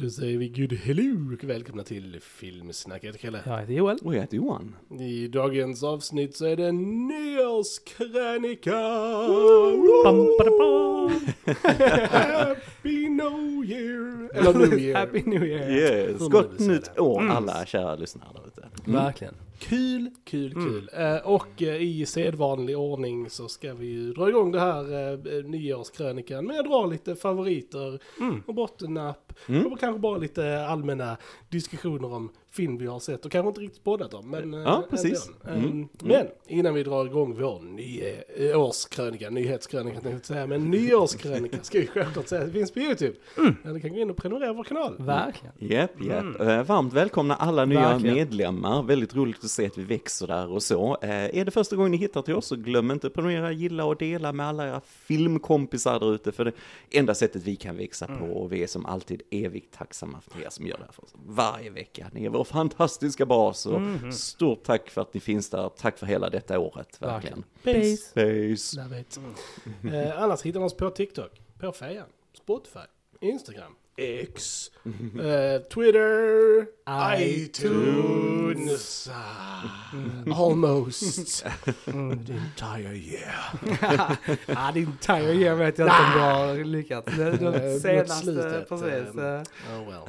Då 0.00 0.10
säger 0.10 0.38
vi 0.38 0.48
good 0.48 0.72
hello 0.72 1.34
och 1.34 1.44
välkomna 1.44 1.82
till 1.82 2.18
Filmsnack. 2.20 3.04
Jag 3.04 3.08
heter 3.08 3.18
Kalle. 3.18 3.42
Jag 3.46 3.58
heter 3.58 3.72
Joel. 3.72 3.98
Och 4.04 4.14
jag 4.14 4.20
heter 4.20 4.36
Johan. 4.36 4.76
I 5.00 5.28
dagens 5.28 5.82
avsnitt 5.82 6.36
så 6.36 6.46
är 6.46 6.56
det 6.56 6.72
nyårskrönika. 6.72 8.80
Bam, 10.04 10.16
bada, 10.38 10.50
bam. 10.58 11.10
Happy 12.10 13.08
New 13.08 13.64
Year! 13.64 14.30
Eller 14.34 14.54
New 14.54 14.78
Year. 14.78 15.00
Happy 15.00 15.22
New 15.26 15.44
Year. 15.44 15.70
Yes, 15.70 16.28
gott 16.28 16.58
nytt 16.58 16.98
år 16.98 17.22
alla 17.22 17.66
kära 17.66 17.94
lyssnare 17.94 18.28
där 18.34 18.46
ute. 18.46 18.68
Verkligen. 18.84 19.34
Kul, 19.58 20.10
kul, 20.24 20.54
kul. 20.54 20.90
Eh, 20.92 21.16
och 21.16 21.62
eh, 21.62 21.82
i 21.82 22.06
sedvanlig 22.06 22.78
ordning 22.78 23.30
så 23.30 23.48
ska 23.48 23.74
vi 23.74 23.86
ju 23.86 24.12
dra 24.12 24.28
igång 24.28 24.52
det 24.52 24.60
här 24.60 25.12
eh, 25.12 25.18
nyårskrönikan 25.44 26.46
med 26.46 26.60
att 26.60 26.66
dra 26.66 26.86
lite 26.86 27.16
favoriter 27.16 28.00
och 28.46 28.54
bottennapp 28.54 29.29
och 29.72 29.80
kanske 29.80 29.98
bara 30.00 30.18
lite 30.18 30.66
allmänna 30.66 31.16
diskussioner 31.48 32.12
om 32.12 32.30
film 32.52 32.78
vi 32.78 32.86
har 32.86 33.00
sett 33.00 33.24
och 33.24 33.32
kanske 33.32 33.48
inte 33.48 33.60
riktigt 33.60 33.84
poddat 33.84 34.14
om. 34.14 34.30
Men, 34.30 34.54
eh, 34.54 34.60
Ja, 34.60 34.84
precis. 34.90 35.30
ändå. 35.48 35.66
Mm. 35.68 35.80
Eh, 35.82 35.86
Men 36.06 36.26
innan 36.46 36.74
vi 36.74 36.82
drar 36.82 37.06
igång 37.06 37.34
vår 37.40 37.60
nye, 37.60 38.14
eh, 38.36 39.30
nyhetskrönika 39.30 40.00
tänkte 40.00 40.10
jag 40.10 40.24
säga, 40.26 40.46
men 40.46 40.70
nyårskrönika 40.70 41.58
ska 41.62 41.78
vi 41.80 41.86
självklart 41.86 42.28
säga 42.28 42.40
att 42.40 42.46
det 42.46 42.52
finns 42.52 42.70
på 42.72 42.78
YouTube. 42.80 43.14
Ja, 43.64 43.72
du 43.72 43.80
kan 43.80 43.90
gå 43.94 43.98
in 44.00 44.10
och 44.10 44.16
prenumerera 44.16 44.48
på 44.50 44.56
vår 44.56 44.64
kanal. 44.64 44.96
Verkligen. 44.98 45.54
Japp, 45.58 45.90
japp. 46.04 46.40
Eh, 46.40 46.62
Varmt 46.62 46.92
välkomna 46.92 47.34
alla 47.34 47.64
nya 47.64 47.80
Verkligen. 47.80 48.14
medlemmar. 48.14 48.82
Väldigt 48.82 49.14
roligt 49.16 49.44
att 49.44 49.50
se 49.50 49.66
att 49.66 49.78
vi 49.78 49.82
växer 49.82 50.26
där 50.26 50.50
och 50.52 50.62
så. 50.62 50.98
Eh, 51.02 51.10
Är 51.38 51.44
det 51.44 51.50
första 51.50 51.76
gången 51.76 51.90
ni 51.92 51.96
hittar 51.96 52.22
till 52.22 52.34
oss 52.34 52.46
så 52.46 52.56
glöm 52.56 52.90
inte 52.90 53.06
att 53.06 53.14
prenumerera, 53.14 53.52
gilla 53.52 53.84
och 53.84 53.96
dela 53.96 54.32
med 54.32 54.46
alla 54.46 54.68
era 54.68 54.80
filmkompisar 54.84 56.00
där 56.00 56.14
ute. 56.14 56.32
För 56.32 56.44
det 56.44 56.52
enda 56.90 57.14
sättet 57.14 57.42
vi 57.42 57.56
kan 57.56 57.76
växa 57.76 58.06
på 58.06 58.24
och 58.24 58.52
vi 58.52 58.62
är 58.62 58.66
som 58.66 58.86
alltid 58.86 59.22
evigt 59.30 59.74
tacksamma 59.74 60.20
för 60.20 60.40
er 60.42 60.48
som 60.50 60.66
gör 60.66 60.76
det 60.76 60.84
här 60.84 60.92
för 60.92 61.04
oss 61.04 61.12
varje 61.14 61.70
vecka. 61.70 62.10
Ni 62.12 62.24
är 62.24 62.30
vår 62.30 62.44
fantastiska 62.44 63.26
bas 63.26 63.66
och 63.66 63.80
stort 64.14 64.62
tack 64.64 64.90
för 64.90 65.00
att 65.00 65.14
ni 65.14 65.20
finns 65.20 65.50
där. 65.50 65.68
Tack 65.68 65.98
för 65.98 66.06
hela 66.06 66.30
detta 66.30 66.58
året, 66.58 67.02
verkligen. 67.02 67.44
Base. 67.64 67.96
Space. 67.96 68.82
Love 68.82 69.00
it. 69.00 69.18
Eh, 69.94 70.22
annars 70.22 70.42
hittar 70.42 70.60
man 70.60 70.66
oss 70.66 70.76
på 70.76 70.90
TikTok, 70.90 71.40
på 71.58 71.72
Fejan, 71.72 72.06
Spotify, 72.32 72.78
Instagram, 73.20 73.74
X, 74.00 74.70
eh, 75.20 75.62
Twitter, 75.62 76.66
iTunes, 77.20 79.08
ah, 79.12 79.62
almost 80.34 81.44
the 81.84 82.32
entire 82.32 82.94
year. 82.96 83.34
Ja, 84.46 84.70
din 84.74 84.96
tire 85.00 85.32
year 85.34 85.54
vet 85.54 85.78
jag 85.78 85.86
inte 85.88 85.96
om 86.02 86.12
du 86.14 86.18
har 86.20 86.64
lyckats. 86.64 87.16
Det 87.16 87.26
Eh, 87.26 87.52
det 87.52 87.80
senaste, 87.80 88.66
precis. 88.68 89.16
eh. 89.18 89.42
Oh 89.70 89.88
well. 89.88 90.08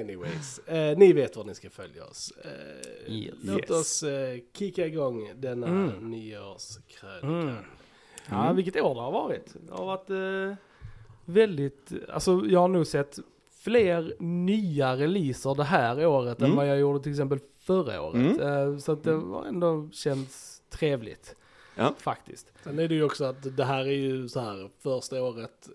Anyways, 0.00 0.58
eh, 0.58 0.98
ni 0.98 1.12
vet 1.12 1.36
var 1.36 1.44
ni 1.44 1.54
ska 1.54 1.70
följa 1.70 2.04
oss. 2.04 2.32
Eh, 2.44 3.12
Yes. 3.12 3.34
Låt 3.42 3.60
Yes. 3.60 3.70
oss 3.70 4.02
eh, 4.02 4.38
kicka 4.58 4.86
igång 4.86 5.32
denna 5.36 5.66
Mm. 5.66 6.10
nyårskrönika. 6.10 7.26
Mm. 7.26 7.54
Ja, 8.30 8.52
vilket 8.52 8.76
år 8.76 8.94
det 8.94 9.00
har 9.00 9.12
varit. 9.12 9.54
Det 9.66 9.72
har 9.74 9.86
varit 9.86 10.10
eh, 10.10 10.56
väldigt, 11.24 11.92
alltså 12.08 12.42
jag 12.48 12.60
har 12.60 12.68
nog 12.68 12.86
sett 12.86 13.18
fler 13.64 14.14
nya 14.18 14.96
releaser 14.96 15.54
det 15.54 15.64
här 15.64 16.06
året 16.06 16.38
än 16.38 16.44
Mm. 16.44 16.56
vad 16.56 16.68
jag 16.68 16.78
gjorde 16.78 17.00
till 17.02 17.12
exempel 17.12 17.38
förra 17.60 18.02
året. 18.02 18.40
Mm. 18.40 18.72
Eh, 18.72 18.78
så 18.78 18.92
att 18.92 19.04
det 19.04 19.14
var 19.16 19.44
ändå 19.44 19.88
känns 19.92 20.62
trevligt. 20.70 21.36
Ja. 21.76 21.94
Faktiskt. 21.98 22.52
Sen 22.64 22.78
är 22.78 22.88
det 22.88 22.94
ju 22.94 23.02
också 23.04 23.24
att 23.24 23.56
det 23.56 23.64
här 23.64 23.80
är 23.80 23.92
ju 23.92 24.28
så 24.28 24.40
här 24.40 24.70
första 24.78 25.22
året 25.22 25.68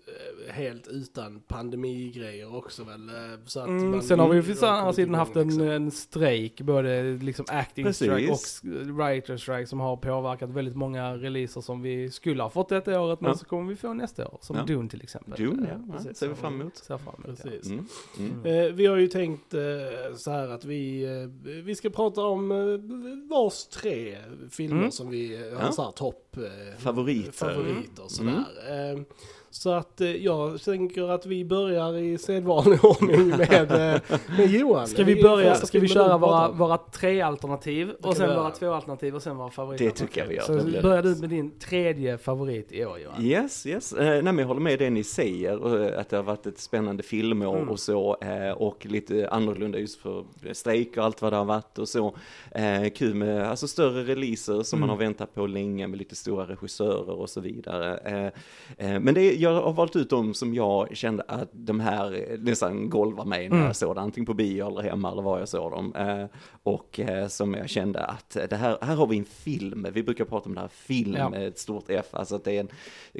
eh, 0.46 0.52
helt 0.52 0.88
utan 0.88 1.40
pandemigrejer 1.40 2.56
också 2.56 2.84
väl. 2.84 3.08
eh, 3.08 3.14
Så 3.46 3.60
att 3.60 3.66
Mm, 3.68 4.02
sen 4.02 4.18
har 4.18 4.28
vi 4.28 4.36
ju 4.36 4.42
för 4.42 4.66
andra 4.66 4.92
sidan 4.92 5.14
haft 5.14 5.36
en, 5.36 5.46
liksom. 5.48 5.68
en 5.68 5.90
strejk, 5.90 6.60
både 6.60 7.02
liksom 7.22 7.46
acting 7.48 7.84
Precis. 7.84 8.08
strike 8.10 8.32
och 8.32 8.96
writer 8.96 9.36
strike 9.36 9.66
som 9.66 9.80
har 9.80 9.96
påverkat 9.96 10.50
väldigt 10.50 10.76
många 10.76 11.14
releaser 11.16 11.60
som 11.60 11.82
vi 11.82 12.10
skulle 12.10 12.42
ha 12.42 12.50
fått 12.50 12.68
detta 12.68 13.00
året 13.00 13.20
men 13.20 13.30
Ja. 13.30 13.36
så 13.36 13.44
kommer 13.44 13.68
vi 13.68 13.76
få 13.76 13.92
nästa 13.94 14.28
år. 14.28 14.38
Som 14.40 14.56
Ja. 14.56 14.62
Dune 14.64 14.88
till 14.88 15.02
exempel. 15.02 15.34
Dune, 15.46 15.66
Eh, 15.66 15.76
ja. 15.86 15.92
precis. 15.92 16.06
Ja, 16.08 16.14
ser 16.14 16.28
vi 16.28 16.34
fram 16.34 16.60
emot. 16.60 16.76
Ser 16.76 16.98
fram 16.98 17.14
emot, 17.24 17.38
ja. 17.44 17.50
Precis. 17.50 17.66
Mm. 17.70 17.86
Mm. 18.18 18.44
Eh, 18.66 18.72
vi 18.72 18.86
har 18.86 18.96
ju 18.96 19.08
tänkt 19.08 19.54
eh, 19.54 19.60
så 20.16 20.30
här 20.30 20.48
att 20.48 20.64
vi, 20.64 21.04
eh, 21.04 21.50
vi 21.64 21.74
ska 21.74 21.90
prata 21.90 22.20
om 22.24 22.50
eh, 22.50 22.56
vars 23.36 23.64
tre 23.66 24.18
filmer 24.50 24.76
Mm. 24.78 24.90
som 24.90 25.10
vi 25.10 25.48
eh, 25.50 25.58
har 25.60 25.72
Här 25.86 25.92
topp 25.92 26.36
eh, 26.36 26.78
Favoriter. 26.78 27.32
favoriter 27.32 28.02
Mm. 28.02 28.08
sådär. 28.08 28.44
Eh, 28.92 29.00
så 29.56 29.70
att 29.70 30.00
eh, 30.00 30.16
jag 30.16 30.62
tänker 30.62 31.08
att 31.10 31.26
vi 31.26 31.44
börjar 31.44 31.96
i 31.96 32.18
sedvanlig 32.18 32.78
ordning 32.84 33.28
med, 33.28 33.70
eh, 33.94 34.00
med 34.38 34.50
Johan. 34.50 34.86
Ska 34.86 35.04
vi 35.04 35.22
börja, 35.22 35.54
ska 35.54 35.80
vi 35.80 35.88
köra 35.88 36.18
våra, 36.18 36.50
våra 36.50 36.76
tre 36.76 37.20
alternativ 37.20 37.90
och 38.02 38.16
sen 38.16 38.36
våra 38.36 38.50
två 38.50 38.72
alternativ 38.72 39.14
och 39.14 39.22
sen 39.22 39.36
våra 39.36 39.50
favoriter? 39.50 39.84
Det 39.84 39.90
tycker 39.90 40.20
jag 40.20 40.28
vi 40.28 40.34
gör. 40.34 40.42
Så 40.42 40.82
börjar 40.82 41.02
du 41.02 41.14
med 41.16 41.30
din 41.30 41.58
tredje 41.58 42.18
favorit 42.18 42.72
i 42.72 42.84
år 42.84 42.98
Johan. 42.98 43.22
Yes, 43.24 43.66
yes. 43.66 43.92
Eh, 43.92 44.04
nej, 44.06 44.22
men 44.22 44.38
jag 44.38 44.46
håller 44.46 44.60
med 44.60 44.78
det 44.78 44.90
ni 44.90 45.04
säger, 45.04 45.96
att 46.00 46.08
det 46.08 46.16
har 46.16 46.24
varit 46.24 46.46
ett 46.46 46.58
spännande 46.58 47.02
filmår 47.02 47.56
Mm. 47.56 47.68
och 47.68 47.80
så, 47.80 48.16
och 48.56 48.86
lite 48.86 49.28
annorlunda 49.30 49.78
just 49.78 50.00
för 50.00 50.24
strejk 50.52 50.96
och 50.96 51.04
allt 51.04 51.22
vad 51.22 51.32
det 51.32 51.36
har 51.36 51.44
varit 51.44 51.78
och 51.78 51.88
så. 51.88 52.14
Eh, 52.50 52.88
kul 52.96 53.14
med 53.14 53.42
alltså, 53.50 53.68
större 53.68 54.02
releaser 54.04 54.62
som 54.62 54.80
man 54.80 54.88
Mm. 54.88 54.98
har 54.98 55.04
väntat 55.06 55.34
på 55.34 55.46
länge 55.46 55.86
med 55.86 55.98
lite 55.98 56.16
stora 56.16 56.44
regissörer 56.44 57.10
och 57.20 57.30
så 57.30 57.40
vidare. 57.40 58.32
Eh, 58.78 59.00
men 59.00 59.14
det, 59.14 59.34
jag 59.46 59.62
har 59.62 59.72
valt 59.72 59.96
ut 59.96 60.10
dem 60.10 60.34
som 60.34 60.54
jag 60.54 60.96
kände 60.96 61.22
att 61.28 61.48
de 61.52 61.80
här 61.80 62.12
eh, 62.32 62.38
nästan 62.38 62.90
golvar 62.90 63.24
mig 63.24 63.48
när 63.48 63.56
Mm. 63.56 63.66
jag 63.66 63.76
såg 63.76 63.94
det, 63.94 64.00
antingen 64.00 64.26
på 64.26 64.34
bio 64.34 64.66
eller 64.68 64.82
hemma 64.82 65.12
eller 65.12 65.22
var 65.22 65.38
jag 65.38 65.48
såg 65.48 65.70
dem. 65.70 65.94
Eh, 65.94 66.24
och 66.62 67.00
eh, 67.00 67.28
som 67.28 67.54
jag 67.54 67.68
kände 67.68 68.04
att 68.04 68.30
det 68.50 68.56
här, 68.56 68.78
här 68.80 68.96
har 68.96 69.06
vi 69.06 69.18
en 69.18 69.24
film, 69.24 69.86
vi 69.92 70.02
brukar 70.02 70.24
prata 70.24 70.48
om 70.48 70.54
det 70.54 70.60
här 70.60 70.68
film 70.68 71.14
Ja. 71.18 71.28
med 71.28 71.46
ett 71.48 71.58
stort 71.58 71.84
F, 71.88 72.06
alltså 72.10 72.34
att 72.36 72.44
det 72.44 72.52
är 72.56 72.60
en 72.60 72.68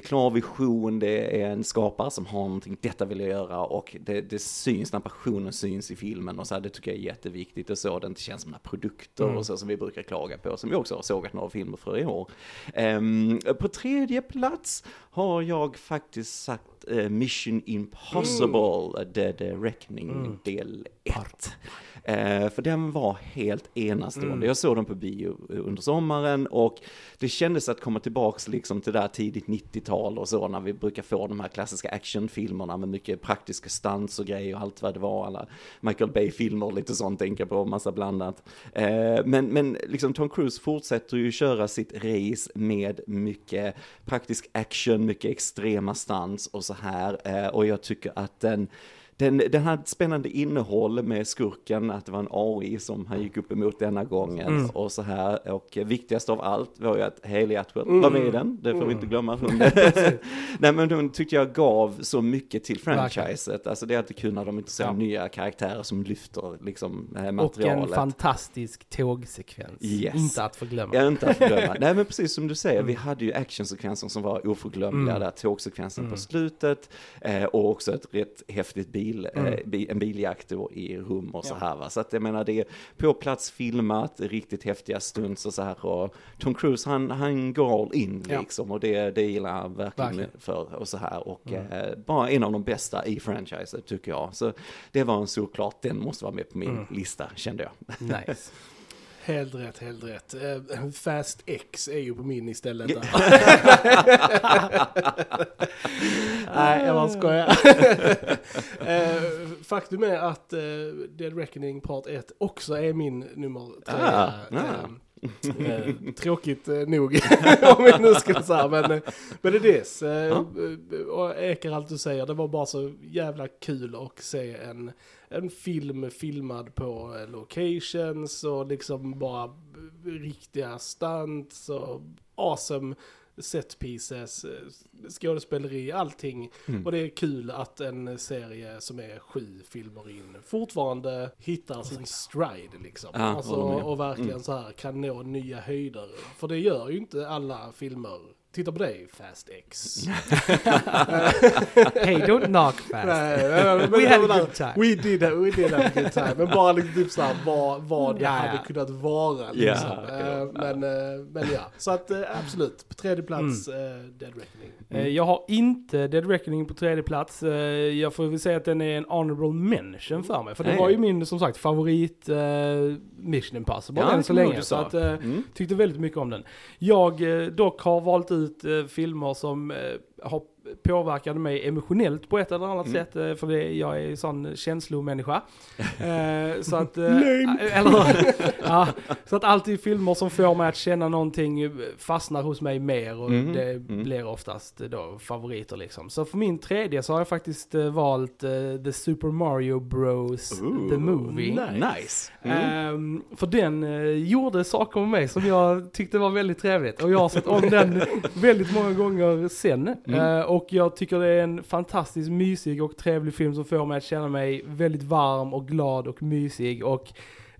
klar 0.02 0.30
vision, 0.30 0.98
det 0.98 1.42
är 1.42 1.50
en 1.50 1.64
skapare 1.64 2.10
som 2.10 2.26
har 2.26 2.42
någonting, 2.44 2.76
detta 2.80 3.04
vill 3.04 3.20
jag 3.20 3.28
göra 3.28 3.60
och 3.64 3.96
det, 4.00 4.20
det 4.20 4.38
syns 4.38 4.92
när 4.92 5.00
passionen 5.00 5.52
syns 5.52 5.90
i 5.90 5.96
filmen 5.96 6.38
och 6.38 6.46
så 6.46 6.54
här, 6.54 6.60
det 6.60 6.68
tycker 6.68 6.90
jag 6.90 6.98
är 7.00 7.04
jätteviktigt 7.04 7.70
och 7.70 7.78
så, 7.78 7.98
det 7.98 8.06
inte 8.06 8.20
känns 8.20 8.42
som 8.42 8.50
några 8.50 8.60
produkter 8.62 9.24
Mm. 9.24 9.36
och 9.38 9.46
så 9.46 9.56
som 9.56 9.68
vi 9.68 9.76
brukar 9.76 10.02
klaga 10.02 10.38
på, 10.38 10.56
som 10.56 10.70
vi 10.70 10.76
också 10.76 10.94
har 10.94 11.02
sågat 11.02 11.32
några 11.32 11.50
filmer 11.50 11.76
för 11.76 11.98
i 11.98 12.04
år. 12.04 12.30
Ehm, 12.74 13.38
på 13.60 13.68
tredje 13.68 14.22
plats 14.22 14.84
har 15.10 15.42
jag 15.42 15.76
faktiskt 15.76 16.05
sagt 16.14 16.84
eh, 16.88 17.08
Mission 17.08 17.62
Impossible, 17.66 19.06
Dead 19.06 19.40
Reckoning 19.40 20.10
Mm. 20.28 20.40
del 20.44 20.84
1. 21.04 21.24
Eh, 22.08 22.48
för 22.48 22.62
den 22.62 22.92
var 22.92 23.16
helt 23.22 23.76
enastående. 23.76 24.32
Mm. 24.32 24.46
Jag 24.46 24.56
såg 24.56 24.76
den 24.76 24.84
på 24.84 24.94
bio 24.94 25.36
under 25.48 25.82
sommaren 25.82 26.46
och 26.46 26.80
det 27.18 27.28
kändes 27.28 27.68
att 27.68 27.80
komma 27.80 28.00
tillbaks 28.00 28.48
liksom 28.48 28.80
till 28.80 28.92
där 28.92 29.08
tidigt 29.08 29.46
90-tal 29.46 30.18
och 30.18 30.28
så 30.28 30.48
när 30.48 30.60
vi 30.60 30.72
brukar 30.72 31.02
få 31.02 31.26
de 31.26 31.40
här 31.40 31.48
klassiska 31.48 31.88
actionfilmerna 31.88 32.76
med 32.76 32.88
mycket 32.88 33.22
praktiska 33.22 33.68
stunts 33.68 34.18
och 34.18 34.26
grejer 34.26 34.54
och 34.54 34.60
allt 34.60 34.82
vad 34.82 34.94
det 34.94 35.00
var. 35.00 35.26
Alla 35.26 35.46
Michael 35.80 36.10
Bay-filmer 36.10 36.66
och 36.66 36.74
lite 36.74 36.94
sånt 36.94 37.18
tänker 37.18 37.42
jag 37.42 37.48
på, 37.48 37.64
massa 37.64 37.92
blandat. 37.92 38.42
Eh, 38.72 39.24
men, 39.24 39.46
men 39.46 39.76
liksom 39.88 40.12
Tom 40.12 40.28
Cruise 40.28 40.60
fortsätter 40.60 41.16
ju 41.16 41.32
köra 41.32 41.68
sitt 41.68 41.92
race 41.94 42.50
med 42.54 43.00
mycket 43.06 43.74
praktisk 44.04 44.48
action, 44.52 45.06
mycket 45.06 45.30
extrema 45.30 45.94
stunts 45.94 46.46
och 46.46 46.64
så 46.64 46.74
här. 46.74 47.18
Eh, 47.24 47.46
och 47.46 47.66
jag 47.66 47.82
tycker 47.82 48.12
att 48.14 48.40
den 48.40 48.68
den, 49.18 49.42
den 49.52 49.62
hade 49.62 49.82
ett 49.82 49.88
spännande 49.88 50.28
innehåll 50.28 51.02
med 51.02 51.26
skurken, 51.28 51.90
att 51.90 52.06
det 52.06 52.12
var 52.12 52.18
en 52.18 52.28
AI 52.30 52.78
som 52.78 53.06
han 53.06 53.22
gick 53.22 53.36
upp 53.36 53.52
emot 53.52 53.78
denna 53.78 54.04
gången 54.04 54.46
Mm. 54.46 54.70
och 54.70 54.92
så 54.92 55.02
här. 55.02 55.52
Och 55.52 55.78
viktigast 55.84 56.28
av 56.28 56.40
allt 56.40 56.80
var 56.80 56.96
ju 56.96 57.02
att 57.02 57.20
Haley 57.26 57.56
Atwell 57.56 57.86
Mm. 57.88 58.00
var 58.00 58.10
med 58.10 58.26
i 58.26 58.30
den, 58.30 58.58
det 58.62 58.72
får 58.72 58.86
vi 58.86 58.92
inte 58.92 59.06
glömma. 59.06 59.36
Hon, 59.40 59.58
Nej 60.58 60.72
men 60.72 60.90
hon 60.90 61.08
tyckte 61.08 61.34
jag 61.36 61.52
gav 61.52 61.94
så 62.00 62.22
mycket 62.22 62.64
till 62.64 62.78
franchiset, 62.80 63.66
alltså 63.66 63.86
det 63.86 63.94
är 63.94 63.98
alltid 63.98 64.16
kul 64.16 64.34
när 64.34 64.44
de 64.44 64.58
introducerar 64.58 64.88
Ja. 64.88 64.92
nya 64.96 65.28
karaktärer 65.28 65.82
som 65.82 66.02
lyfter 66.02 66.64
liksom 66.64 67.08
eh, 67.16 67.22
Och 67.22 67.28
en 67.28 67.34
materialet. 67.34 67.94
fantastisk 67.94 68.90
tågsekvens. 68.90 69.82
Yes. 69.84 70.14
Inte 70.14 70.42
att 70.44 70.56
förglömma. 70.56 70.94
Ja, 70.94 71.06
inte 71.06 71.28
att 71.30 71.36
förglömma. 71.36 71.76
Nej 71.80 71.94
men 71.94 72.04
precis 72.04 72.34
som 72.34 72.48
du 72.48 72.54
säger, 72.54 72.82
vi 72.82 72.92
hade 72.94 73.24
ju 73.24 73.32
actionsekvenser 73.32 74.08
som 74.08 74.22
var 74.22 74.46
oförglömliga 74.48 75.16
Mm. 75.16 75.20
där, 75.20 75.30
tågsekvensen 75.30 76.04
Mm. 76.04 76.10
på 76.12 76.16
slutet 76.20 76.90
eh, 77.20 77.44
och 77.44 77.70
också 77.70 77.94
ett 77.94 78.06
rätt 78.10 78.42
häftigt 78.48 78.88
bil, 79.06 79.28
Mm. 79.34 79.52
eh, 79.52 79.58
bi, 79.66 79.86
en 79.90 79.98
biljakt 79.98 80.48
då 80.48 80.70
i 80.72 80.98
rum 80.98 81.30
och 81.34 81.44
så 81.44 81.54
Ja. 81.60 81.66
här 81.66 81.76
va. 81.76 81.90
Så 81.90 82.00
att 82.00 82.12
jag 82.12 82.22
menar 82.22 82.44
det 82.44 82.60
är 82.60 82.64
på 82.96 83.14
plats 83.14 83.50
filmat, 83.50 84.20
riktigt 84.20 84.64
häftiga 84.64 85.00
stunts 85.00 85.46
och 85.46 85.54
så 85.54 85.62
här 85.62 85.86
och 85.86 86.14
Tom 86.38 86.54
Cruise 86.54 86.90
han, 86.90 87.10
han 87.10 87.52
går 87.52 87.82
all 87.82 87.94
in 87.94 88.24
Ja. 88.28 88.40
liksom 88.40 88.70
och 88.70 88.80
det, 88.80 89.10
det 89.10 89.22
gillar 89.22 89.62
jag 89.62 89.76
verkligen, 89.76 90.08
Verkligen. 90.16 90.30
för 90.38 90.74
och 90.74 90.88
så 90.88 90.96
här 90.96 91.28
och 91.28 91.40
Mm. 91.46 91.66
eh, 91.72 91.96
bara 92.06 92.30
en 92.30 92.42
av 92.44 92.52
de 92.52 92.62
bästa 92.62 93.06
i 93.06 93.20
franchiset 93.20 93.86
tycker 93.86 94.10
jag. 94.10 94.34
Så 94.34 94.52
det 94.92 95.04
var 95.04 95.20
en 95.20 95.26
såklart, 95.26 95.82
den 95.82 95.98
måste 95.98 96.24
vara 96.24 96.34
med 96.34 96.50
på 96.50 96.58
min 96.58 96.68
Mm. 96.70 96.86
lista 96.90 97.30
kände 97.36 97.62
jag. 97.62 98.00
Nice. 98.26 98.50
Helt 99.26 99.54
rätt, 99.54 99.78
helt 99.78 100.04
rätt. 100.04 100.34
Eh, 100.34 100.90
Fast 100.92 101.42
X 101.46 101.88
är 101.88 101.98
ju 101.98 102.14
på 102.14 102.22
min 102.22 102.48
istället. 102.48 102.88
där. 102.88 103.00
Nej, 106.54 106.86
jag 106.86 106.94
bara 106.94 107.08
skojar. 107.08 107.58
Eh, 108.86 109.22
Faktum 109.64 110.02
är 110.02 110.16
att 110.18 110.52
eh, 110.52 110.58
Dead 111.16 111.38
Reckoning 111.38 111.80
Part 111.80 112.06
1 112.06 112.32
också 112.38 112.74
är 112.74 112.92
min 112.92 113.20
nummer 113.34 113.68
tre. 113.86 113.94
Ah, 114.00 114.30
Eh, 115.68 115.94
Tråkigt 116.18 116.66
nog, 116.66 117.14
om 117.78 117.84
jag 117.84 118.00
nu 118.00 118.14
skulle 118.14 118.42
säga. 118.42 118.68
Men, 118.68 119.00
men 119.42 119.52
det 119.52 119.58
är 119.58 119.60
det. 119.60 120.02
Eh. 120.02 120.38
Och 121.08 121.36
ekar 121.36 121.70
allt 121.72 121.88
du 121.88 121.98
säger. 121.98 122.26
Det 122.26 122.34
var 122.34 122.48
bara 122.48 122.66
så 122.66 122.92
jävla 123.02 123.48
kul 123.48 123.96
att 123.96 124.22
se 124.22 124.54
en, 124.54 124.92
en 125.28 125.50
film 125.50 126.10
filmad 126.10 126.74
på 126.74 127.16
eh, 127.20 127.30
locations 127.30 128.44
och 128.44 128.66
liksom 128.66 129.18
bara 129.18 129.50
riktiga 130.04 130.78
stunts 130.78 131.68
och 131.68 132.00
awesome 132.34 132.94
set 133.38 133.78
pieces, 133.78 134.44
eh, 134.44 134.50
skådespeleri, 135.08 135.92
allting. 135.92 136.50
Mm. 136.68 136.86
Och 136.86 136.92
det 136.92 136.98
är 136.98 137.08
kul 137.08 137.50
att 137.50 137.80
en 137.80 138.18
serie 138.18 138.80
som 138.80 138.98
är 138.98 139.18
sju 139.18 139.62
filmer 139.68 140.10
in 140.10 140.36
fortfarande 140.44 141.30
hittar 141.38 141.82
sin 141.82 142.06
stride 142.06 142.78
liksom. 142.82 143.10
Ja, 143.14 143.20
alltså, 143.20 143.54
och 143.54 144.00
verkligen 144.00 144.30
Mm. 144.30 144.42
så 144.42 144.52
här 144.52 144.72
kan 144.72 145.00
nå 145.00 145.22
nya 145.22 145.60
höjder. 145.60 146.08
För 146.36 146.48
det 146.48 146.58
gör 146.58 146.88
ju 146.88 146.98
inte 146.98 147.28
alla 147.28 147.72
filmer. 147.72 148.35
Titta 148.56 148.72
på 148.72 148.78
dig, 148.78 149.08
Fast 149.12 149.48
X. 149.48 149.96
Hey, 151.94 152.16
don't 152.26 152.46
knock 152.46 152.74
fast. 152.74 153.06
Nej, 153.06 153.38
men- 153.78 153.90
We 153.90 154.08
had 154.08 154.24
a 154.24 154.26
men- 154.28 154.38
good 154.38 154.52
time. 154.52 154.72
We 154.76 154.94
did, 154.94 155.20
we 155.22 155.50
did 155.50 155.70
have 155.72 155.84
a 155.84 155.90
good 155.94 156.12
time. 156.12 156.34
Men 156.36 156.46
bara 156.50 156.72
liksom 156.72 156.94
typ 156.94 157.10
såhär 157.10 157.34
vad, 157.46 157.82
vad 157.82 158.18
det 158.18 158.26
hade 158.26 158.58
kunnat 158.66 158.90
vara 158.90 159.52
liksom. 159.52 159.90
Ja, 160.08 160.18
Eh, 160.18 160.28
ja. 160.28 160.48
Men, 160.52 160.82
eh, 160.84 161.24
men 161.32 161.44
ja, 161.52 161.60
så 161.78 161.90
att 161.90 162.10
eh, 162.10 162.18
absolut. 162.44 162.88
På 162.88 162.94
tredje 162.94 163.22
plats, 163.24 163.68
Mm. 163.68 164.18
Dead 164.18 164.30
Reckoning. 164.36 164.72
Eh, 164.90 165.08
Jag 165.08 165.24
har 165.24 165.44
inte 165.48 166.08
Dead 166.08 166.30
Reckoning 166.30 166.66
på 166.66 166.74
tredje 166.74 167.02
plats. 167.02 167.42
Jag 168.00 168.14
får 168.14 168.26
väl 168.26 168.40
säga 168.40 168.56
att 168.56 168.64
den 168.64 168.80
är 168.80 168.98
en 168.98 169.04
honorable 169.08 169.52
mention 169.78 170.24
för 170.24 170.42
mig. 170.42 170.54
För 170.54 170.64
det 170.64 170.70
Nej. 170.70 170.78
var 170.78 170.90
ju 170.90 170.98
min, 170.98 171.26
som 171.26 171.38
sagt, 171.38 171.56
favorit 171.58 172.28
Mission 173.18 173.56
Impossible 173.56 174.02
Ja, 174.02 174.12
än 174.12 174.22
så 174.22 174.32
länge. 174.32 174.62
Så 174.62 174.74
att, 174.76 174.94
Mm. 174.94 175.42
tyckte 175.54 175.74
väldigt 175.74 176.00
mycket 176.00 176.18
om 176.18 176.30
den. 176.30 176.42
Jag 176.78 177.22
dock 177.52 177.80
har 177.80 178.00
valt 178.00 178.30
ut 178.32 178.45
ut 178.46 178.64
eh, 178.64 178.84
filmer 178.90 179.34
som 179.38 179.70
eh, 179.70 179.98
har 180.22 180.44
påverkat 180.82 181.36
mig 181.36 181.68
emotionellt 181.68 182.28
på 182.28 182.38
ett 182.38 182.52
eller 182.52 182.66
annat 182.66 182.86
Mm. 182.86 183.04
sätt. 183.04 183.16
eh, 183.16 183.34
För 183.34 183.46
det, 183.46 183.72
jag 183.72 184.00
är 184.02 184.10
en 184.10 184.16
sån 184.16 184.56
känslomänniska. 184.56 185.42
Eh, 186.00 186.62
så 186.62 186.76
att... 186.76 186.96
eh. 186.98 187.16
Eller, 187.78 188.34
ja, 188.64 188.88
så 189.24 189.36
att 189.36 189.44
alltid 189.44 189.80
filmer 189.80 190.14
som 190.14 190.30
får 190.30 190.54
mig 190.54 190.68
att 190.68 190.76
känna 190.76 191.08
någonting 191.08 191.60
eh, 191.62 191.70
fastnar 191.98 192.42
hos 192.42 192.60
mig 192.60 192.78
mer 192.78 193.20
och 193.20 193.26
Mm, 193.30 193.52
det 193.52 193.70
mm. 193.70 194.02
blir 194.04 194.26
oftast 194.26 194.80
eh, 194.80 194.86
då 194.88 195.18
favoriter 195.20 195.76
liksom. 195.76 196.10
Så 196.10 196.24
för 196.24 196.36
min 196.38 196.58
tredje 196.58 197.02
så 197.02 197.12
har 197.12 197.20
jag 197.20 197.28
faktiskt 197.28 197.74
eh, 197.74 197.90
valt 197.90 198.42
eh, 198.44 198.50
The 198.84 198.92
Super 198.92 199.28
Mario 199.28 199.80
Bros. 199.80 200.62
Ooh, 200.62 200.88
The 200.90 200.96
Movie. 200.96 201.58
Nice. 201.72 202.32
Mm. 202.42 202.58
Ehm, 202.94 203.22
för 203.36 203.46
den 203.46 203.82
eh, 203.84 204.04
gjorde 204.10 204.64
saker 204.64 205.00
med 205.00 205.08
mig 205.08 205.28
som 205.28 205.46
jag 205.46 205.92
tyckte 205.92 206.18
var 206.18 206.30
väldigt 206.30 206.58
trevligt. 206.58 207.02
Och 207.02 207.10
jag 207.10 207.18
har 207.18 207.28
sett 207.28 207.46
om 207.46 207.70
den 207.70 208.02
väldigt 208.34 208.74
många 208.74 208.92
gånger 208.92 209.48
sen. 209.48 209.88
Mm. 210.06 210.46
Och 210.56 210.66
jag 210.68 210.96
tycker 210.96 211.18
det 211.18 211.26
är 211.26 211.42
en 211.42 211.62
fantastiskt 211.62 212.30
mysig 212.30 212.82
och 212.82 212.96
trevlig 212.96 213.34
film 213.34 213.54
som 213.54 213.64
får 213.64 213.86
mig 213.86 213.96
att 213.96 214.04
känna 214.04 214.28
mig 214.28 214.62
väldigt 214.66 215.02
varm 215.02 215.54
och 215.54 215.68
glad 215.68 216.06
och 216.06 216.22
mysig. 216.22 216.84
Och 216.84 217.12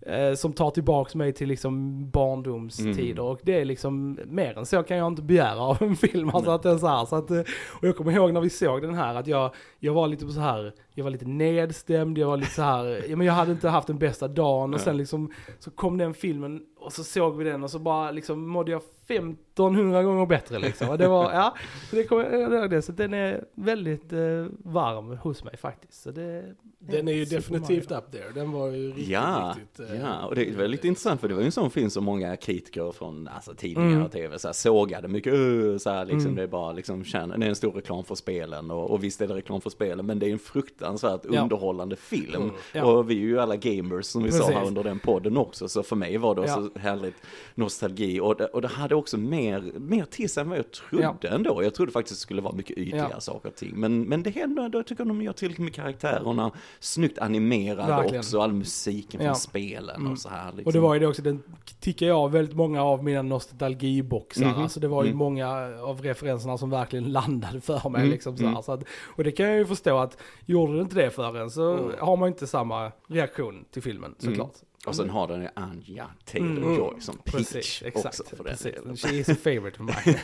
eh, 0.07 0.35
som 0.35 0.53
tar 0.53 0.71
tillbaks 0.71 1.15
mig 1.15 1.33
till 1.33 1.49
liksom 1.49 2.05
barndomstider. 2.11 3.23
Mm. 3.23 3.25
Och 3.25 3.41
det 3.43 3.61
är 3.61 3.65
liksom, 3.65 4.19
mer 4.27 4.59
än 4.59 4.67
så 4.67 4.83
kan 4.83 4.97
jag 4.97 5.07
inte 5.07 5.23
begära 5.23 5.61
av 5.61 5.83
en 5.83 5.97
film. 5.97 6.31
Alltså 6.35 6.51
att 6.51 6.63
det 6.63 6.71
är 6.71 6.79
så 6.79 6.87
här, 6.87 7.05
så 7.05 7.17
att, 7.17 7.31
eh, 7.31 7.41
och 7.81 7.89
jag 7.89 7.97
kommer 7.97 8.13
ihåg 8.13 8.33
när 8.33 8.41
vi 8.41 8.51
såg 8.51 8.83
den 8.83 8.95
här 8.95 9.15
att 9.15 9.27
jag, 9.27 9.55
jag 9.79 9.93
var 9.93 10.09
lite 10.09 10.29
så 10.29 10.41
här, 10.41 10.73
jag 10.95 11.05
var 11.05 11.11
lite 11.11 11.27
nedstämd, 11.27 12.19
jag 12.19 12.27
var 12.27 12.37
lite 12.37 12.51
så 12.51 12.63
här, 12.63 13.17
men 13.17 13.27
jag 13.27 13.35
hade 13.35 13.53
inte 13.53 13.69
haft 13.69 13.87
den 13.87 13.99
bästa 13.99 14.29
dagen 14.29 14.75
och 14.75 14.81
sen 14.81 14.97
liksom 14.97 15.33
så 15.59 15.71
kom 15.71 15.99
den 15.99 16.15
filmen 16.15 16.61
och 16.87 16.93
så 16.93 17.05
såg 17.05 17.37
vi 17.37 17.45
den 17.45 17.63
och 17.65 17.71
så 17.71 17.79
bara 17.79 18.11
liksom 18.11 18.49
mådde 18.49 18.71
jag 18.73 18.83
1500 19.09 20.03
gånger 20.03 20.27
bättre 20.27 20.59
liksom. 20.59 20.89
Och 20.89 20.99
det 20.99 21.09
var, 21.09 21.33
ja, 21.33 21.55
så 21.91 21.97
det 21.97 22.05
kommer 22.05 22.25
jag 22.25 22.53
ihåg 22.53 22.71
det. 22.71 22.83
Så 22.83 22.93
den 22.93 23.15
är 23.15 23.45
väldigt 23.55 24.13
eh, 24.13 24.19
varm 24.59 25.17
hos 25.19 25.45
mig 25.45 25.57
faktiskt. 25.57 26.03
Så 26.03 26.11
det, 26.11 26.55
Den 26.79 27.09
är 27.09 27.13
ju 27.13 27.25
definitivt 27.25 27.91
Mario. 27.91 27.99
up 28.05 28.13
there. 28.13 28.31
Den 28.35 28.53
var 28.53 28.69
ju 28.69 28.89
riktigt, 28.89 29.09
Ja, 29.09 29.55
riktigt... 29.59 29.91
eh, 29.91 30.01
ja, 30.01 30.27
och 30.27 30.35
det 30.35 30.49
är 30.51 30.55
väldigt 30.55 30.85
intressant 30.85 31.21
för 31.21 31.29
det 31.29 31.35
var 31.35 31.41
ju 31.41 31.47
en 31.47 31.53
sån 31.53 31.71
film 31.71 31.91
som 31.91 32.05
många 32.05 32.37
kritiker 32.37 32.93
från 32.93 33.29
alltså, 33.29 33.55
tidningar 33.55 33.91
Mm. 33.91 34.03
och 34.03 34.13
tv 34.13 34.39
så 34.39 34.49
här, 34.49 34.53
sågade 34.53 35.09
mycket, 35.09 35.33
"Öh", 35.35 35.77
så 35.79 35.91
här, 35.91 36.05
liksom, 36.05 36.21
Mm. 36.21 36.35
det 36.37 36.43
är 36.43 36.47
bara 36.47 36.73
liksom, 36.73 37.05
känner, 37.05 37.39
det 37.39 37.47
är 37.47 37.49
en 37.51 37.57
stor 37.57 37.73
reklam 37.73 38.05
för 38.05 38.15
spelen 38.15 38.71
och, 38.71 38.91
och 38.91 39.05
visst 39.05 39.21
är 39.21 39.29
det 39.29 39.35
reklam 39.35 39.61
för 39.61 39.71
spelen 39.71 40.07
men 40.07 40.19
det 40.19 40.27
är 40.29 40.33
en 40.33 40.39
fruktansvärt 40.39 41.21
Ja. 41.31 41.43
underhållande 41.43 41.97
film. 41.97 42.43
Mm, 42.43 42.55
ja. 42.73 42.85
Och 42.85 43.11
vi 43.11 43.15
är 43.15 43.21
ju 43.21 43.41
alla 43.41 43.57
gamers 43.57 44.05
som 44.07 44.23
vi 44.23 44.33
sa 44.33 44.39
Precis. 44.39 44.55
här 44.55 44.67
under 44.67 44.85
den 44.85 44.99
podden 44.99 45.37
också 45.37 45.69
så 45.69 45.83
för 45.83 45.97
mig 45.97 46.17
var 46.17 46.35
det 46.35 46.43
Ja. 46.47 46.55
så 46.55 46.71
härligt 46.79 47.15
nostalgi 47.55 48.21
och 48.21 48.37
det, 48.37 48.47
och 48.47 48.63
det 48.63 48.69
hade 48.69 48.95
också 48.95 49.17
mer, 49.19 49.73
mer 49.79 50.05
till 50.05 50.31
sig 50.31 50.41
än 50.41 50.49
vad 50.49 50.59
jag 50.59 50.71
trodde 50.71 51.29
ändå. 51.29 51.63
Jag 51.63 51.75
trodde 51.75 51.93
faktiskt 51.93 52.21
det 52.21 52.23
skulle 52.23 52.43
vara 52.43 52.55
mycket 52.55 52.79
ytligare 52.79 53.09
Ja. 53.13 53.21
saker 53.21 53.49
och 53.49 53.55
ting. 53.55 53.73
Men, 53.81 54.03
men 54.03 54.23
det 54.23 54.31
händer 54.31 54.63
ändå, 54.63 54.79
jag 54.79 54.87
tycker 54.87 55.05
de 55.05 55.23
gör 55.23 55.33
tillräckligt 55.33 55.65
med 55.65 55.75
karaktärerna, 55.75 56.51
snyggt 56.81 57.19
animerade 57.19 57.89
Verkligen. 57.89 58.19
också, 58.21 58.41
all 58.41 58.53
musiken 58.53 59.19
från 59.19 59.27
Ja. 59.27 59.35
spelen 59.35 59.97
Mm. 59.97 60.13
och 60.13 60.19
så 60.19 60.29
här. 60.29 60.47
Liksom. 60.53 60.67
Och 60.67 60.73
det 60.73 60.81
var 60.81 60.95
ju 60.95 61.01
det 61.01 61.07
också, 61.07 61.23
den 61.23 61.43
tickar 61.81 62.07
jag 62.07 62.17
av 62.19 62.33
väldigt 62.33 62.57
många 62.57 62.83
av 62.83 63.05
mina 63.05 63.23
nostalgiboxar. 63.23 64.45
Mhm. 64.47 64.63
Alltså 64.63 64.81
det 64.81 64.89
var 64.89 65.03
ju 65.05 65.09
Mm. 65.09 65.19
många 65.19 65.49
av 65.83 66.01
referenserna 66.03 66.59
som 66.59 66.71
verkligen 66.71 67.13
landade 67.13 67.61
för 67.61 67.89
mig. 67.91 68.01
Mm. 68.01 68.11
Liksom 68.13 68.37
så, 68.37 68.43
här. 68.43 68.51
Mm. 68.51 68.63
Så 68.63 68.73
att, 68.73 68.83
och 69.17 69.25
det 69.25 69.31
kan 69.33 69.47
jag 69.47 69.57
ju 69.57 69.67
förstå 69.67 69.99
att 69.99 70.19
gjorde 70.47 70.75
det 70.75 70.81
inte 70.81 70.97
det 70.97 71.11
för 71.11 71.37
en 71.37 71.51
så 71.51 71.73
Mm. 71.73 71.91
har 72.01 72.17
man 72.17 72.29
inte 72.29 72.47
samma 72.47 72.93
reaktion 73.09 73.65
till 73.71 73.83
filmen 73.83 74.15
Mm. 74.23 74.35
såklart. 74.35 74.55
Och 74.87 74.97
sen 74.97 75.11
har 75.11 75.29
den 75.29 75.43
ju 75.43 75.49
Anja 75.55 76.11
Taylor-Joy 76.25 76.89
Mm. 76.89 77.01
som 77.01 77.19
Precis, 77.25 77.53
Peach 77.53 77.83
exakt. 77.83 78.07
också 78.07 78.25
för 78.25 78.37
den 78.37 78.45
precis. 78.47 78.75
delen. 78.75 78.97
She 78.97 79.15
is 79.15 79.29
a 79.29 79.35
favorite 79.35 79.77
för 79.77 79.85
mig. 79.85 80.21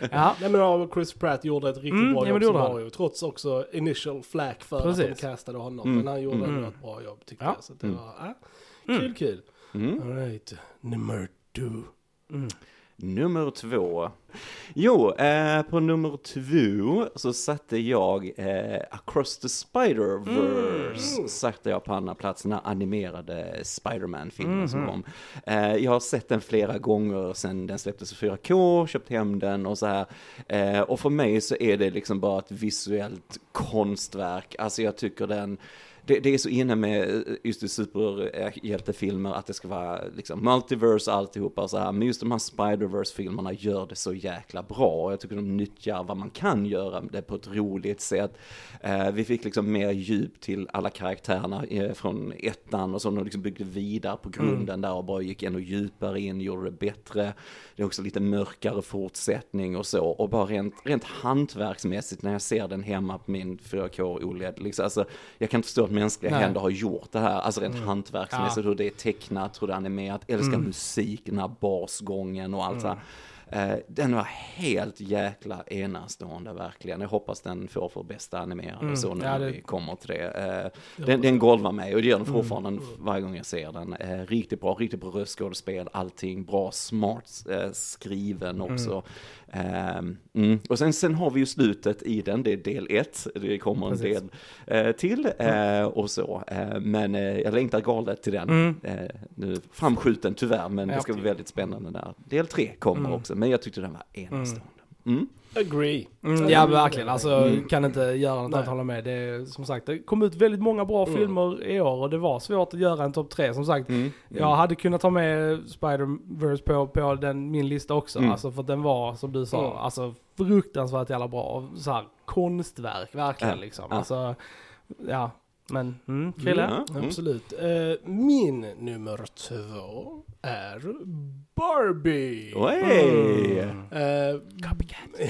ja, 0.12 0.36
Nej 0.40 0.50
men 0.50 0.60
ja, 0.60 0.88
Chris 0.94 1.12
Pratt 1.14 1.44
gjorde 1.44 1.68
ett 1.70 1.76
riktigt 1.76 1.92
Mm, 1.92 2.12
bra 2.14 2.28
jobb 2.28 2.42
som. 2.42 2.52
Mario. 2.54 2.90
Trots 2.90 3.22
också 3.22 3.66
initial 3.72 4.22
flack 4.22 4.62
för 4.64 4.76
att 4.76 4.82
Precis. 4.82 5.06
de 5.06 5.14
castade 5.14 5.58
honom. 5.58 5.86
Mm, 5.88 5.98
Men 5.98 6.06
han 6.06 6.22
gjorde 6.22 6.44
mm. 6.44 6.64
ett 6.64 6.80
bra 6.82 7.02
jobb 7.02 7.26
tyckte 7.26 7.44
Ja. 7.44 7.52
jag. 7.56 7.64
Så 7.64 7.74
det 7.74 7.86
Mm. 7.86 7.96
var, 7.98 8.04
ah, 8.04 8.34
Mm. 8.88 9.00
kul 9.00 9.14
kul. 9.14 9.42
Mm. 9.74 10.02
Alright, 10.02 10.54
nummer 10.80 11.28
two. 11.56 11.82
mm. 12.30 12.48
Nummer 12.96 13.50
två. 13.50 14.10
Jo, 14.74 15.10
eh, 15.14 15.62
på 15.62 15.80
nummer 15.80 16.16
två 16.16 17.08
så 17.14 17.32
satte 17.32 17.78
jag 17.78 18.32
eh, 18.36 18.80
Across 18.90 19.38
the 19.38 19.48
Spider-Verse. 19.48 21.16
Mm. 21.18 21.28
Satte 21.28 21.70
jag 21.70 21.84
på 21.84 21.94
andra 21.94 22.14
plats, 22.14 22.42
den 22.42 22.52
här 22.52 22.60
animerade 22.64 23.60
Spider-Man-filmen 23.62 24.68
som 24.68 24.80
Mhm. 24.80 24.88
kom. 24.88 25.04
Eh, 25.46 25.74
jag 25.76 25.90
har 25.90 26.00
sett 26.00 26.28
den 26.28 26.40
flera 26.40 26.78
gånger 26.78 27.32
sedan 27.32 27.66
den 27.66 27.78
släpptes 27.78 28.12
i 28.12 28.14
4K, 28.14 28.86
köpt 28.86 29.10
hem 29.10 29.38
den 29.38 29.66
och 29.66 29.78
så 29.78 29.86
här. 29.86 30.06
Eh, 30.48 30.80
och 30.80 31.00
för 31.00 31.10
mig 31.10 31.40
så 31.40 31.56
är 31.60 31.76
det 31.76 31.90
liksom 31.90 32.20
bara 32.20 32.38
ett 32.38 32.50
visuellt 32.52 33.38
konstverk. 33.52 34.54
Alltså 34.58 34.82
jag 34.82 34.96
tycker 34.96 35.26
den 35.26 35.58
det, 36.06 36.20
det 36.20 36.34
är 36.34 36.38
så 36.38 36.48
inne 36.48 36.74
med 36.74 37.10
eh, 37.10 37.34
just 37.44 37.70
superhjältefilmer 37.70 39.32
att 39.32 39.46
det 39.46 39.54
ska 39.54 39.68
vara 39.68 40.00
liksom 40.16 40.44
multiverse 40.44 41.12
alltihopa 41.12 41.62
och 41.62 41.70
så 41.70 41.78
här. 41.78 41.92
Men 41.92 42.06
just 42.06 42.20
de 42.20 42.30
här 42.30 42.38
Spider-Verse-filmerna 42.38 43.52
gör 43.52 43.86
det 43.86 43.96
så 43.96 44.14
jäkla 44.14 44.62
bra. 44.62 45.10
Jag 45.10 45.20
tycker 45.20 45.36
de 45.36 45.56
nyttjar 45.56 46.04
vad 46.04 46.16
man 46.16 46.30
kan 46.30 46.66
göra 46.66 47.00
det 47.00 47.22
på 47.22 47.34
ett 47.34 47.48
roligt 47.48 48.00
sätt. 48.00 48.38
Eh, 48.80 49.10
vi 49.10 49.24
fick 49.24 49.44
liksom 49.44 49.72
mer 49.72 49.90
djup 49.90 50.40
till 50.40 50.68
alla 50.72 50.90
karaktärerna 50.90 51.64
eh, 51.64 51.92
från 51.92 52.32
ettan 52.38 52.94
och 52.94 53.02
så 53.02 53.10
de 53.10 53.24
liksom 53.24 53.42
byggde 53.42 53.64
vidare 53.64 54.16
på 54.16 54.28
grunden 54.28 54.80
där 54.80 54.92
och 54.92 55.04
bara 55.04 55.22
gick 55.22 55.42
ännu 55.42 55.60
djupare 55.60 56.20
in, 56.20 56.40
gjorde 56.40 56.64
det 56.64 56.78
bättre. 56.78 57.32
Det 57.76 57.82
är 57.82 57.86
också 57.86 58.02
lite 58.02 58.20
mörkare 58.20 58.82
fortsättning 58.82 59.76
och 59.76 59.86
så. 59.86 60.06
Och 60.06 60.28
bara 60.28 60.44
rent, 60.44 60.74
rent 60.84 61.04
hantverksmässigt 61.04 62.22
när 62.22 62.32
jag 62.32 62.42
ser 62.42 62.68
den 62.68 62.82
hemma 62.82 63.18
på 63.18 63.30
min 63.30 63.58
4K 63.58 64.24
OLED. 64.24 64.58
Liksom, 64.58 64.84
alltså, 64.84 65.04
jag 65.38 65.50
kan 65.50 65.58
inte 65.58 65.66
förstå 65.66 65.91
mänskliga 65.92 66.32
Nej. 66.32 66.42
händer 66.42 66.60
har 66.60 66.70
gjort 66.70 67.12
det 67.12 67.18
här. 67.18 67.40
Alltså 67.40 67.60
rent 67.60 67.76
hantverksmässigt, 67.78 68.56
Ja. 68.64 68.70
hur 68.70 68.74
det 68.74 68.86
är 68.86 68.90
tecknat, 68.90 69.62
hur 69.62 69.66
det 69.66 69.72
är 69.72 69.76
animerat. 69.76 70.22
Älskar 70.30 70.54
Mm. 70.54 70.66
musik, 70.66 71.22
den 71.26 71.38
här 71.38 71.50
basgången 71.60 72.54
och 72.54 72.64
allt 72.66 72.80
så 72.80 72.88
här. 72.88 72.98
Eh, 73.54 73.78
den 73.88 74.14
var 74.14 74.22
helt 74.54 75.00
jäkla 75.00 75.62
enastående 75.66 76.52
verkligen. 76.52 77.00
Jag 77.00 77.08
hoppas 77.08 77.40
den 77.40 77.68
får 77.68 77.88
för 77.88 78.02
bästa 78.02 78.38
animerade 78.38 78.80
Mm, 78.82 78.96
så 78.96 79.14
nu 79.14 79.24
ja, 79.24 79.30
när 79.32 79.38
det- 79.40 79.50
vi 79.52 79.60
kommer 79.60 79.94
till 79.94 80.08
det. 80.08 80.72
Eh, 80.96 81.04
den, 81.06 81.20
den 81.20 81.38
golvar 81.38 81.72
mig 81.72 81.94
och 81.94 82.02
det 82.02 82.08
gör 82.08 82.16
den 82.16 82.26
fortfarande 82.26 82.68
Mm. 82.68 82.82
varje 82.98 83.22
gång 83.22 83.36
jag 83.36 83.46
ser 83.46 83.72
den. 83.72 83.92
Eh, 83.92 84.26
riktigt 84.26 84.60
bra, 84.60 84.74
riktigt 84.78 85.00
bra 85.00 85.10
röstskådespel, 85.10 85.88
allting 85.92 86.44
bra, 86.44 86.70
smart 86.72 87.44
skriven 87.72 88.60
också. 88.60 89.02
Ehm, 89.54 90.16
mm. 90.34 90.58
Och 90.68 90.78
sen, 90.78 90.92
sen 90.92 91.14
har 91.14 91.30
vi 91.30 91.40
ju 91.40 91.46
slutet 91.46 92.02
i 92.02 92.22
den, 92.22 92.42
det 92.42 92.52
är 92.52 92.56
del 92.56 92.86
ett, 92.90 93.26
det 93.34 93.58
kommer 93.58 93.86
en 93.86 93.98
Precis. 93.98 94.20
del 94.66 94.86
eh, 94.86 94.92
till 94.92 95.28
eh, 95.38 95.82
och 95.84 96.10
så. 96.10 96.42
Eh, 96.46 96.80
men 96.80 97.14
eh, 97.14 97.38
jag 97.40 97.54
längtar 97.54 97.80
galet 97.80 98.22
till 98.22 98.32
den. 98.32 98.48
Mm. 98.48 98.74
Eh, 98.82 99.10
nu 99.34 99.56
framskjuten 99.72 100.34
tyvärr, 100.34 100.68
men 100.68 100.88
det 100.88 100.94
Ja. 100.94 101.00
ska 101.00 101.12
bli 101.12 101.22
väldigt 101.22 101.48
spännande 101.48 101.90
när 101.90 102.14
del 102.28 102.46
tre 102.46 102.70
kommer 102.78 103.00
Mm. 103.00 103.12
också. 103.12 103.34
Men 103.34 103.50
jag 103.50 103.62
tyckte 103.62 103.80
den 103.80 103.92
var 103.92 104.02
enastående. 104.12 104.71
Mm. 105.06 105.26
Agree. 105.56 106.08
Mm, 106.24 106.48
ja 106.48 106.66
verkligen, 106.66 107.08
alltså 107.08 107.30
Mm. 107.30 107.68
kan 107.68 107.84
inte 107.84 108.00
göra 108.00 108.42
något 108.42 108.54
annat 108.54 108.66
hålla 108.68 108.84
med. 108.84 109.04
Det 109.04 109.48
som 109.48 109.64
sagt, 109.64 109.86
det 109.86 109.98
kom 109.98 110.22
ut 110.22 110.34
väldigt 110.34 110.60
många 110.62 110.84
bra 110.84 111.06
Mm. 111.06 111.18
filmer 111.18 111.64
i 111.64 111.80
år 111.80 111.96
och 112.02 112.10
det 112.10 112.18
var 112.18 112.38
svårt 112.38 112.74
att 112.74 112.80
göra 112.80 113.04
en 113.04 113.12
topp 113.12 113.30
tre. 113.30 113.54
Som 113.54 113.64
sagt, 113.64 113.88
Mm. 113.88 114.10
jag 114.28 114.54
hade 114.56 114.74
kunnat 114.74 115.00
ta 115.00 115.10
med 115.10 115.58
Spider-Verse 115.58 116.62
på, 116.64 116.86
på 116.86 117.14
den, 117.14 117.50
min 117.50 117.68
lista 117.68 117.94
också. 117.94 118.18
Mm. 118.18 118.30
Alltså 118.30 118.50
för 118.50 118.60
att 118.60 118.66
den 118.66 118.82
var, 118.82 119.14
som 119.14 119.32
du 119.32 119.46
sa, 119.46 119.64
Mm. 119.64 119.76
alltså 119.76 120.14
fruktansvärt 120.36 121.10
jävla 121.10 121.28
bra. 121.28 121.68
Så 121.76 121.90
här, 121.92 122.04
konstverk, 122.24 123.14
verkligen 123.14 123.58
liksom. 123.60 123.84
Alltså, 123.92 124.34
ja. 125.08 125.30
Men, 125.70 125.94
mm, 126.08 126.32
Krille? 126.32 126.62
Ja, 126.62 126.94
mm. 126.94 127.06
Absolut. 127.06 127.52
Eh, 127.52 128.08
min 128.10 128.60
nummer 128.60 129.20
två 129.34 130.22
är 130.42 130.82
Barbie. 131.54 132.52
Oj! 132.56 133.68
Copycat. 134.68 134.98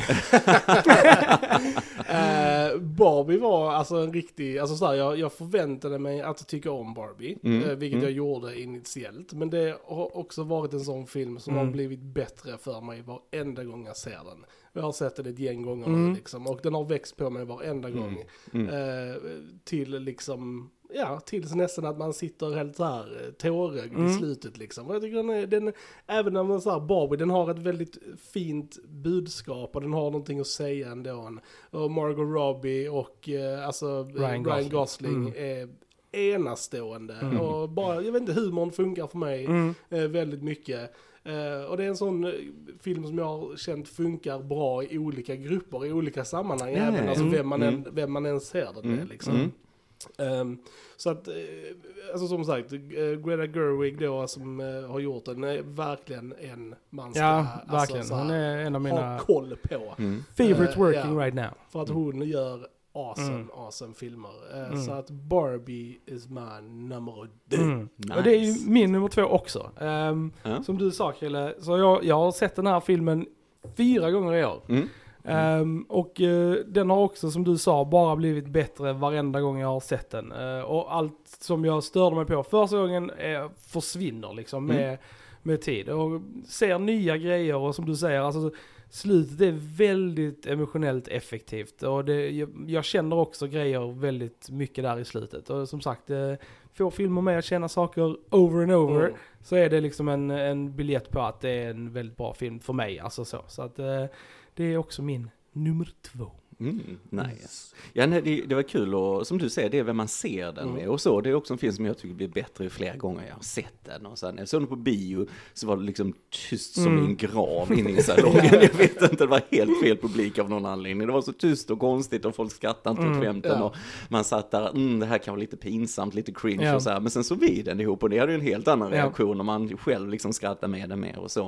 eh, 2.08 2.78
Barbie 2.80 3.38
var 3.38 3.72
alltså 3.72 3.96
en 3.96 4.12
riktig, 4.12 4.58
alltså 4.58 4.76
så 4.76 4.86
här, 4.86 4.94
jag, 4.94 5.18
jag 5.18 5.32
förväntade 5.32 5.98
mig 5.98 6.20
att 6.22 6.48
tycka 6.48 6.70
om 6.70 6.94
Barbie, 6.94 7.38
Mm, 7.42 7.78
vilket 7.78 7.96
mm. 7.96 8.02
jag 8.04 8.12
gjorde 8.12 8.60
initiellt. 8.60 9.32
Men 9.32 9.50
det 9.50 9.76
har 9.84 10.16
också 10.16 10.42
varit 10.42 10.72
en 10.72 10.80
sån 10.80 11.06
film 11.06 11.38
som 11.40 11.52
Mm. 11.54 11.66
har 11.66 11.72
blivit 11.72 12.02
bättre 12.02 12.58
för 12.58 12.80
mig 12.80 13.02
varenda 13.02 13.64
gång 13.64 13.86
jag 13.86 13.96
ser 13.96 14.10
den. 14.10 14.44
Jag 14.72 14.82
har 14.82 14.92
sett 14.92 15.16
den 15.16 15.26
ett 15.26 15.38
gäng 15.38 15.62
gånger 15.62 15.86
Mm. 15.86 16.14
liksom, 16.14 16.46
och 16.46 16.60
den 16.62 16.74
har 16.74 16.84
växt 16.84 17.16
på 17.16 17.30
mig 17.30 17.44
varenda 17.44 17.90
gång. 17.90 18.24
Mm. 18.52 18.68
Eh, 18.68 19.16
till 19.64 19.90
liksom, 19.98 20.70
ja, 20.94 21.20
tills 21.20 21.54
nästan 21.54 21.86
att 21.86 21.98
man 21.98 22.12
sitter 22.12 22.50
helt 22.54 22.76
så 22.76 22.84
här 22.84 23.22
eh, 23.26 23.32
tårögd 23.32 23.92
Mm. 23.94 24.06
i 24.06 24.14
slutet 24.14 24.56
liksom. 24.58 24.86
Och 24.88 24.94
jag 24.94 25.02
tycker 25.02 25.16
den, 25.16 25.30
är, 25.30 25.46
den 25.46 25.72
även 26.06 26.32
när 26.32 26.42
man 26.42 26.60
så 26.60 26.70
här, 26.70 26.80
Barbie, 26.80 27.16
den 27.16 27.30
har 27.30 27.50
ett 27.50 27.58
väldigt 27.58 27.98
fint 28.32 28.78
budskap 28.88 29.76
och 29.76 29.82
den 29.82 29.92
har 29.92 30.04
någonting 30.10 30.40
att 30.40 30.46
säga 30.46 30.90
ändå. 30.90 31.30
Och 31.70 31.90
Margot 31.90 32.34
Robbie 32.34 32.88
och 32.88 33.28
eh, 33.28 33.66
alltså 33.66 34.04
Ryan 34.04 34.44
Ryan, 34.44 34.68
Gosling. 34.68 34.70
Gosling 34.70 35.14
Mm. 35.28 35.32
är 35.36 35.68
enastående. 36.32 37.38
Och 37.40 37.68
bara, 37.68 38.02
jag 38.02 38.12
vet 38.12 38.20
inte, 38.20 38.32
humorn 38.32 38.70
funkar 38.70 39.06
för 39.06 39.18
mig 39.18 39.44
Mm. 39.44 39.74
eh, 39.90 40.02
väldigt 40.08 40.42
mycket. 40.42 40.92
Eh, 41.24 41.64
och 41.70 41.76
det 41.76 41.84
är 41.84 41.88
en 41.88 41.96
sån 41.96 42.24
eh, 42.24 42.30
film 42.80 43.06
som 43.06 43.18
jag 43.18 43.24
har 43.24 43.56
känt 43.56 43.88
funkar 43.88 44.38
bra 44.38 44.84
i 44.84 44.98
olika 44.98 45.36
grupper, 45.36 45.86
i 45.86 45.92
olika 45.92 46.24
sammanhang. 46.24 46.70
Ja, 46.72 46.82
även 46.82 47.08
alltså 47.08 47.24
vem, 47.28 47.48
man 47.48 47.62
Mm. 47.62 47.74
än, 47.74 47.86
vem 47.94 48.12
man 48.12 48.26
än 48.26 48.40
ser 48.40 48.64
den 48.74 48.88
med 48.90 48.98
Mm, 48.98 49.08
liksom. 49.08 49.34
mm. 49.34 49.50
Ehm, 50.18 50.58
så 50.96 51.10
att, 51.10 51.28
eh, 51.28 51.34
alltså 52.12 52.26
som 52.28 52.44
sagt, 52.44 52.70
Greta 53.24 53.46
Gerwig 53.46 53.98
då 53.98 54.26
som 54.26 54.60
eh, 54.60 54.90
har 54.90 55.00
gjort 55.00 55.24
den 55.24 55.44
är 55.44 55.62
verkligen 55.62 56.34
en 56.40 56.74
man 56.90 57.14
ska 57.14 57.22
Ja, 57.22 57.46
alltså, 57.66 57.76
verkligen. 57.76 58.04
så 58.04 58.14
här, 58.14 58.22
Hon 58.22 58.30
är 58.30 58.58
en 58.58 58.74
av 58.76 58.82
ha 58.86 58.94
mina 58.94 59.18
koll 59.18 59.56
på. 59.68 59.94
Mm. 59.98 60.22
favorite 60.36 60.78
working 60.78 61.14
ja. 61.18 61.24
right 61.24 61.34
now. 61.34 61.50
För 61.70 61.82
att 61.82 61.88
hon 61.88 62.22
gör 62.28 62.66
awesome, 62.92 63.34
Mm. 63.34 63.50
awesome 63.54 63.94
filmer. 63.94 64.30
Eh, 64.54 64.66
Mm. 64.68 64.82
Så 64.82 64.92
att 64.92 65.10
Barbie 65.10 65.98
is 66.06 66.28
my 66.28 66.60
number 66.68 67.28
deux. 67.44 67.60
Mm. 67.60 67.88
Nice. 67.96 68.14
Och 68.16 68.22
det 68.22 68.34
är 68.36 68.38
ju 68.40 68.70
min 68.70 68.92
nummer 68.92 69.08
två 69.08 69.22
också. 69.22 69.70
Ehm, 69.80 70.32
Ja. 70.42 70.62
Som 70.62 70.78
du 70.78 70.90
sa 70.90 71.12
Krille, 71.12 71.54
så 71.60 71.78
jag, 71.78 72.04
jag 72.04 72.16
har 72.16 72.32
sett 72.32 72.56
den 72.56 72.66
här 72.66 72.80
filmen 72.80 73.26
fyra 73.76 74.10
gånger 74.10 74.32
i 74.34 74.44
år. 74.44 74.60
Mm. 74.68 74.88
Ehm, 75.24 75.82
och 75.88 76.20
eh, 76.20 76.54
den 76.66 76.90
har 76.90 76.98
också 76.98 77.30
som 77.30 77.44
du 77.44 77.58
sa 77.58 77.84
bara 77.84 78.16
blivit 78.16 78.46
bättre 78.48 78.92
varenda 78.92 79.40
gång 79.40 79.58
jag 79.58 79.68
har 79.68 79.80
sett 79.80 80.10
den. 80.10 80.32
Eh, 80.32 80.60
och 80.60 80.94
allt 80.94 81.18
som 81.40 81.64
jag 81.64 81.84
störde 81.84 82.16
mig 82.16 82.24
på 82.26 82.42
första 82.42 82.76
gången 82.78 83.10
eh, 83.10 83.48
försvinner 83.66 84.32
liksom 84.34 84.70
Mm. 84.70 84.76
med, 84.82 84.98
med 85.42 85.60
tid. 85.62 85.88
Och 85.88 86.20
ser 86.48 86.78
nya 86.78 87.16
grejer 87.16 87.56
och 87.56 87.74
som 87.74 87.84
du 87.86 87.96
säger, 87.96 88.20
alltså 88.20 88.50
slutet 88.92 89.40
är 89.40 89.52
väldigt 89.76 90.46
emotionellt 90.46 91.08
effektivt. 91.08 91.82
Och 91.82 92.04
det, 92.04 92.30
jag, 92.30 92.64
jag 92.66 92.84
känner 92.84 93.16
också 93.16 93.46
grejer 93.46 93.92
väldigt 94.00 94.50
mycket 94.50 94.84
där 94.84 94.98
i 94.98 95.04
slutet. 95.04 95.50
Och 95.50 95.68
som 95.68 95.80
sagt, 95.80 96.10
eh, 96.10 96.34
får 96.74 96.90
filmer 96.90 97.20
med 97.20 97.38
att 97.38 97.44
känna 97.44 97.68
saker 97.68 98.16
over 98.30 98.62
and 98.62 98.72
over 98.72 99.00
Mm. 99.00 99.16
så 99.42 99.56
är 99.56 99.70
det 99.70 99.80
liksom 99.80 100.08
en, 100.08 100.30
en 100.30 100.76
biljett 100.76 101.10
på 101.10 101.20
att 101.20 101.40
det 101.40 101.50
är 101.50 101.70
en 101.70 101.92
väldigt 101.92 102.16
bra 102.16 102.34
film 102.34 102.60
för 102.60 102.72
mig. 102.72 102.98
Alltså 102.98 103.24
så. 103.24 103.44
Så 103.48 103.62
att 103.62 103.78
eh, 103.78 104.04
det 104.54 104.64
är 104.64 104.76
också 104.76 105.02
min 105.02 105.30
nummer 105.52 105.88
två. 106.02 106.30
Mm, 106.68 106.98
nice. 107.10 107.74
Ja, 107.92 108.06
nej, 108.06 108.22
det, 108.22 108.40
det 108.46 108.54
var 108.54 108.62
kul 108.62 108.94
och 108.94 109.26
som 109.26 109.38
du 109.38 109.50
säger, 109.50 109.70
det 109.70 109.78
är 109.78 109.82
vem 109.82 109.96
man 109.96 110.08
ser 110.08 110.52
den 110.52 110.72
med 110.72 110.88
och 110.88 111.00
så. 111.00 111.20
Det 111.20 111.30
är 111.30 111.34
också 111.34 111.52
en 111.54 111.58
film 111.58 111.72
som 111.72 111.86
jag 111.86 111.98
tycker 111.98 112.14
blir 112.14 112.28
bättre 112.28 112.64
ju 112.64 112.70
fler 112.70 112.96
gånger 112.96 113.26
jag 113.28 113.34
har 113.34 113.42
sett 113.42 113.84
den. 113.84 114.06
Och 114.06 114.18
sen 114.18 114.34
när 114.34 114.42
jag 114.42 114.48
såg 114.48 114.60
den 114.60 114.66
på 114.68 114.76
bio 114.76 115.26
så 115.54 115.66
var 115.66 115.76
det 115.76 115.82
liksom 115.82 116.14
tyst 116.50 116.74
som 116.74 116.92
Mm. 116.92 117.04
en 117.04 117.16
grav 117.16 117.72
inne 117.72 117.90
i 117.90 118.02
salongen. 118.02 118.44
jag 118.52 118.74
vet 118.74 119.02
inte, 119.02 119.16
det 119.16 119.26
var 119.26 119.40
helt 119.50 119.80
fel 119.82 119.96
publik 119.96 120.38
av 120.38 120.50
någon 120.50 120.66
anledning. 120.66 121.06
Det 121.06 121.12
var 121.12 121.22
så 121.22 121.32
tyst 121.32 121.70
och 121.70 121.78
konstigt 121.78 122.24
och 122.24 122.34
folk 122.34 122.52
skrattade 122.52 122.90
inte 122.90 123.02
åt 123.02 123.08
Mm, 123.16 123.22
skämten. 123.22 123.58
ja. 123.58 123.64
Och 123.64 123.74
man 124.08 124.24
satt 124.24 124.50
där, 124.50 124.68
mm, 124.70 124.98
det 125.00 125.06
här 125.06 125.18
kan 125.18 125.32
vara 125.34 125.40
lite 125.40 125.56
pinsamt, 125.56 126.14
lite 126.14 126.32
cringe 126.32 126.64
Ja. 126.66 126.74
och 126.74 126.82
så 126.82 126.90
här. 126.90 127.00
Men 127.00 127.10
sen 127.10 127.24
så 127.24 127.34
vi 127.34 127.62
den 127.62 127.80
ihop 127.80 128.02
och 128.02 128.10
det 128.10 128.18
hade 128.18 128.32
ju 128.32 128.38
en 128.38 128.44
helt 128.44 128.68
annan 128.68 128.90
reaktion 128.90 129.40
och 129.40 129.46
man 129.46 129.76
själv 129.76 130.08
liksom 130.08 130.32
skrattar 130.32 130.68
med 130.68 130.88
den 130.88 131.00
mer 131.00 131.18
och 131.18 131.30
så. 131.30 131.44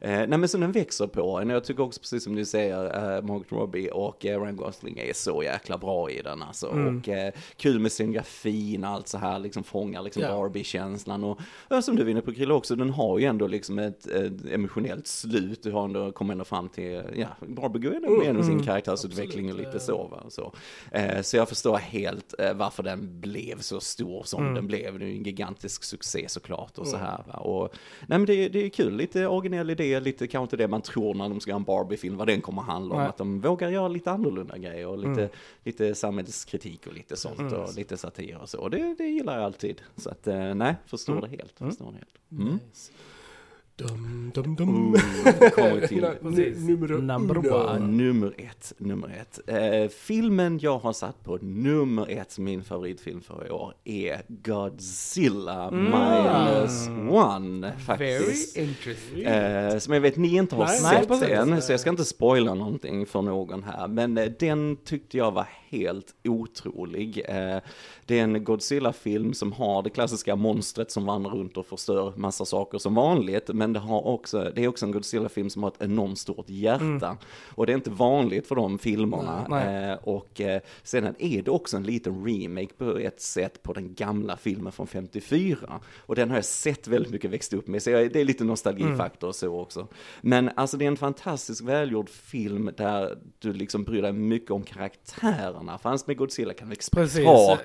Eh, 0.00 0.10
nej 0.10 0.28
men 0.38 0.48
så 0.48 0.58
den 0.58 0.72
växer 0.72 1.06
på 1.06 1.38
en. 1.40 1.48
Jag 1.48 1.64
tycker 1.64 1.82
också 1.82 2.00
precis 2.00 2.24
som 2.24 2.34
du 2.34 2.44
säger, 2.44 2.84
eh, 3.16 3.22
Margot 3.24 3.52
Robbie 3.52 3.90
och 3.90 4.26
eh, 4.26 4.40
Ryan 4.42 4.56
Gosling 4.58 4.98
är 4.98 5.12
så 5.12 5.42
jäkla 5.42 5.78
bra 5.78 6.10
i 6.10 6.22
den 6.22 6.42
alltså. 6.42 6.70
Mm. 6.70 6.98
Och 6.98 7.08
eh, 7.08 7.32
kul 7.56 7.78
med 7.78 7.92
scenografin, 7.92 8.84
allt 8.84 9.08
så 9.08 9.18
här 9.18 9.38
liksom 9.38 9.64
fångar 9.64 10.02
liksom 10.02 10.22
Ja. 10.22 10.28
Barbie-känslan. 10.36 11.24
Och 11.24 11.40
ja, 11.68 11.82
som 11.82 11.96
du 11.96 12.04
vinner 12.04 12.20
på 12.20 12.32
Krille 12.34 12.54
också, 12.54 12.76
den 12.76 12.90
har 12.90 13.18
ju 13.18 13.24
ändå 13.24 13.46
liksom 13.46 13.78
ett, 13.78 14.06
ett 14.06 14.44
emotionellt 14.52 15.06
slut. 15.06 15.62
Du 15.62 15.72
har 15.72 15.84
ändå, 15.84 16.12
kommer 16.12 16.32
ändå 16.32 16.44
fram 16.44 16.68
till, 16.68 17.02
ja, 17.16 17.28
Barbie 17.46 17.78
går 17.78 17.94
ändå 17.96 18.22
igenom 18.22 18.42
sin 18.42 18.52
Mm. 18.52 18.64
karaktärsutveckling 18.66 19.44
och 19.44 19.50
Absolut, 19.50 19.66
lite 19.74 19.76
eh. 19.78 19.86
så 19.96 20.08
va. 20.08 20.22
Så, 20.28 20.52
eh, 20.92 21.22
så 21.22 21.36
jag 21.36 21.48
förstår 21.48 21.76
helt 21.76 22.34
eh, 22.38 22.54
varför 22.54 22.82
den 22.82 23.20
blev 23.20 23.58
så 23.60 23.80
stor 23.80 24.22
som 24.24 24.42
Mm. 24.42 24.54
den 24.54 24.66
blev. 24.66 24.98
Det 24.98 25.04
är 25.04 25.08
ju 25.08 25.16
en 25.16 25.22
gigantisk 25.22 25.84
succé 25.84 26.24
såklart 26.28 26.78
och 26.78 26.86
så 26.86 26.96
Mm. 26.96 27.06
här 27.08 27.24
va. 27.26 27.34
Och, 27.38 27.74
nej 28.06 28.18
men 28.18 28.26
det, 28.26 28.48
det 28.48 28.64
är 28.64 28.68
kul, 28.68 28.96
lite 28.96 29.26
originell 29.26 29.70
idé, 29.70 30.00
lite 30.00 30.26
kanske 30.26 30.42
inte 30.44 30.56
det 30.56 30.68
man 30.68 30.82
tror 30.82 31.14
när 31.14 31.28
de 31.28 31.40
ska 31.40 31.50
göra 31.50 31.56
en 31.56 31.64
Barbie-film, 31.64 32.16
vad 32.16 32.26
den 32.26 32.40
kommer 32.40 32.62
handla 32.62 32.94
om. 32.94 33.00
Nej. 33.00 33.08
Att 33.08 33.16
de 33.18 33.40
vågar 33.40 33.68
göra 33.70 33.88
lite 33.88 34.10
annorlunda 34.10 34.47
grejer 34.56 34.86
och 34.86 34.98
lite, 34.98 35.10
Mm. 35.20 35.28
lite 35.62 35.94
samhällskritik 35.94 36.86
och 36.86 36.92
lite 36.92 37.16
sånt 37.16 37.38
Mm. 37.38 37.52
och 37.54 37.74
lite 37.76 37.96
satir 37.96 38.36
och 38.42 38.48
så. 38.48 38.60
Och 38.60 38.70
det, 38.70 38.94
det 38.98 39.06
gillar 39.08 39.34
jag 39.34 39.44
alltid. 39.44 39.82
Så 39.96 40.10
att 40.10 40.26
eh, 40.26 40.54
nej, 40.54 40.74
förstår 40.86 41.12
Mm. 41.18 41.30
det 41.30 41.36
helt. 41.36 41.60
Mm. 41.60 41.70
Förstår 41.72 41.92
det 41.92 41.98
helt. 41.98 42.18
Mm. 42.42 42.52
Nice. 42.54 42.92
Dum, 43.78 44.30
dum, 44.34 44.54
dum. 44.56 44.68
Ooh, 44.94 45.50
kommer 45.50 45.86
till. 45.86 46.00
Nummer 46.66 46.92
one. 47.52 47.86
Nummer 47.86 48.34
ett, 48.38 48.72
nummer 48.78 49.08
ett. 49.20 49.40
Eh, 49.46 49.88
filmen 49.88 50.58
jag 50.58 50.78
har 50.78 50.92
satt 50.92 51.24
på 51.24 51.36
nummer 51.42 52.10
ett, 52.10 52.38
min 52.38 52.64
favoritfilm 52.64 53.20
för 53.20 53.46
i 53.46 53.50
år, 53.50 53.74
är 53.84 54.20
Godzilla 54.28 55.68
Mm. 55.68 55.84
minus 55.84 56.88
one 57.10 57.72
faktiskt. 57.86 58.56
Very 58.56 58.66
interesting. 58.66 59.24
Eh, 59.24 59.78
som 59.78 59.94
jag 59.94 60.00
vet 60.00 60.16
ni 60.16 60.34
inte 60.36 60.56
har 60.56 60.64
Nej, 60.64 61.06
sett 61.06 61.30
än, 61.30 61.62
så 61.62 61.72
jag 61.72 61.80
ska 61.80 61.90
inte 61.90 62.04
spoila 62.04 62.54
någonting 62.54 63.06
för 63.06 63.22
någon 63.22 63.62
här. 63.62 63.88
Men 63.88 64.18
eh, 64.18 64.30
den 64.40 64.76
tyckte 64.84 65.16
jag 65.16 65.30
var 65.30 65.46
helt 65.70 66.14
otrolig. 66.24 67.22
Eh, 67.28 67.58
det 68.06 68.18
är 68.18 68.24
en 68.24 68.44
Godzilla-film 68.44 69.34
som 69.34 69.52
har 69.52 69.82
det 69.82 69.90
klassiska 69.90 70.36
monstret 70.36 70.90
som 70.90 71.06
vandrar 71.06 71.30
runt 71.30 71.56
och 71.56 71.66
förstör 71.66 72.12
massa 72.16 72.44
saker 72.44 72.78
som 72.78 72.94
vanligt. 72.94 73.48
Men 73.48 73.72
det, 73.72 73.78
har 73.78 74.06
också, 74.06 74.52
det 74.54 74.64
är 74.64 74.68
också 74.68 74.86
en 74.86 74.92
Godzilla-film 74.92 75.50
som 75.50 75.62
har 75.62 75.70
ett 75.70 75.82
enormt 75.82 76.18
stort 76.18 76.50
hjärta. 76.50 77.16
Och 77.54 77.66
det 77.66 77.72
är 77.72 77.74
inte 77.74 77.90
vanligt 77.90 78.46
för 78.46 78.54
de 78.54 78.78
filmerna. 78.78 79.46
Nej, 79.48 79.66
nej. 79.66 79.90
Eh, 79.90 79.98
och 80.02 80.40
eh, 80.40 80.60
sen 80.82 81.14
är 81.18 81.42
det 81.42 81.50
också 81.50 81.76
en 81.76 81.82
liten 81.82 82.26
remake 82.26 82.74
på 82.78 82.98
ett 82.98 83.20
sätt 83.20 83.62
på 83.62 83.72
den 83.72 83.94
gamla 83.94 84.36
filmen 84.36 84.72
från 84.72 84.86
54. 84.86 85.80
Och 85.96 86.14
den 86.14 86.28
har 86.28 86.36
jag 86.36 86.44
sett 86.44 86.88
väldigt 86.88 87.12
mycket 87.12 87.30
växt 87.30 87.52
upp 87.52 87.66
med, 87.66 87.82
så 87.82 87.90
det 87.90 88.16
är 88.16 88.24
lite 88.24 88.44
nostalgifaktor 88.44 89.28
och 89.28 89.34
så 89.34 89.60
också. 89.60 89.88
Men 90.20 90.50
alltså 90.54 90.76
det 90.76 90.84
är 90.84 90.88
en 90.88 90.96
fantastiskt 90.96 91.60
välgjord 91.60 92.08
film 92.08 92.70
där 92.76 93.18
du 93.38 93.52
liksom 93.52 93.84
bryr 93.84 94.02
dig 94.02 94.12
mycket 94.12 94.50
om 94.50 94.62
karaktärerna. 94.62 95.57
För 95.78 95.88
annars 95.88 96.06
med 96.06 96.16
Godzilla 96.16 96.54
kan 96.54 96.68
växa 96.68 96.90
Precis, 96.94 97.24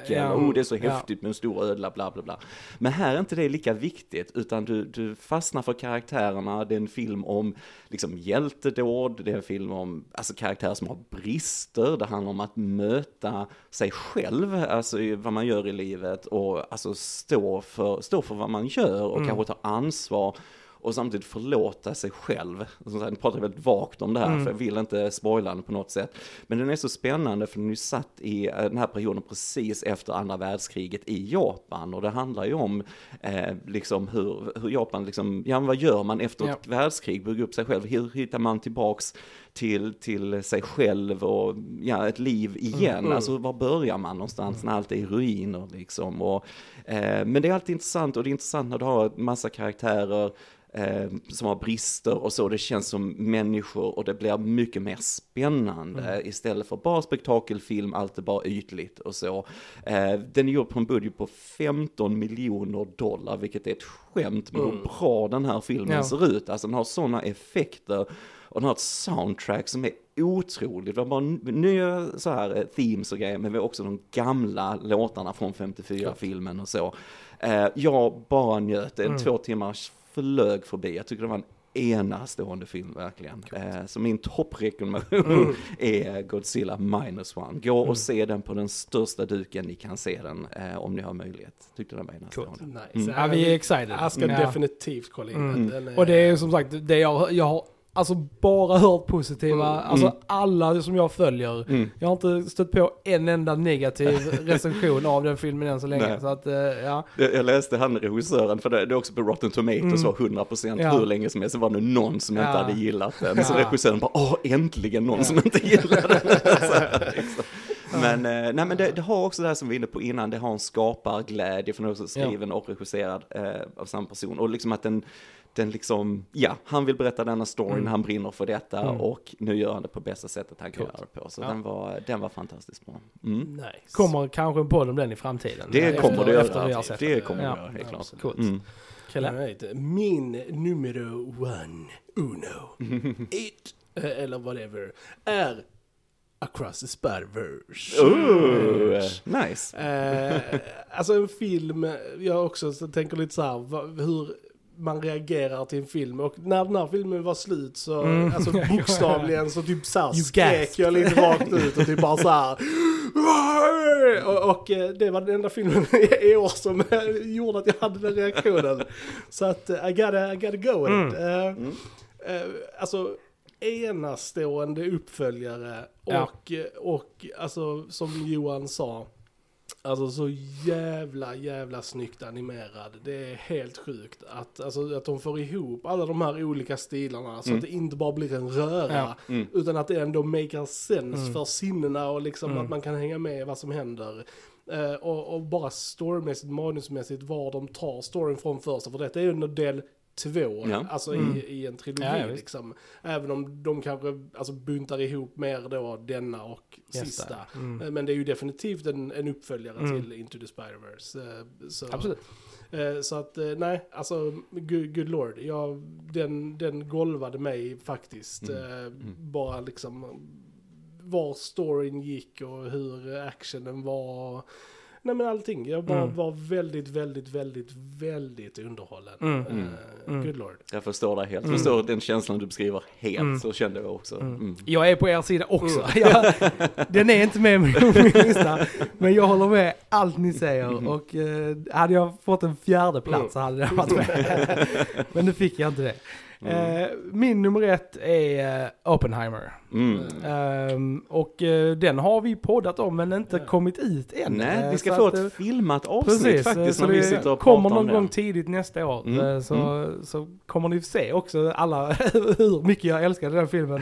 ja. 0.09 0.33
oh 0.35 0.53
det 0.53 0.59
är 0.59 0.63
så 0.63 0.77
Ja. 0.81 0.89
häftigt 0.91 1.21
med 1.21 1.29
en 1.29 1.33
stor 1.33 1.63
ödla, 1.63 1.91
bla 1.91 2.11
bla 2.11 2.23
bla. 2.23 2.39
Men 2.79 2.91
här 2.91 3.15
är 3.15 3.19
inte 3.19 3.35
det 3.35 3.49
lika 3.49 3.73
viktigt, 3.73 4.31
utan 4.35 4.65
du, 4.65 4.85
du 4.85 5.15
fastnar 5.15 5.61
för 5.61 5.73
karaktärerna, 5.73 6.65
det 6.65 6.75
är 6.75 6.77
en 6.79 6.87
film 6.87 7.25
om 7.25 7.55
liksom 7.87 8.17
hjältedåd, 8.17 9.21
det 9.25 9.31
är 9.31 9.35
en 9.35 9.43
film 9.43 9.71
om 9.71 10.05
alltså, 10.11 10.33
karaktärer 10.33 10.73
som 10.73 10.87
har 10.87 10.97
brister, 11.09 11.97
det 11.97 12.05
handlar 12.05 12.29
om 12.29 12.39
att 12.39 12.55
möta 12.55 13.47
sig 13.71 13.91
själv, 13.91 14.55
alltså 14.69 14.97
vad 15.15 15.33
man 15.33 15.45
gör 15.47 15.67
i 15.67 15.71
livet 15.71 16.25
och 16.25 16.73
alltså 16.73 16.93
stå 16.93 17.61
för, 17.61 18.01
stå 18.01 18.21
för 18.21 18.35
vad 18.35 18.49
man 18.49 18.67
gör 18.67 19.01
och 19.03 19.27
kanske 19.27 19.45
ta 19.45 19.59
ansvar 19.61 20.35
och 20.83 20.95
samtidigt 20.95 21.25
förlåta 21.25 21.93
sig 21.95 22.11
själv. 22.11 22.65
Som 22.83 22.99
sagt, 22.99 23.11
nu 23.11 23.17
pratar 23.17 23.37
jag 23.37 23.41
väldigt 23.41 23.65
vagt 23.65 24.01
om 24.01 24.13
det 24.13 24.19
här, 24.19 24.39
för 24.43 24.51
jag 24.51 24.57
vill 24.57 24.77
inte 24.77 25.11
spoila 25.11 25.53
den 25.53 25.63
på 25.63 25.71
något 25.71 25.91
sätt. 25.91 26.15
Men 26.47 26.57
den 26.57 26.69
är 26.69 26.75
så 26.75 26.89
spännande 26.89 27.47
för 27.47 27.59
den 27.59 27.71
är 27.71 27.75
satt 27.75 28.09
i 28.17 28.47
eh, 28.47 28.55
den 28.55 28.77
här 28.77 28.87
perioden 28.87 29.23
precis 29.29 29.83
efter 29.83 30.13
andra 30.13 30.37
världskriget 30.37 31.01
i 31.05 31.31
Japan. 31.31 31.93
Och 31.93 32.01
det 32.01 32.09
handlar 32.09 32.45
ju 32.45 32.53
om 32.53 32.83
eh, 33.21 33.55
liksom 33.67 34.07
hur, 34.07 34.59
hur 34.61 34.69
Japan, 34.69 35.05
liksom, 35.05 35.43
ja 35.45 35.59
vad 35.59 35.75
gör 35.75 36.03
man 36.03 36.21
efter 36.21 36.49
ett 36.49 36.67
världskrig, 36.67 37.25
bygger 37.25 37.43
upp 37.43 37.53
sig 37.53 37.65
själv, 37.65 37.85
hur 37.85 38.09
hittar 38.09 38.39
man 38.39 38.59
tillbaks 38.59 39.13
till, 39.53 39.93
till 39.93 40.43
sig 40.43 40.61
själv 40.61 41.23
och 41.23 41.55
ja, 41.81 42.07
ett 42.07 42.19
liv 42.19 42.57
igen. 42.57 43.11
Alltså 43.11 43.37
var 43.37 43.53
börjar 43.53 43.97
man 43.97 44.17
någonstans 44.17 44.63
när 44.63 44.71
allt 44.71 44.91
är 44.91 44.95
i 44.95 45.05
ruiner 45.05 45.67
liksom. 45.71 46.21
Och, 46.21 46.45
eh, 46.85 47.25
men 47.25 47.41
det 47.41 47.47
är 47.47 47.53
alltid 47.53 47.73
intressant 47.73 48.17
och 48.17 48.23
det 48.23 48.29
är 48.29 48.31
intressant 48.31 48.69
när 48.69 48.77
du 48.77 48.85
har 48.85 49.05
en 49.05 49.23
massa 49.23 49.49
karaktärer 49.49 50.31
eh, 50.73 51.09
som 51.29 51.47
har 51.47 51.55
brister 51.55 52.17
och 52.17 52.33
så, 52.33 52.49
det 52.49 52.57
känns 52.57 52.87
som 52.87 53.09
människor 53.09 53.97
och 53.97 54.03
det 54.03 54.13
blir 54.13 54.37
mycket 54.37 54.81
mer 54.81 54.97
spännande 54.99 56.21
istället 56.25 56.67
för 56.67 56.77
bara 56.77 57.01
spektakelfilm, 57.01 57.93
allt 57.93 58.17
är 58.17 58.21
bara 58.21 58.45
ytligt 58.45 58.99
och 58.99 59.15
så. 59.15 59.45
Eh, 59.85 60.19
den 60.33 60.49
är 60.49 60.53
gjord 60.53 60.69
på 60.69 60.79
en 60.79 60.85
budget 60.85 61.17
på 61.17 61.27
15 61.57 62.19
miljoner 62.19 62.87
dollar, 62.97 63.37
vilket 63.37 63.67
är 63.67 63.71
ett 63.71 63.83
skämt 63.83 64.51
med 64.51 64.61
hur 64.61 64.81
bra 64.99 65.27
den 65.27 65.45
här 65.45 65.61
filmen 65.61 65.95
Ja. 65.97 66.03
ser 66.03 66.25
ut. 66.25 66.49
Alltså 66.49 66.67
den 66.67 66.73
har 66.73 66.83
sådana 66.83 67.21
effekter 67.21 68.05
och 68.53 68.61
den 68.61 68.63
har 68.67 68.71
ett 68.71 68.79
soundtrack 68.79 69.67
som 69.67 69.85
är 69.85 69.91
otroligt. 70.17 70.95
Vi 70.97 70.99
har 71.01 71.05
bara 71.05 71.19
nya 71.51 72.07
så 72.17 72.29
här 72.29 72.55
eh, 72.57 72.63
themes 72.63 73.11
och 73.11 73.17
grejer, 73.17 73.37
men 73.37 73.51
vi 73.51 73.57
har 73.57 73.65
också 73.65 73.83
de 73.83 73.99
gamla 74.11 74.75
låtarna 74.75 75.33
från 75.33 75.53
54-filmen 75.53 76.59
och 76.59 76.69
så. 76.69 76.93
Eh, 77.39 77.67
jag 77.75 78.21
bara 78.29 78.59
njöt, 78.59 78.99
en 78.99 79.17
två 79.17 79.37
timmars 79.37 79.91
flög 80.13 80.65
förbi. 80.65 80.95
Jag 80.95 81.07
tycker 81.07 81.21
det 81.23 81.29
var 81.29 81.35
en 81.35 81.43
enastående 81.75 82.65
film 82.65 82.93
verkligen. 82.93 83.43
Eh, 83.53 83.85
så 83.85 83.99
min 83.99 84.17
topprekommendation 84.17 85.55
är 85.79 86.21
Godzilla 86.21 86.77
minus 86.77 87.37
one. 87.37 87.59
Gå 87.63 87.79
och 87.79 87.97
se 87.97 88.25
den 88.25 88.41
på 88.41 88.53
den 88.53 88.69
största 88.69 89.25
duken 89.25 89.65
ni 89.65 89.75
kan 89.75 89.97
se 89.97 90.19
den 90.23 90.47
eh, 90.51 90.77
om 90.77 90.95
ni 90.95 91.01
har 91.01 91.13
möjlighet. 91.13 91.53
Tyckte 91.77 91.95
den 91.95 92.05
var 92.05 92.13
enastående. 92.13 92.79
Nice. 92.95 93.13
Ja, 93.17 93.27
vi 93.27 93.51
är 93.51 93.55
excited. 93.55 93.89
Jag 93.89 94.11
ska 94.11 94.27
definitivt 94.27 95.11
kolla 95.11 95.31
in 95.31 95.37
den. 95.51 95.67
den. 95.69 95.87
är- 95.87 95.99
Och 95.99 96.05
det 96.05 96.13
är 96.15 96.35
som 96.35 96.51
sagt, 96.51 96.69
det 96.81 96.97
jag, 96.99 97.31
jag 97.31 97.45
har 97.45 97.63
alltså 97.95 98.15
bara 98.41 98.77
hört 98.77 99.07
positiva, 99.07 99.65
alltså 99.65 100.15
alla 100.27 100.81
som 100.81 100.95
jag 100.95 101.11
följer. 101.11 101.65
Jag 101.99 102.07
har 102.07 102.13
inte 102.13 102.49
stött 102.49 102.71
på 102.71 102.91
en 103.03 103.27
enda 103.29 103.55
negativ 103.55 104.17
recension 104.45 105.05
av 105.05 105.23
den 105.23 105.37
filmen 105.37 105.67
än 105.67 105.81
så 105.81 105.87
länge. 105.87 106.07
Nej. 106.09 106.21
Så 106.21 106.27
att, 106.27 106.47
eh, 106.47 106.53
ja. 106.53 107.03
Jag 107.17 107.45
läste 107.45 107.77
han 107.77 107.97
regissören, 107.99 108.59
för 108.59 108.69
det 108.69 108.81
är 108.81 108.93
också 108.93 109.13
på 109.13 109.21
Rotten 109.21 109.51
Tomatoes 109.51 110.03
var 110.03 110.13
100% 110.13 110.81
Ja. 110.81 110.91
hur 110.91 111.05
länge 111.05 111.29
som 111.29 111.41
helst, 111.41 111.53
så 111.53 111.59
var 111.59 111.69
det 111.69 111.81
någon 111.81 112.19
som 112.19 112.37
inte 112.37 112.49
Ja. 112.49 112.57
hade 112.57 112.73
gillat 112.73 113.13
den. 113.19 113.45
Så 113.45 113.53
Ja. 113.53 113.59
regissören 113.59 113.99
bara, 113.99 114.11
åh 114.13 114.35
äntligen 114.43 115.05
någon 115.05 115.25
som 115.25 115.37
inte 115.37 115.67
gillar 115.67 116.07
den. 116.07 116.19
Så 116.69 117.05
liksom. 117.15 117.43
Men, 118.01 118.25
eh, 118.25 118.53
nej, 118.53 118.65
men 118.65 118.77
det, 118.77 118.91
det 118.95 119.01
har 119.01 119.25
också 119.25 119.41
det 119.41 119.47
här 119.47 119.55
som 119.55 119.67
vi 119.69 119.73
var 119.73 119.77
inne 119.77 119.87
på 119.87 120.01
innan, 120.01 120.29
det 120.29 120.37
har 120.37 120.51
en 120.51 120.59
skaparglädje, 120.59 121.73
för 121.73 121.81
den 121.83 121.87
är 121.89 121.91
också 121.91 122.07
skriven 122.07 122.51
och 122.51 122.69
regisserad 122.69 123.23
eh, 123.29 123.43
av 123.77 123.85
samma 123.85 124.07
person. 124.07 124.39
Och 124.39 124.49
liksom 124.49 124.71
att 124.71 124.83
den, 124.83 125.03
den 125.53 125.69
liksom, 125.69 126.25
ja, 126.31 126.57
han 126.63 126.85
vill 126.85 126.95
berätta 126.95 127.23
denna 127.23 127.45
storyn, 127.45 127.87
han 127.87 128.01
brinner 128.01 128.31
för 128.31 128.45
detta 128.45 128.89
och 128.89 129.35
nu 129.39 129.55
gör 129.55 129.73
han 129.73 129.81
det 129.81 129.87
på 129.87 129.99
bästa 129.99 130.27
sättet 130.27 130.57
han 130.61 130.71
kan 130.71 130.83
göra 130.85 130.97
det 130.99 131.19
på. 131.19 131.29
Så 131.29 131.41
den, 131.41 131.61
var, 131.61 132.03
den 132.07 132.19
var 132.19 132.29
fantastiskt 132.29 132.85
bra. 132.85 132.95
Mm. 133.23 133.53
Nice. 133.53 133.67
Kommer 133.91 134.27
kanske 134.27 134.61
en 134.61 134.69
podd 134.69 134.89
om 134.89 134.95
den 134.95 135.11
i 135.11 135.15
framtiden. 135.15 135.69
Det 135.71 135.81
Efter- 135.81 136.01
kommer 136.01 136.25
det 136.25 136.41
efter 136.41 136.69
göra, 136.69 136.83
sett 136.83 136.99
det 136.99 137.13
den. 137.13 137.21
kommer 137.21 137.41
det 137.41 137.47
Ja. 137.49 137.57
göra, 137.57 137.71
helt 137.71 137.89
klart. 137.89 138.21
Coolt. 138.21 138.37
Mm. 138.37 138.61
Right. 139.15 139.63
Min 139.75 140.31
numero 140.49 141.35
one, 141.43 141.85
uno, 142.15 142.75
it, 143.31 143.75
eh, 143.95 144.03
eller 144.23 144.39
whatever, 144.39 144.91
är 145.25 145.63
Across 146.39 146.79
the 146.79 146.85
Spider-Verse. 146.85 148.01
Ooh, 148.01 149.01
nice. 149.23 149.77
Eh, 149.77 150.59
alltså 150.91 151.13
en 151.13 151.27
film, 151.27 151.87
jag 152.19 152.45
också 152.45 152.73
så 152.73 152.87
tänker 152.87 153.17
lite 153.17 153.33
så 153.33 153.41
här, 153.41 154.01
hur 154.05 154.35
man 154.77 155.01
reagerar 155.01 155.65
till 155.65 155.79
en 155.79 155.85
film. 155.87 156.19
Och 156.19 156.33
när 156.37 156.65
den 156.65 156.75
här 156.75 156.87
filmen 156.87 157.23
var 157.23 157.33
slut 157.33 157.77
så, 157.77 158.01
alltså 158.35 158.51
bokstavligen 158.77 159.49
så 159.51 159.61
typ 159.61 159.85
så 159.85 159.99
här 159.99 160.13
You 160.15 160.23
skrek 160.23 160.79
jag 160.79 160.93
lite 160.93 161.21
rakt 161.21 161.53
ut 161.53 161.77
och 161.77 161.85
typ 161.85 162.01
bara 162.01 162.17
så 162.17 162.29
här. 162.29 162.57
Och, 164.25 164.49
och 164.49 164.71
eh, 164.71 164.89
det 164.89 165.11
var 165.11 165.21
den 165.21 165.35
enda 165.35 165.49
filmen 165.49 165.85
i 166.21 166.35
år 166.35 166.47
som 166.49 166.81
eh, 166.89 167.03
gjorde 167.35 167.59
att 167.59 167.67
jag 167.67 167.75
hade 167.79 167.99
den 167.99 168.15
reaktionen. 168.15 168.83
Så 169.29 169.45
att 169.45 169.69
eh, 169.69 169.89
I 169.89 169.93
gotta, 169.93 170.33
I 170.33 170.35
gotta 170.35 170.57
go 170.57 170.85
with 170.87 171.07
it. 171.07 171.19
Eh, 171.19 171.47
eh, 172.35 172.47
alltså 172.79 173.15
enastående 173.59 174.89
uppföljare 174.91 175.85
Ja. 176.05 176.21
och, 176.23 176.51
och 176.77 177.25
alltså 177.37 177.89
som 177.89 178.23
Johan 178.25 178.67
sa, 178.67 179.07
alltså 179.85 180.09
så 180.09 180.29
jävla 180.65 181.35
jävla 181.35 181.81
snyggt 181.81 182.23
animerad. 182.23 182.91
Det 183.03 183.31
är 183.31 183.35
helt 183.35 183.77
sjukt 183.77 184.23
att, 184.27 184.59
alltså, 184.59 184.95
att 184.95 185.05
de 185.05 185.19
får 185.19 185.39
ihop 185.39 185.85
alla 185.85 186.05
de 186.05 186.21
här 186.21 186.43
olika 186.43 186.77
stilarna 186.77 187.41
så 187.41 187.55
att 187.55 187.61
det 187.61 187.67
inte 187.69 187.95
bara 187.95 188.11
blir 188.11 188.33
en 188.33 188.49
röra 188.49 189.15
Ja. 189.27 189.35
utan 189.53 189.77
att 189.77 189.87
det 189.87 190.01
ändå 190.01 190.23
makar 190.23 190.65
sense 190.65 191.33
för 191.33 191.45
sinnena 191.45 192.09
och 192.09 192.21
liksom 192.21 192.57
att 192.57 192.69
man 192.69 192.81
kan 192.81 192.95
hänga 192.95 193.17
med 193.17 193.39
i 193.41 193.43
vad 193.43 193.57
som 193.57 193.71
händer. 193.71 194.23
Eh, 194.71 194.93
och, 194.93 195.33
och 195.35 195.41
bara 195.41 195.69
storymässigt, 195.69 196.51
manusmässigt, 196.51 197.23
var 197.23 197.51
de 197.51 197.67
tar 197.67 198.01
storyn 198.01 198.37
från 198.37 198.59
första. 198.59 198.91
För 198.91 198.97
detta 198.97 199.19
är 199.19 199.23
ju 199.23 199.29
en 199.29 199.55
del 199.55 199.81
två, 200.15 200.65
Ja. 200.67 200.85
alltså 200.89 201.15
i, 201.15 201.19
i 201.47 201.65
en 201.67 201.77
trilogi 201.77 202.03
Ja, 202.19 202.25
liksom. 202.25 202.73
Även 203.01 203.31
om 203.31 203.63
de 203.63 203.81
kanske 203.81 204.07
alltså, 204.33 204.53
buntar 204.53 205.01
ihop 205.01 205.37
mer 205.37 205.69
då 205.69 205.97
denna 205.97 206.43
och 206.43 206.79
Yes, 206.95 207.05
sista. 207.05 207.29
där. 207.53 207.85
Eh, 207.85 207.91
Men 207.91 208.05
det 208.05 208.11
är 208.11 208.15
ju 208.15 208.23
definitivt 208.23 208.85
en, 208.85 209.11
en 209.11 209.27
uppföljare 209.27 209.87
till 209.87 210.13
Into 210.13 210.39
the 210.39 210.45
Spider-Verse. 210.45 211.39
Eh, 211.39 211.45
så- 211.69 211.87
Absolut. 211.91 212.19
Eh, 212.71 213.01
Så 213.01 213.15
att 213.15 213.37
nej, 213.57 213.87
alltså 213.91 214.31
good, 214.51 214.95
good 214.95 215.09
lord. 215.09 215.37
Jag, 215.39 215.81
den, 216.13 216.57
den 216.57 216.89
golvade 216.89 217.39
mig 217.39 217.77
faktiskt. 217.77 218.49
Eh, 218.49 218.89
Bara 219.19 219.61
liksom 219.61 220.21
var 221.01 221.33
storyn 221.33 222.01
gick 222.01 222.41
och 222.41 222.71
hur 222.71 223.15
actionen 223.17 223.81
var. 223.81 224.43
Nej 225.05 225.15
men 225.15 225.27
allting. 225.27 225.69
Jag 225.69 225.83
bara 225.83 226.05
var 226.05 226.31
väldigt, 226.49 226.87
väldigt, 226.87 227.29
väldigt, 227.29 227.71
väldigt 227.99 228.59
underhållen. 228.59 229.13
Eh, 230.07 230.13
Good 230.25 230.37
lord. 230.37 230.55
Jag 230.71 230.83
förstår 230.83 231.15
dig 231.15 231.27
helt. 231.27 231.45
Jag 231.45 231.53
förstår 231.55 231.83
den 231.83 232.01
känslan 232.01 232.37
du 232.37 232.45
beskriver 232.45 232.83
helt. 232.99 233.41
Så 233.41 233.53
kände 233.53 233.79
jag 233.81 233.95
också. 233.95 234.19
Mm. 234.19 234.55
Jag 234.65 234.89
är 234.89 234.95
på 234.95 235.09
er 235.09 235.21
sida 235.21 235.45
också. 235.49 235.85
Jag, 235.95 236.33
den 236.89 237.09
är 237.09 237.23
inte 237.23 237.39
med 237.39 237.73
på 237.79 237.85
min 237.85 238.11
lista. 238.27 238.59
Men 238.97 239.13
jag 239.13 239.27
håller 239.27 239.47
med 239.47 239.73
allt 239.89 240.17
ni 240.17 240.33
säger. 240.33 240.87
Och 240.87 241.15
eh, 241.15 241.57
hade 241.71 241.93
jag 241.93 242.13
fått 242.23 242.43
en 242.43 242.55
fjärde 242.55 243.01
plats 243.01 243.33
så 243.33 243.39
hade 243.39 243.57
det 243.57 243.69
varit 243.75 243.91
med. 243.91 244.67
Men 245.13 245.25
nu 245.25 245.33
fick 245.33 245.59
jag 245.59 245.71
inte 245.71 245.81
det. 245.81 245.95
Eh, 246.49 246.87
min 247.11 247.41
nummer 247.41 247.61
ett 247.61 247.97
är 248.01 248.69
Oppenheimer. 248.83 249.53
Mm. 249.73 249.99
Ehm, 250.25 251.03
och 251.09 251.43
eh, 251.43 251.75
den 251.75 251.99
har 251.99 252.21
vi 252.21 252.35
poddat 252.35 252.79
om 252.79 252.95
men 252.95 253.13
inte 253.13 253.39
kommit 253.39 253.79
ut 253.79 254.13
än. 254.13 254.33
Nej, 254.33 254.63
Eh, 254.63 254.71
vi 254.71 254.77
ska 254.77 254.89
så 254.89 254.95
få 254.95 255.07
att, 255.07 255.13
ett 255.13 255.19
eh, 255.19 255.29
filmat 255.29 255.85
avsnitt 255.85 256.23
Precis, 256.23 256.47
eh, 256.47 256.53
faktiskt 256.53 256.79
så 256.79 256.85
när 256.85 256.93
vi 256.93 257.03
sitter 257.03 257.31
och 257.31 257.39
kommer 257.39 257.69
någon 257.69 257.87
gång 257.87 258.07
tidigt 258.07 258.47
nästa 258.47 258.85
år. 258.85 259.07
Mm, 259.07 259.19
Eh, 259.25 259.39
Så, 259.39 259.89
så 260.03 260.27
kommer 260.45 260.69
ni 260.69 260.81
se 260.81 261.13
också 261.13 261.49
alla 261.55 261.91
hur 262.37 262.61
mycket 262.67 262.83
jag 262.83 263.03
älskade 263.03 263.35
den 263.35 263.47
filmen 263.47 263.81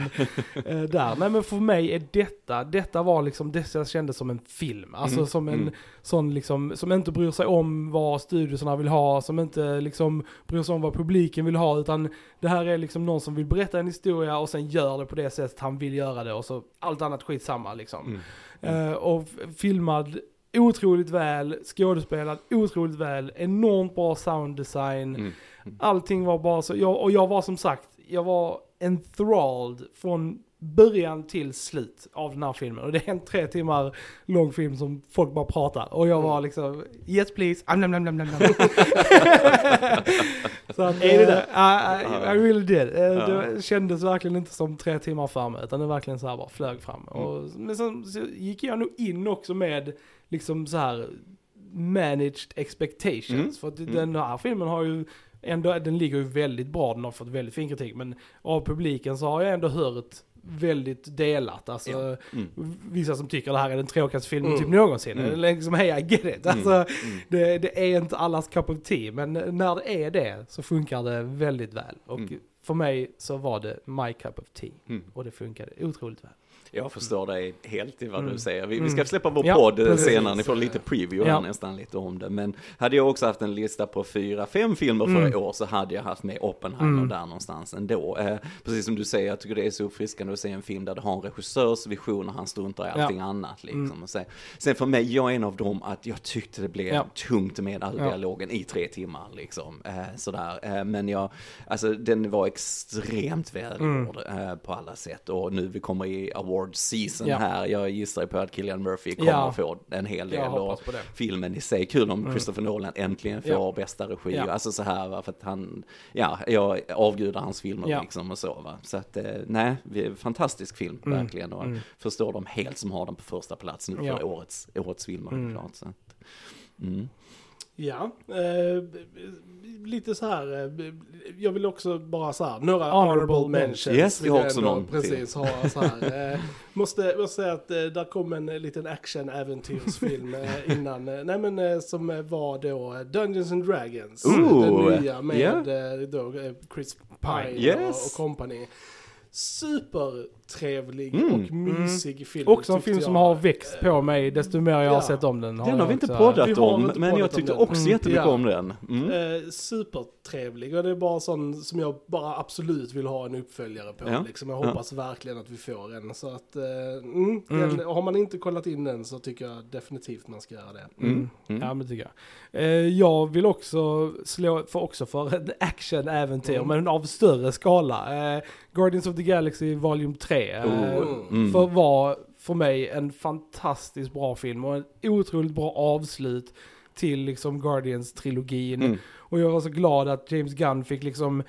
eh, 0.54 0.80
där. 0.82 1.16
Nej 1.18 1.30
men 1.30 1.42
för 1.42 1.56
mig 1.56 1.92
är 1.92 2.02
detta, 2.10 2.64
detta 2.64 3.02
var 3.02 3.22
liksom 3.22 3.52
det 3.52 3.74
jag 3.74 3.88
kände 3.88 4.12
som 4.12 4.30
en 4.30 4.38
film. 4.46 4.94
Alltså 4.94 5.18
Mm, 5.22 5.26
som 5.26 5.48
en 5.48 5.54
mm. 5.54 5.74
sån 6.02 6.34
liksom, 6.34 6.72
som 6.74 6.92
inte 6.92 7.12
bryr 7.12 7.30
sig 7.30 7.46
om 7.46 7.90
vad 7.90 8.20
studiosarna 8.20 8.76
vill 8.76 8.88
ha, 8.88 9.20
som 9.20 9.38
inte 9.38 9.80
liksom 9.80 10.24
bryr 10.46 10.62
sig 10.62 10.74
om 10.74 10.80
vad 10.80 10.94
publiken 10.94 11.44
vill 11.44 11.56
ha, 11.56 11.78
utan 11.78 12.08
det 12.40 12.48
här 12.48 12.64
är 12.66 12.78
liksom 12.78 13.06
någon 13.06 13.20
som 13.20 13.34
vill 13.34 13.46
berätta 13.46 13.78
en 13.78 13.86
historia 13.86 14.38
och 14.38 14.48
sen 14.48 14.68
gör 14.68 14.98
det 14.98 15.06
på 15.06 15.14
det 15.14 15.30
sättet 15.30 15.60
han 15.60 15.78
vill 15.82 15.94
göra 15.94 16.24
det 16.24 16.32
och 16.32 16.44
så 16.44 16.62
allt 16.78 17.02
annat 17.02 17.22
skitsamma 17.22 17.74
liksom. 17.74 18.20
Mm. 18.62 18.90
Eh, 18.90 18.92
och 18.92 19.28
filmad 19.56 20.18
otroligt 20.56 21.10
väl, 21.10 21.56
skådespelad 21.64 22.38
otroligt 22.50 22.98
väl, 22.98 23.32
enormt 23.36 23.94
bra 23.94 24.14
sound 24.14 24.56
design. 24.56 25.16
Mm. 25.16 25.32
Allting 25.78 26.24
var 26.24 26.38
bara 26.38 26.62
så, 26.62 26.76
jag, 26.76 27.00
och 27.00 27.10
jag 27.10 27.26
var 27.26 27.42
som 27.42 27.56
sagt, 27.56 27.88
jag 28.08 28.24
var 28.24 28.60
enthralled 28.80 29.86
från 29.94 30.42
början 30.62 31.26
till 31.26 31.54
slut 31.54 32.06
av 32.12 32.30
den 32.32 32.42
här 32.42 32.52
filmen. 32.52 32.84
Och 32.84 32.92
det 32.92 33.08
är 33.08 33.10
en 33.12 33.20
tre 33.24 33.46
timmar 33.46 33.96
lång 34.26 34.52
film 34.52 34.76
som 34.76 35.02
folk 35.10 35.32
bara 35.32 35.44
pratar. 35.44 35.94
Och 35.94 36.08
jag 36.08 36.22
var 36.22 36.40
liksom, 36.40 36.84
yes 37.06 37.34
please, 37.34 37.62
am, 37.66 37.80
nam, 37.80 37.90
nam, 38.04 38.16
nam. 38.16 38.26
Så 40.76 40.82
att, 40.82 41.02
Är 41.04 41.18
det 41.18 41.26
det? 41.26 41.46
eh, 41.54 42.02
I, 42.02 42.04
I, 42.04 42.38
I 42.38 42.42
really 42.48 42.62
did. 42.64 42.88
Ja. 42.96 43.26
Det 43.26 43.62
kändes 43.62 44.02
verkligen 44.02 44.36
inte 44.36 44.54
som 44.54 44.76
tre 44.76 44.98
timmar 44.98 45.26
fram, 45.26 45.56
utan 45.56 45.80
det 45.80 45.86
verkligen 45.86 46.18
så 46.18 46.28
här 46.28 46.36
bara 46.36 46.48
flög 46.48 46.80
fram. 46.80 47.08
Mm. 47.14 47.22
Och, 47.22 47.50
men 47.56 47.76
sen 47.76 48.04
så 48.04 48.20
gick 48.36 48.62
jag 48.62 48.78
nog 48.78 48.88
in 48.98 49.26
också 49.28 49.54
med 49.54 49.92
liksom 50.28 50.66
så 50.66 50.76
här 50.76 51.06
managed 51.72 52.52
expectations. 52.56 53.30
Mm. 53.30 53.52
För 53.52 53.68
att 53.68 53.78
Mm. 53.78 53.94
den 53.94 54.16
här 54.16 54.36
filmen 54.38 54.68
har 54.68 54.82
ju 54.82 55.04
ändå, 55.42 55.78
den 55.78 55.98
ligger 55.98 56.16
ju 56.18 56.24
väldigt 56.24 56.66
bra, 56.68 56.94
den 56.94 57.04
har 57.04 57.10
fått 57.10 57.28
väldigt 57.28 57.54
fin 57.54 57.68
kritik. 57.68 57.94
Men 57.96 58.14
av 58.42 58.64
publiken 58.64 59.18
så 59.18 59.26
har 59.26 59.42
jag 59.42 59.52
ändå 59.54 59.68
hört 59.68 60.14
väldigt 60.42 61.16
delat. 61.16 61.68
Alltså, 61.68 61.90
Ja. 61.90 62.16
Mm. 62.32 62.48
Vissa 62.92 63.14
som 63.14 63.28
tycker 63.28 63.52
det 63.52 63.58
här 63.58 63.70
är 63.70 63.76
den 63.76 63.86
tråkigaste 63.86 64.28
filmen 64.28 64.50
Mm. 64.52 64.62
typ 64.64 64.72
någonsin. 64.72 65.18
Mm. 65.18 65.40
Liksom, 65.40 65.74
hey 65.74 65.88
I 65.88 66.00
get 66.08 66.24
it. 66.24 66.46
Alltså, 66.46 66.70
Mm. 66.72 66.86
det, 67.28 67.58
det 67.58 67.78
är 67.92 67.96
inte 68.00 68.16
allas 68.16 68.48
cup 68.48 68.70
of 68.70 68.82
tea, 68.82 69.12
men 69.12 69.32
när 69.32 69.74
det 69.74 70.04
är 70.04 70.10
det 70.10 70.44
så 70.48 70.62
funkar 70.62 71.02
det 71.02 71.22
väldigt 71.22 71.74
väl. 71.74 71.96
Och 72.06 72.18
Mm. 72.18 72.40
för 72.62 72.74
mig 72.74 73.10
så 73.18 73.36
var 73.36 73.60
det 73.60 73.78
my 73.84 74.12
cup 74.12 74.38
of 74.38 74.44
tea. 74.52 74.70
Mm. 74.88 75.02
Och 75.14 75.24
det 75.24 75.30
funkade 75.30 75.70
otroligt 75.80 76.24
väl. 76.24 76.30
Jag 76.74 76.92
förstår 76.92 77.26
dig 77.26 77.54
helt 77.64 78.02
i 78.02 78.08
vad 78.08 78.20
Mm. 78.20 78.32
du 78.32 78.38
säger. 78.38 78.62
Vi, 78.66 78.74
vi 78.74 78.78
Mm. 78.78 78.90
ska 78.90 79.04
släppa 79.04 79.30
vår 79.30 79.46
Ja, 79.46 79.54
podd 79.54 79.76
precis. 79.76 80.06
senare, 80.06 80.34
ni 80.34 80.42
får 80.42 80.56
lite 80.56 80.78
preview 80.78 81.28
Ja. 81.28 81.34
här 81.34 81.40
nästan 81.48 81.76
lite 81.76 81.98
om 81.98 82.18
det. 82.18 82.30
Men 82.30 82.56
hade 82.78 82.96
jag 82.96 83.08
också 83.08 83.26
haft 83.26 83.42
en 83.42 83.54
lista 83.54 83.86
på 83.86 84.04
fyra, 84.04 84.46
fem 84.46 84.76
filmer 84.76 85.04
för 85.04 85.16
Mm. 85.16 85.32
i 85.32 85.34
år 85.34 85.52
så 85.52 85.64
hade 85.64 85.94
jag 85.94 86.02
haft 86.02 86.22
med 86.22 86.38
Oppenheimer 86.40 86.92
Mm. 86.98 87.08
där 87.08 87.20
någonstans 87.26 87.74
ändå. 87.74 88.16
Eh, 88.16 88.36
precis 88.64 88.84
som 88.84 88.94
du 88.94 89.04
säger, 89.04 89.26
jag 89.28 89.40
tycker 89.40 89.54
det 89.54 89.66
är 89.66 89.70
så 89.70 89.84
uppfriskande 89.84 90.32
att 90.32 90.38
se 90.38 90.50
en 90.50 90.62
film 90.62 90.84
där 90.84 90.94
det 90.94 91.00
har 91.00 91.12
en 91.16 91.22
regissörs 91.22 91.86
vision 91.86 92.28
och 92.28 92.34
han 92.34 92.46
struntar 92.46 92.84
i 92.84 92.90
Ja. 92.96 93.02
allting 93.02 93.20
annat. 93.20 93.64
Liksom. 93.64 94.04
Mm. 94.14 94.26
Sen, 94.58 94.74
för 94.74 94.86
mig, 94.86 95.14
jag 95.14 95.30
är 95.32 95.36
en 95.36 95.44
av 95.44 95.56
dem 95.56 95.82
att 95.82 96.06
jag 96.06 96.22
tyckte 96.22 96.62
det 96.62 96.68
blev 96.68 96.94
Ja. 96.94 97.06
tungt 97.28 97.58
med 97.60 97.84
all 97.84 97.98
Ja. 97.98 98.04
dialogen 98.04 98.50
i 98.50 98.64
tre 98.64 98.88
timmar. 98.88 99.26
Liksom. 99.36 99.82
Eh, 99.84 100.16
sådär. 100.16 100.58
Eh, 100.62 100.84
men 100.84 101.08
jag, 101.08 101.30
alltså 101.66 101.92
den 101.92 102.30
var 102.30 102.46
extremt 102.46 103.54
välgjord 103.54 104.18
eh, 104.26 104.54
på 104.54 104.72
alla 104.72 104.96
sätt. 104.96 105.28
Och 105.28 105.52
nu 105.52 105.66
vi 105.68 105.80
kommer 105.80 106.06
i 106.06 106.32
award 106.34 106.61
season 106.72 107.26
Ja. 107.28 107.36
här, 107.38 107.66
jag 107.66 107.90
gissar 107.90 108.26
på 108.26 108.38
att 108.38 108.50
Killian 108.52 108.82
Murphy 108.82 109.14
kommer 109.14 109.30
Ja. 109.30 109.52
få 109.52 109.78
en 109.90 110.06
hel 110.06 110.30
del. 110.30 110.50
Det. 110.86 110.98
filmen 111.14 111.54
i 111.54 111.60
sig, 111.60 111.86
kul 111.86 112.10
om 112.10 112.20
Mm. 112.20 112.32
Christopher 112.32 112.62
Nolan 112.62 112.92
äntligen 112.96 113.42
får 113.42 113.50
Ja. 113.50 113.72
bästa 113.76 114.08
regi. 114.08 114.34
Ja. 114.36 114.50
Alltså 114.50 114.72
så 114.72 114.82
här, 114.82 115.08
va, 115.08 115.22
för 115.22 115.32
att 115.32 115.42
han, 115.42 115.82
ja, 116.12 116.38
jag 116.46 116.80
avgudar 116.94 117.40
hans 117.40 117.60
filmer 117.60 117.88
Ja. 117.88 118.00
liksom 118.02 118.30
och 118.30 118.38
så 118.38 118.54
va. 118.54 118.78
Så 118.82 118.96
att, 118.96 119.16
eh, 119.16 119.24
nej, 119.46 119.76
fantastisk 120.16 120.76
film 120.76 120.98
Mm. 121.06 121.18
verkligen. 121.18 121.52
Och 121.52 121.64
Mm. 121.64 121.78
förstår 121.98 122.32
de 122.32 122.46
helt 122.46 122.78
som 122.78 122.90
har 122.90 123.06
den 123.06 123.14
på 123.14 123.22
första 123.22 123.56
plats 123.56 123.88
nu 123.88 123.96
för 123.96 124.22
årets, 124.22 124.68
årets 124.74 125.06
filmer 125.06 125.32
Mm. 125.32 125.52
klart. 125.52 125.74
Så 125.74 125.88
att, 125.88 126.14
mm. 126.82 127.08
Ja, 127.76 128.10
eh, 128.28 128.84
lite 129.84 130.14
så 130.14 130.26
här. 130.26 130.52
eh, 130.64 130.94
Jag 131.38 131.52
vill 131.52 131.66
också 131.66 131.98
bara 131.98 132.32
så 132.32 132.44
här, 132.44 132.60
några 132.60 132.90
Honorable 132.90 133.48
mentions. 133.48 133.86
Yes, 133.86 134.20
vill 134.20 134.30
har 134.32 134.44
också 134.44 134.58
ändå 134.58 134.70
någon 134.70 134.84
till. 134.86 135.00
Precis, 135.00 135.34
ha 135.34 135.68
så 135.68 135.80
här. 135.80 136.32
Eh, 136.32 136.40
måste, 136.72 137.14
måste 137.18 137.42
säga 137.42 137.52
att 137.52 137.70
eh, 137.70 137.76
där 137.82 138.10
kom 138.10 138.32
en 138.32 138.48
eh, 138.48 138.58
liten 138.58 138.86
action-äventyrsfilm 138.86 140.34
eh, 140.34 140.72
innan. 140.78 141.08
Eh, 141.08 141.24
nej 141.24 141.38
men 141.38 141.58
eh, 141.58 141.78
som 141.80 142.10
eh, 142.10 142.22
var 142.22 142.58
då 142.58 142.94
eh, 142.94 143.00
Dungeons 143.00 143.52
and 143.52 143.64
Dragons. 143.66 144.24
Ooh, 144.26 144.86
den 144.86 145.02
nya 145.02 145.22
med 145.22 145.38
yeah. 145.38 145.92
eh, 145.92 146.00
då, 146.08 146.32
eh, 146.38 146.52
Chris 146.74 146.96
Pine 147.20 147.50
Yes. 147.60 147.76
och, 147.78 147.86
och 148.22 148.26
company. 148.26 148.66
Supertrevlig 149.34 151.14
Mm. 151.14 151.32
och 151.34 151.50
mysig 151.52 152.26
film. 152.26 152.48
Också 152.48 152.72
en 152.72 152.82
film 152.82 153.00
som 153.00 153.14
jag. 153.14 153.22
har 153.22 153.34
växt 153.34 153.80
på 153.80 154.02
mig 154.02 154.30
desto 154.30 154.60
mer 154.60 154.72
jag 154.72 154.78
har 154.78 154.84
Ja. 154.84 155.02
sett 155.02 155.24
om 155.24 155.40
den. 155.40 155.56
Den 155.56 155.80
har 155.80 155.86
vi 155.86 155.92
inte 155.92 156.06
poddat 156.06 156.48
Vi 156.48 156.52
har 156.52 156.72
om, 156.72 156.84
inte 156.84 156.98
men 157.00 157.10
poddat 157.10 157.20
jag 157.20 157.30
tyckte 157.32 157.52
den. 157.52 157.60
också 157.62 157.80
Mm. 157.80 157.90
jättemycket 157.92 158.24
Ja. 158.24 158.30
om 158.30 158.42
den. 158.42 158.72
Mm. 158.88 159.10
Eh, 159.10 159.48
supertrevlig 159.50 160.74
och 160.76 160.82
det 160.82 160.90
är 160.90 160.94
bara 160.94 161.20
sån 161.20 161.54
som 161.54 161.78
jag 161.78 161.94
bara 162.06 162.36
absolut 162.36 162.92
vill 162.94 163.06
ha 163.06 163.26
en 163.26 163.34
uppföljare 163.34 163.92
på. 163.92 164.08
Ja. 164.08 164.22
Liksom. 164.26 164.50
Jag 164.50 164.56
hoppas 164.56 164.92
verkligen 164.92 165.38
att 165.38 165.50
vi 165.50 165.56
får 165.56 165.94
en. 165.96 166.14
Så 166.14 166.28
att, 166.34 166.56
eh, 166.56 166.62
mm, 167.04 167.42
den, 167.48 167.78
har 167.86 168.02
man 168.02 168.16
inte 168.16 168.38
kollat 168.38 168.66
in 168.66 168.84
den 168.84 169.04
så 169.04 169.18
tycker 169.18 169.44
jag 169.48 169.64
definitivt 169.64 170.28
man 170.28 170.40
ska 170.40 170.54
göra 170.54 170.72
det. 170.72 171.04
Mm. 171.06 171.30
Mm. 171.48 171.62
Ja 171.62 171.74
men 171.74 171.88
tycker 171.88 172.02
jag. 172.52 172.62
Eh, 172.62 172.68
jag 172.88 173.32
vill 173.32 173.46
också 173.46 174.12
slå 174.24 174.62
för 174.66 174.80
också 174.82 175.06
för 175.06 175.34
ett 175.34 175.50
action-äventyr 175.62 176.54
Mm. 176.54 176.68
men 176.68 176.88
av 176.88 177.02
större 177.02 177.52
skala. 177.52 178.06
Guardians 178.74 179.06
of 179.06 179.16
the 179.16 179.22
Galaxy 179.22 179.74
Volume 179.74 180.14
3. 180.14 180.50
Eh, 180.50 180.62
mm. 180.64 181.52
för 181.52 181.66
var 181.66 182.16
för 182.38 182.54
mig 182.54 182.88
en 182.88 183.12
fantastiskt 183.12 184.12
bra 184.12 184.34
film 184.34 184.64
och 184.64 184.76
en 184.76 184.84
otroligt 185.02 185.52
bra 185.52 185.70
avslut 185.70 186.54
till 186.94 187.20
liksom 187.20 187.60
Guardians-trilogin. 187.62 188.82
Mm. 188.82 188.98
Och 189.16 189.40
jag 189.40 189.50
var 189.50 189.60
så 189.60 189.68
glad 189.68 190.08
att 190.08 190.32
James 190.32 190.54
Gunn 190.54 190.84
fick 190.84 191.02
liksom 191.02 191.42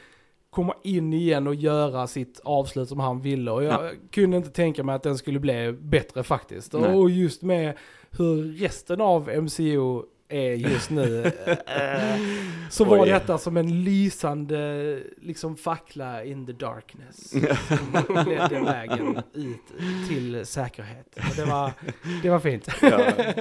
komma 0.49 0.73
in 0.83 1.13
igen 1.13 1.47
och 1.47 1.55
göra 1.55 2.07
sitt 2.07 2.39
avslut 2.43 2.89
som 2.89 2.99
han 2.99 3.21
ville. 3.21 3.51
Och 3.51 3.63
jag 3.63 3.73
Ja. 3.85 3.91
kunde 4.11 4.37
inte 4.37 4.49
tänka 4.49 4.83
mig 4.83 4.95
att 4.95 5.03
den 5.03 5.17
skulle 5.17 5.39
bli 5.39 5.71
bättre 5.79 6.23
faktiskt. 6.23 6.73
Nej. 6.73 6.95
Och 6.95 7.09
just 7.09 7.41
med 7.41 7.77
hur 8.11 8.43
resten 8.59 9.01
av 9.01 9.29
MCU 9.29 10.01
är 10.29 10.53
just 10.53 10.89
nu. 10.89 11.31
så 12.69 12.85
var 12.85 12.99
Oj. 13.03 13.09
detta 13.09 13.37
som 13.37 13.57
en 13.57 13.83
lysande 13.83 14.99
liksom 15.21 15.55
fackla 15.55 16.23
in 16.23 16.45
the 16.45 16.51
darkness. 16.51 17.29
Som 18.07 18.25
ledde 18.29 18.59
vägen 18.65 19.21
ut 19.33 19.59
till 20.09 20.45
säkerhet. 20.45 21.07
Och 21.15 21.35
det 21.35 21.45
var, 21.45 21.71
det 22.23 22.29
var 22.29 22.39
fint. 22.39 22.67
ja, 22.81 22.89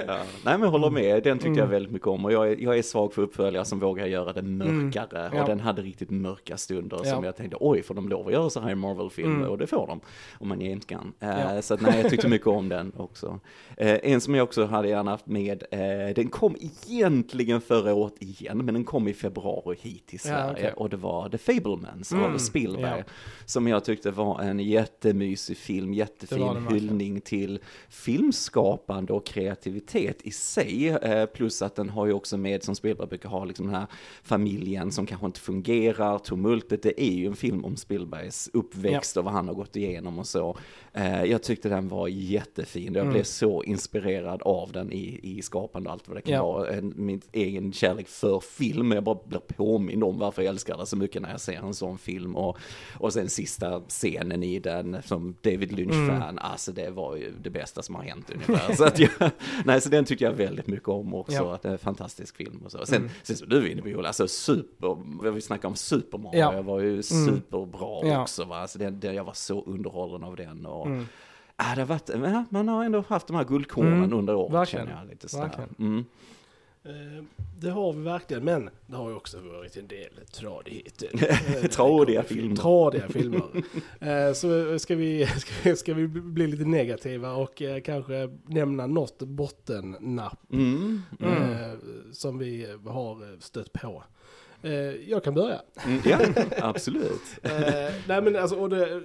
ja. 0.07 0.17
Nej 0.43 0.57
men 0.57 0.61
jag 0.61 0.69
håller 0.71 0.89
med, 0.89 1.23
den 1.23 1.37
tyckte 1.37 1.47
jag 1.49 1.57
Mm. 1.57 1.69
väldigt 1.71 1.91
mycket 1.91 2.07
om 2.07 2.25
och 2.25 2.31
jag 2.33 2.51
är, 2.51 2.57
jag 2.59 2.77
är 2.77 2.81
svag 2.81 3.13
för 3.13 3.21
uppföljare 3.21 3.65
som 3.65 3.79
vågar 3.79 4.05
göra 4.05 4.33
det 4.33 4.41
mörkare 4.41 5.19
Mm. 5.19 5.33
Ja. 5.37 5.41
och 5.41 5.47
den 5.49 5.59
hade 5.59 5.81
riktigt 5.81 6.09
mörka 6.09 6.57
stunder 6.57 6.97
som 7.03 7.23
jag 7.23 7.35
tänkte 7.35 7.57
oj 7.59 7.83
får 7.83 7.95
de 7.95 8.09
lov 8.09 8.27
att 8.27 8.33
göra 8.33 8.49
så 8.49 8.59
här 8.59 8.71
i 8.71 8.75
Marvel-filmer 8.75 9.35
Mm. 9.35 9.49
och 9.49 9.57
det 9.57 9.67
får 9.67 9.87
de 9.87 9.99
om 10.39 10.47
man 10.47 10.61
inte 10.61 10.87
kan. 10.87 11.13
Ja. 11.19 11.61
Så 11.61 11.73
att, 11.73 11.81
nej 11.81 11.99
jag 12.01 12.09
tyckte 12.09 12.27
mycket 12.27 12.47
om 12.47 12.69
den 12.69 12.91
också. 12.97 13.39
Eh, 13.77 13.97
en 14.03 14.21
som 14.21 14.35
jag 14.35 14.43
också 14.43 14.65
hade 14.65 14.87
gärna 14.87 15.11
haft 15.11 15.27
med, 15.27 15.63
eh, 15.71 16.15
den 16.15 16.27
kom 16.27 16.55
egentligen 16.89 17.61
förra 17.61 17.93
året 17.93 18.13
igen 18.19 18.57
men 18.57 18.73
den 18.73 18.83
kom 18.83 19.07
i 19.07 19.13
februari 19.13 19.77
hit 19.81 20.07
till 20.07 20.19
Ja, 20.23 20.29
Sverige 20.29 20.51
okej. 20.53 20.73
och 20.75 20.89
det 20.89 20.97
var 20.97 21.29
The 21.29 21.37
Fablemans 21.37 22.11
Mm. 22.11 22.33
av 22.33 22.37
Spielberg 22.37 23.03
Ja. 23.07 23.13
som 23.45 23.67
jag 23.67 23.83
tyckte 23.85 24.11
var 24.11 24.41
en 24.41 24.59
jättemysig 24.59 25.57
film, 25.57 25.93
jättefin 25.93 26.67
hyllning 26.71 27.21
till 27.21 27.59
filmskapande 27.89 29.13
och 29.13 29.25
kreativitet 29.25 30.21
i 30.21 30.31
sig. 30.31 30.87
Eh, 30.89 31.25
plus 31.25 31.61
att 31.61 31.75
den 31.75 31.89
har 31.89 32.05
ju 32.05 32.13
också 32.13 32.37
med, 32.37 32.63
som 32.63 32.75
Spielberg 32.75 33.07
brukar 33.07 33.29
ha, 33.29 33.45
liksom 33.45 33.65
den 33.65 33.75
här 33.75 33.87
familjen 34.23 34.91
som 34.91 35.05
kanske 35.05 35.25
inte 35.25 35.39
fungerar, 35.39 36.17
tumultet. 36.19 36.83
Det 36.83 37.01
är 37.03 37.11
ju 37.13 37.25
en 37.27 37.35
film 37.35 37.65
om 37.65 37.75
Spielbergs 37.75 38.49
uppväxt 38.53 39.17
och 39.17 39.23
vad 39.23 39.33
han 39.33 39.47
har 39.47 39.55
gått 39.55 39.75
igenom 39.75 40.19
och 40.19 40.27
så. 40.27 40.57
Eh, 40.93 41.23
jag 41.23 41.43
tyckte 41.43 41.69
den 41.69 41.87
var 41.87 42.07
jättefin. 42.07 42.93
Jag 42.93 43.01
Mm. 43.01 43.13
blev 43.13 43.23
så 43.23 43.63
inspirerad 43.63 44.41
av 44.41 44.71
den 44.71 44.91
i, 44.91 45.19
i 45.23 45.41
skapande 45.41 45.89
och 45.89 45.93
allt 45.93 46.07
vad 46.07 46.17
det 46.17 46.21
kan 46.21 46.33
Ja. 46.33 46.43
vara. 46.45 46.62
En, 46.65 46.93
min 46.95 47.21
egen 47.31 47.73
kärlek 47.73 48.07
för 48.07 48.39
film. 48.39 48.91
Jag 48.91 49.03
bara 49.03 49.17
blir 49.25 49.39
påmind 49.39 50.03
om 50.03 50.19
varför 50.19 50.41
jag 50.41 50.49
älskar 50.49 50.77
det 50.77 50.85
så 50.85 50.97
mycket 50.97 51.21
när 51.21 51.29
jag 51.31 51.41
ser 51.41 51.53
en 51.57 51.73
sån 51.73 51.97
film. 51.97 52.35
Och, 52.35 52.57
och 52.99 53.13
sen 53.13 53.29
sista 53.29 53.81
scenen 53.87 54.43
i 54.43 54.59
den 54.59 54.97
som 55.05 55.35
David 55.41 55.71
Lynch-fan, 55.71 56.39
alltså 56.39 56.71
det 56.71 56.89
var 56.89 57.15
ju 57.15 57.31
det 57.43 57.49
bästa 57.49 57.81
som 57.81 57.95
har 57.95 58.03
hänt 58.03 58.29
ungefär. 58.33 58.73
så, 58.75 58.83
att 58.85 58.99
jag, 58.99 59.09
nej, 59.65 59.81
så 59.81 59.89
den 59.89 60.05
tycker 60.05 60.25
jag 60.25 60.31
väldigt 60.33 60.67
mycket 60.67 60.89
om 60.89 61.13
också, 61.13 61.33
Ja. 61.35 61.55
att 61.55 61.61
det 61.61 61.69
är 61.69 61.73
en 61.73 61.77
fantastisk 61.79 62.35
film 62.35 62.61
och 62.65 62.71
så. 62.71 62.85
Sen, 62.85 62.97
Mm. 62.97 63.09
sen 63.23 63.35
så 63.35 63.45
du 63.45 63.57
är 63.57 63.71
inne 63.71 63.81
på 63.81 63.89
Joel, 63.89 64.05
alltså 64.05 64.27
super, 64.27 64.97
vi 65.31 65.41
snackar 65.41 65.67
om 65.69 65.75
Super 65.75 66.17
Mario, 66.17 66.39
Ja. 66.39 66.53
jag 66.53 66.63
var 66.63 66.79
ju 66.79 67.03
superbra 67.03 68.07
Ja. 68.07 68.21
också 68.21 68.43
va, 68.45 68.57
alltså 68.57 68.79
den, 68.79 68.99
den, 68.99 69.15
jag 69.15 69.23
var 69.23 69.33
så 69.33 69.63
underhållen 69.63 70.23
av 70.23 70.35
den. 70.35 70.65
Och, 70.65 70.87
Mm. 70.87 71.05
ah, 71.55 71.75
det 71.75 71.81
har 71.81 71.87
varit, 71.87 72.49
man 72.51 72.67
har 72.67 72.85
ändå 72.85 73.03
haft 73.07 73.27
de 73.27 73.35
här 73.35 73.43
guldkornen 73.43 73.93
Mm. 73.93 74.13
under 74.13 74.35
året 74.35 74.53
Verkligen. 74.53 74.85
känner 74.87 74.99
jag 75.01 75.09
lite 75.09 75.29
sådär. 75.29 75.67
Eh, 76.85 77.23
Det 77.59 77.69
har 77.69 77.93
vi 77.93 78.01
verkligen, 78.01 78.43
men 78.43 78.69
det 78.87 78.95
har 78.95 79.09
ju 79.09 79.15
också 79.15 79.37
varit 79.39 79.77
en 79.77 79.87
del 79.87 80.09
tradigheter. 80.33 81.09
Eh, 81.63 81.69
Tradiga 81.69 82.23
filmer. 82.23 82.55
Tradiga 82.55 83.07
filmer. 83.07 83.43
Eh, 83.99 84.33
Så 84.33 84.79
ska 84.79 84.95
vi, 84.95 85.25
ska, 85.27 85.51
vi, 85.63 85.75
ska 85.75 85.93
vi 85.93 86.07
bli 86.07 86.47
lite 86.47 86.65
negativa 86.65 87.31
och 87.33 87.61
eh, 87.61 87.81
kanske 87.81 88.29
nämna 88.45 88.87
något 88.87 89.19
bottennapp 89.19 90.39
Mm. 90.51 91.01
Mm. 91.19 91.33
eh, 91.53 91.71
som 92.11 92.37
vi 92.37 92.67
har 92.85 93.39
stött 93.41 93.73
på. 93.73 94.03
Eh, 94.61 94.71
Jag 95.09 95.23
kan 95.23 95.33
börja. 95.33 95.61
Mm. 95.85 95.99
Ja, 96.05 96.19
absolut. 96.57 97.21
Eh, 97.43 97.93
nej 98.07 98.21
men 98.21 98.35
alltså, 98.35 98.55
och 98.59 98.69
det, 98.69 99.03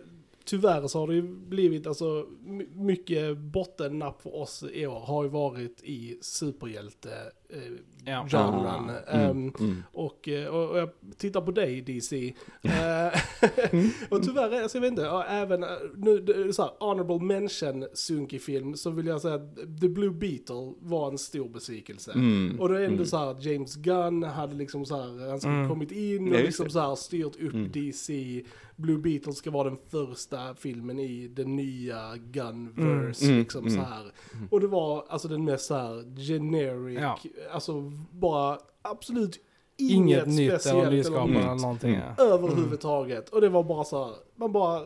tyvärr 0.49 0.87
så 0.87 0.99
har 1.01 1.07
det 1.07 1.15
ju 1.15 1.23
blivit, 1.23 1.87
alltså 1.87 2.27
my- 2.45 2.67
mycket 2.75 3.39
bottennapp 3.39 4.23
för 4.23 4.37
oss 4.37 4.65
i 4.73 4.87
år 4.87 5.01
har 5.01 5.23
ju 5.25 5.29
varit 5.31 5.81
i 5.85 6.19
superhjälte 6.21 7.11
eh, 7.51 7.59
Ja. 8.05 8.27
genren. 8.31 8.67
Ah, 8.67 9.11
mm, 9.11 9.31
Ehm, 9.31 9.53
mm. 9.61 9.83
och, 9.93 10.29
eh, 10.29 10.47
och, 10.49 10.71
och 10.71 10.79
jag 10.79 10.89
tittar 11.17 11.41
på 11.41 11.51
dig 11.51 11.81
DC. 11.81 12.35
Eh, 12.63 13.21
och 14.11 14.23
tyvärr, 14.23 14.51
är- 14.51 14.63
alltså, 14.63 14.79
jag 14.79 14.83
vet 14.83 14.91
inte, 14.91 15.03
ja, 15.03 15.25
även 15.25 15.63
eh, 15.63 15.69
nu, 15.97 16.19
det 16.19 16.53
så 16.53 16.63
här, 16.63 16.71
honorable 16.81 17.19
mention 17.27 17.87
sunkig 17.95 18.43
film, 18.43 18.75
så 18.77 18.91
vill 18.91 19.07
jag 19.07 19.21
säga 19.21 19.35
att 19.35 19.57
The 19.81 19.89
Blue 19.89 20.11
Beetle 20.11 20.73
var 20.81 21.11
en 21.11 21.19
stor 21.19 21.49
besvikelse. 21.49 22.13
Mm, 22.13 22.61
Och 22.61 22.69
det 22.69 22.75
är 22.81 22.83
ändå 22.85 22.95
mm. 22.95 23.07
så 23.07 23.17
här 23.17 23.27
att 23.31 23.45
James 23.45 23.77
Gunn 23.77 24.23
hade 24.23 24.55
liksom 24.55 24.85
så 24.87 24.97
här, 24.97 25.29
han 25.31 25.41
skulle 25.41 25.55
Mm. 25.55 25.69
kommit 25.69 25.93
in 25.93 26.35
och 26.35 26.41
liksom 26.43 26.65
det. 26.65 26.71
så 26.73 26.81
här 26.81 26.95
styrt 26.95 27.37
upp 27.43 27.55
Mm. 27.55 27.71
DC. 27.73 28.43
Blue 28.77 28.99
Beetle 28.99 29.33
ska 29.33 29.51
vara 29.51 29.71
den 29.71 29.79
första 29.91 30.38
filmen 30.59 30.99
i 30.99 31.29
den 31.29 31.57
nya 31.57 32.17
Gunverse, 32.17 33.25
Mm. 33.27 33.39
liksom 33.39 33.61
Mm. 33.67 33.75
så 33.75 33.81
här. 33.81 34.13
Och 34.51 34.61
det 34.61 34.67
var 34.67 35.05
alltså 35.09 35.29
den 35.29 35.45
mest 35.45 35.67
så 35.67 35.75
här 35.75 36.21
generic, 36.29 36.99
Ja. 37.01 37.19
alltså 37.53 37.93
bara 38.11 38.59
absolut 38.83 39.39
Inget, 39.81 39.97
inget, 39.97 40.27
nytt 40.27 40.49
eller 40.49 40.59
speciellt 40.59 40.91
nyskapande 40.93 41.37
Mm. 41.39 41.49
eller 41.51 41.61
någonting. 41.63 41.95
Mm. 41.95 42.07
Ja. 42.19 42.25
överhuvudtaget. 42.25 43.29
Och 43.29 43.41
det 43.41 43.49
var 43.49 43.63
bara 43.65 43.85
så 43.85 44.05
här, 44.05 44.15
man 44.37 44.53
bara, 44.53 44.83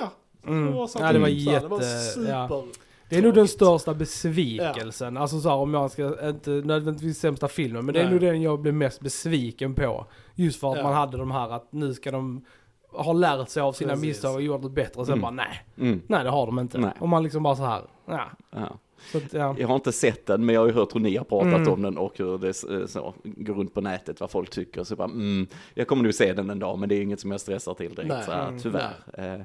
ja. 0.00 0.10
Mm. 0.46 0.66
Det 0.66 0.72
var, 0.72 0.86
så 0.86 0.98
Ja, 0.98 1.12
det 1.12 1.18
var 1.18 1.28
här, 1.28 1.60
Det 1.60 1.68
var 1.68 1.80
jätte- 1.80 1.98
super. 2.14 2.30
ja. 2.30 2.64
Det 3.08 3.16
är 3.18 3.22
nog 3.22 3.34
den 3.34 3.48
största 3.48 3.94
besvikelsen. 3.94 5.16
Alltså 5.16 5.40
så 5.40 5.48
här, 5.48 5.56
om 5.56 5.74
jag 5.74 5.90
ska, 5.90 6.28
inte 6.28 6.50
nödvändigtvis 6.50 7.18
sämsta 7.18 7.48
filmen, 7.48 7.84
men 7.84 7.94
det 7.94 8.00
är 8.00 8.04
Nej. 8.04 8.12
nog 8.12 8.20
den 8.20 8.42
jag 8.42 8.60
blev 8.60 8.74
mest 8.74 9.00
besviken 9.00 9.74
på. 9.74 10.06
Just 10.34 10.60
för 10.60 10.70
att 10.72 10.76
Ja. 10.76 10.82
man 10.82 10.92
hade 10.94 11.16
de 11.16 11.30
här 11.30 11.50
att 11.50 11.72
nu 11.72 11.94
ska 11.94 12.10
de 12.10 12.44
ha 12.94 13.12
lärt 13.12 13.48
sig 13.48 13.62
av 13.62 13.72
sina 13.72 13.90
Precis. 13.92 14.06
misstag 14.06 14.34
och 14.34 14.42
gjort 14.42 14.62
något 14.62 14.72
bättre. 14.72 15.00
Och 15.00 15.06
sen 15.06 15.12
Mm. 15.12 15.22
bara 15.22 15.30
nej, 15.30 15.64
Mm, 15.78 16.02
nej 16.06 16.24
det 16.24 16.30
har 16.30 16.46
de 16.46 16.58
inte. 16.58 16.78
Nej. 16.78 16.92
Och 17.00 17.08
man 17.08 17.22
liksom 17.22 17.42
bara 17.42 17.56
så 17.56 17.64
här, 17.64 17.82
ja. 18.06 18.30
ja. 18.50 18.78
Att, 19.14 19.32
ja. 19.32 19.54
Jag 19.58 19.68
har 19.68 19.74
inte 19.74 19.92
sett 19.92 20.26
den, 20.26 20.46
men 20.46 20.54
jag 20.54 20.62
har 20.62 20.68
ju 20.68 20.72
hört 20.74 20.94
hur 20.94 21.00
ni 21.00 21.16
har 21.16 21.24
pratat 21.24 21.54
Mm. 21.54 21.72
om 21.72 21.82
den 21.82 21.98
och 21.98 22.18
hur 22.18 22.38
det 22.38 22.80
eh, 22.80 22.86
så, 22.86 23.14
går 23.24 23.54
runt 23.54 23.74
på 23.74 23.80
nätet, 23.80 24.20
vad 24.20 24.30
folk 24.30 24.50
tycker. 24.50 24.84
Så 24.84 24.96
bara, 24.96 25.08
mm, 25.08 25.46
jag 25.74 25.86
kommer 25.88 26.02
nog 26.02 26.14
se 26.14 26.32
den 26.32 26.50
en 26.50 26.58
dag, 26.58 26.78
men 26.78 26.88
det 26.88 26.94
är 26.94 27.02
inget 27.02 27.20
som 27.20 27.30
jag 27.30 27.40
stressar 27.40 27.74
till 27.74 27.94
direkt, 27.94 28.08
Nej. 28.14 28.24
så 28.24 28.30
här, 28.32 28.48
Mm. 28.48 28.60
tyvärr. 28.60 28.90
Eh, 29.14 29.24
ehm, 29.34 29.44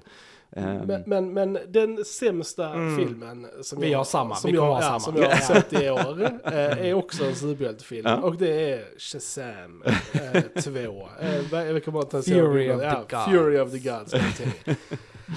Men, 0.55 1.03
men, 1.05 1.33
men 1.33 1.57
den 1.67 2.05
sämsta 2.05 2.69
Mm. 2.73 2.97
filmen 2.97 3.47
som 3.61 3.81
Vi 3.81 3.91
jag, 3.91 3.97
har 3.97 4.05
samma, 4.05 4.35
som 4.35 4.51
vi 4.51 4.57
jag, 4.57 4.65
ha 4.65 4.81
ja, 4.83 4.99
som 4.99 5.15
jag 5.17 5.29
har 5.29 5.35
sett 5.37 5.73
i 5.73 5.89
år 5.89 6.21
eh, 6.45 6.53
är 6.87 6.93
också 6.93 7.25
en 7.25 7.35
superhjältefilm. 7.35 8.07
Ja. 8.07 8.17
Och 8.17 8.35
det 8.37 8.71
är 8.73 8.83
Shazam 8.97 9.83
2. 10.63 10.69
Eh, 11.21 11.41
vad- 11.51 11.67
jag 11.67 11.85
kommer 11.85 11.99
inte 12.01 12.15
ens 12.17 12.25
Fury 12.27 12.71
of 12.71 12.79
the 12.79 12.85
ja, 12.85 12.99
Gods. 13.09 13.25
Fury 13.25 13.59
of 13.59 13.71
the 13.71 13.79
Gods. 13.79 14.13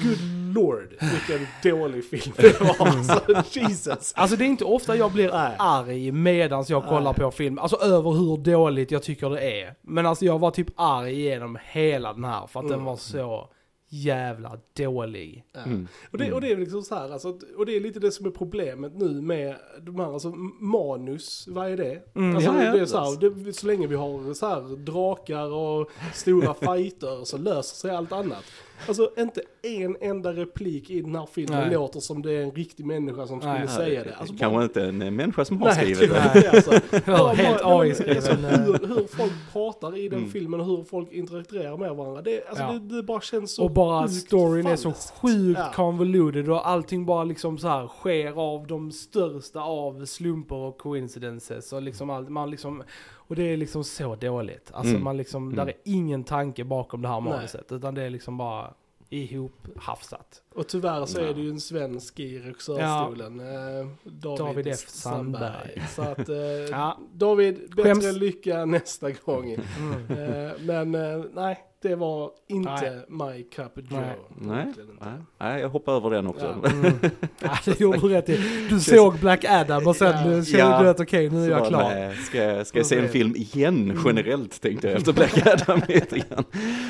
Good 0.02 0.54
lord, 0.54 0.88
vilken 1.00 1.46
dålig 1.72 2.04
film 2.04 2.32
det 2.36 2.60
var. 2.60 2.76
Alltså, 2.86 3.20
Jesus. 3.58 4.12
Alltså 4.16 4.36
det 4.36 4.44
är 4.44 4.46
inte 4.46 4.64
ofta 4.64 4.96
jag 4.96 5.12
blir 5.12 5.30
Nej. 5.32 5.56
arg 5.58 6.12
medans 6.12 6.70
jag 6.70 6.84
kollar 6.84 7.12
Nej. 7.12 7.14
på 7.14 7.30
film. 7.30 7.58
Alltså 7.58 7.76
över 7.76 8.10
hur 8.10 8.36
dåligt 8.36 8.90
jag 8.90 9.02
tycker 9.02 9.30
det 9.30 9.60
är. 9.62 9.74
Men 9.82 10.06
alltså 10.06 10.24
jag 10.24 10.38
var 10.38 10.50
typ 10.50 10.68
arg 10.76 11.20
genom 11.22 11.58
hela 11.64 12.12
den 12.12 12.24
här 12.24 12.46
för 12.46 12.60
att 12.60 12.66
den 12.66 12.72
Mm. 12.74 12.84
var 12.84 12.96
så 12.96 13.48
jävla 13.94 14.58
dålig. 14.76 15.44
Mm, 15.64 15.88
Och 16.10 16.18
det, 16.18 16.32
och 16.32 16.40
det 16.40 16.52
är 16.52 16.56
liksom 16.56 16.82
så 16.82 16.94
här, 16.94 17.12
alltså, 17.12 17.38
och 17.56 17.66
det 17.66 17.76
är 17.76 17.80
lite 17.80 18.00
det 18.00 18.12
som 18.12 18.26
är 18.26 18.30
problemet 18.30 18.92
nu 18.94 19.20
med 19.20 19.56
de 19.80 19.96
här, 20.00 20.12
alltså 20.12 20.28
manus, 20.60 21.48
vad 21.50 21.70
är 21.70 21.76
det? 21.76 22.02
Mm, 22.14 22.36
alltså, 22.36 22.50
ja, 22.50 22.64
ja, 22.64 22.72
det 22.72 22.80
är 22.80 22.86
så, 22.86 22.98
här, 22.98 23.44
det, 23.44 23.52
så 23.52 23.66
länge 23.66 23.86
vi 23.86 23.96
har 23.96 24.34
så 24.34 24.46
här 24.48 24.76
drakar 24.76 25.52
och 25.52 25.90
stora 26.14 26.54
fighter 26.76 27.24
så 27.24 27.38
löser 27.38 27.76
sig 27.76 27.90
allt 27.90 28.12
annat. 28.12 28.44
Alltså 28.88 29.10
inte 29.18 29.40
en 29.62 29.96
enda 30.00 30.32
replik 30.32 30.90
i 30.90 31.00
den 31.02 31.14
här 31.14 31.26
filmen 31.32 31.60
Nej. 31.60 31.70
låter 31.74 32.00
som 32.00 32.22
det 32.22 32.32
är 32.32 32.42
en 32.42 32.50
riktig 32.50 32.86
människa 32.86 33.26
som 33.26 33.40
skulle 33.40 33.58
Nej. 33.58 33.68
säga 33.68 34.04
det. 34.04 34.14
Alltså, 34.14 34.34
Kanske 34.38 34.54
bara- 34.56 34.62
inte 34.64 34.82
en 34.84 35.02
eh, 35.02 35.10
människa 35.10 35.44
som 35.44 35.58
har 35.62 35.66
Nej, 35.66 35.74
skrivit 35.94 36.10
det. 36.14 36.50
alltså. 36.52 36.70
Bara- 37.06 37.32
Helt 37.32 37.60
AI-skriven. 37.64 38.16
Alltså, 38.16 38.32
hur, 38.34 38.88
hur 38.88 39.06
folk 39.16 39.32
pratar 39.52 39.96
i 39.96 40.08
den 40.08 40.18
Mm. 40.18 40.30
filmen 40.30 40.60
och 40.60 40.66
hur 40.66 40.84
folk 40.84 41.12
interagerar 41.12 41.76
med 41.76 41.96
varandra. 41.96 42.22
Det, 42.22 42.48
alltså, 42.48 42.62
Ja. 42.64 42.72
det, 42.72 42.96
det 42.96 43.02
bara 43.02 43.20
känns 43.20 43.54
så 43.54 43.64
Och 43.64 43.70
bara 43.70 44.08
storyn 44.08 44.66
är 44.66 44.76
så 44.76 44.90
falskt. 44.90 45.18
sjukt 45.20 45.60
Ja. 45.60 45.72
convoluted 45.74 46.48
och 46.50 46.68
allting 46.68 47.06
bara 47.06 47.24
liksom 47.24 47.58
så 47.58 47.68
här 47.68 47.88
sker 47.88 48.32
av 48.40 48.66
de 48.66 48.92
största 48.92 49.60
av 49.60 50.04
slumper 50.06 50.56
och 50.56 50.78
coincidences 50.78 51.72
och 51.72 51.82
liksom 51.82 52.10
allt, 52.10 52.28
man 52.28 52.50
liksom, 52.50 52.82
och 53.32 53.36
det 53.36 53.42
är 53.52 53.56
liksom 53.56 53.84
så 53.84 54.16
dåligt. 54.16 54.70
Alltså 54.72 54.90
Mm. 54.92 55.04
man 55.04 55.16
liksom, 55.16 55.42
Mm. 55.44 55.56
där 55.56 55.66
är 55.66 55.74
ingen 55.84 56.24
tanke 56.24 56.64
bakom 56.64 57.02
det 57.02 57.08
här 57.08 57.20
Nej. 57.20 57.32
manuset 57.32 57.72
utan 57.72 57.94
det 57.94 58.02
är 58.02 58.10
liksom 58.10 58.36
bara 58.38 58.74
ihophafsat. 59.10 60.42
Och 60.54 60.68
tyvärr 60.68 61.06
så 61.06 61.20
Ja. 61.20 61.24
är 61.26 61.34
det 61.34 61.40
ju 61.40 61.50
en 61.50 61.60
svensk 61.60 62.20
i 62.20 62.38
regissörstolen. 62.38 63.40
eh, 63.40 63.86
David, 64.04 64.38
David 64.38 64.66
F. 64.68 64.78
Sandberg. 64.88 65.82
Sandberg. 65.88 65.88
Så 65.88 66.02
att 66.02 66.28
eh, 66.28 66.36
Ja. 66.78 66.98
David, 67.12 67.54
bättre 67.76 67.82
Skäms. 67.94 68.16
lycka 68.16 68.64
nästa 68.64 69.10
gång. 69.10 69.56
Mm. 69.78 70.10
Eh, 70.10 70.52
men 70.60 70.94
eh, 70.94 71.24
nej, 71.32 71.58
det 71.82 71.96
var 71.96 72.30
inte 72.48 73.04
my 73.08 73.42
cup 73.42 73.78
of 73.78 73.84
joe. 73.90 74.00
Nej. 74.00 74.16
Nej, 74.38 74.66
nej, 75.00 75.12
nej, 75.40 75.60
jag 75.60 75.68
hoppar 75.68 75.92
över 75.92 76.10
den 76.10 76.26
också. 76.26 76.54
Ja. 76.62 76.70
Mm. 76.82 76.92
Ja, 77.42 77.58
det 77.64 77.80
gjorde 77.80 77.98
du 77.98 78.08
rätt 78.08 78.28
i. 78.28 78.40
Du 78.70 78.80
såg 78.80 79.18
Black 79.18 79.44
Adam 79.44 79.86
och 79.86 79.96
sen 79.96 80.08
Ja. 80.32 80.44
kände 80.44 80.58
Ja. 80.58 80.82
du 80.82 80.88
att 80.88 81.00
okej, 81.00 81.30
nu 81.30 81.44
är 81.44 81.50
jag 81.50 81.68
klar. 81.68 81.82
nej, 81.94 82.16
Ska 82.16 82.38
jag, 82.44 82.66
ska 82.66 82.78
jag 82.78 82.86
se 82.86 82.94
en 82.94 82.98
Mm. 83.00 83.12
film 83.12 83.36
igen 83.36 84.00
generellt 84.04 84.60
tänkte 84.60 84.88
jag 84.88 84.96
efter 84.96 85.12
Black 85.12 85.46
Adam 85.46 85.80
lite 85.88 86.18
grann. 86.18 86.44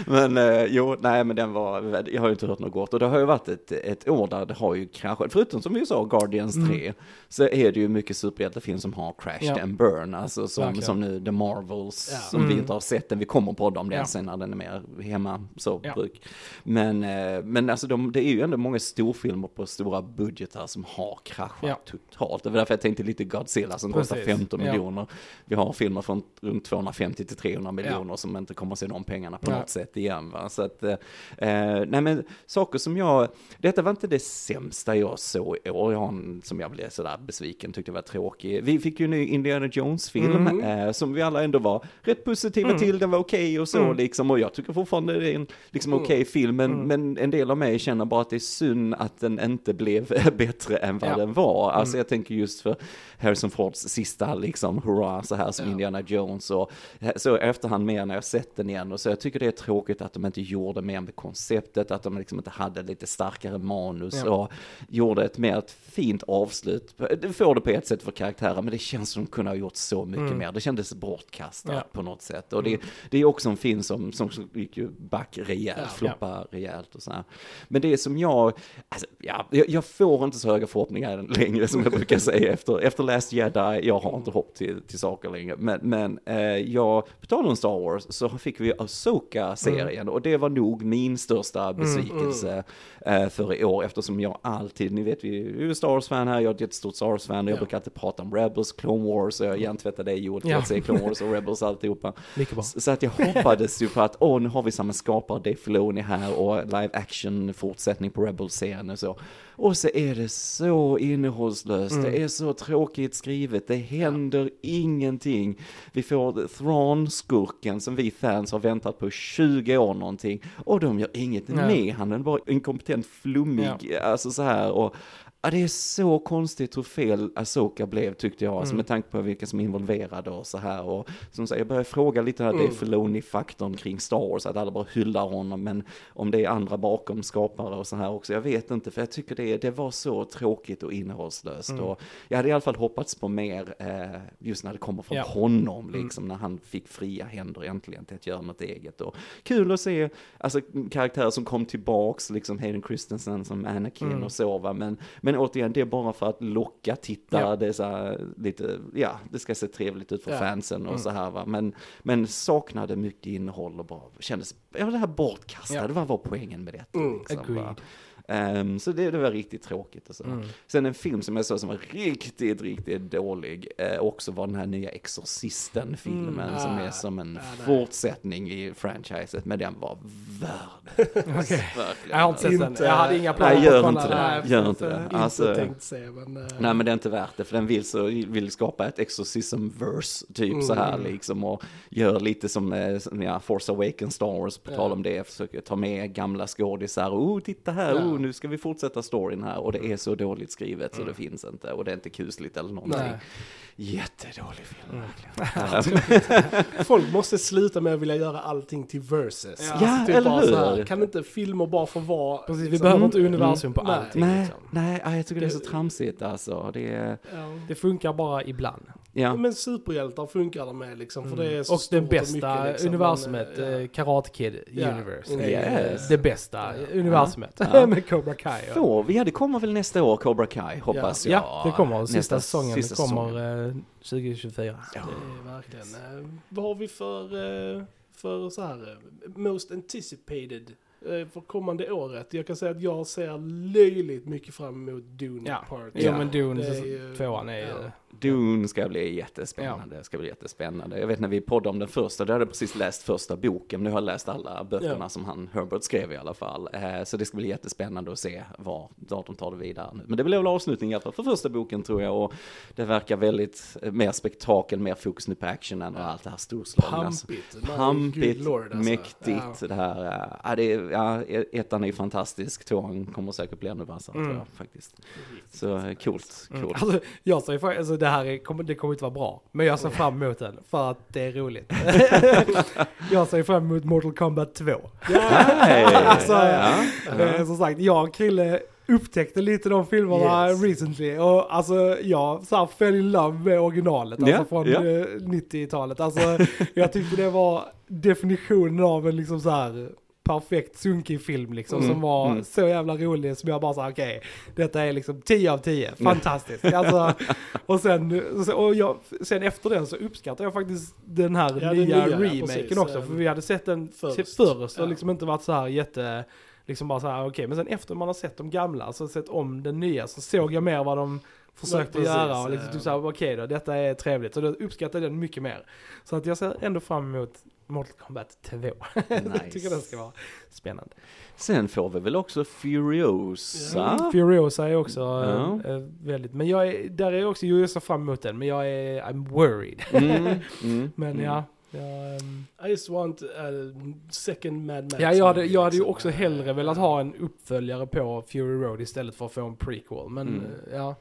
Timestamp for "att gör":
183.69-183.83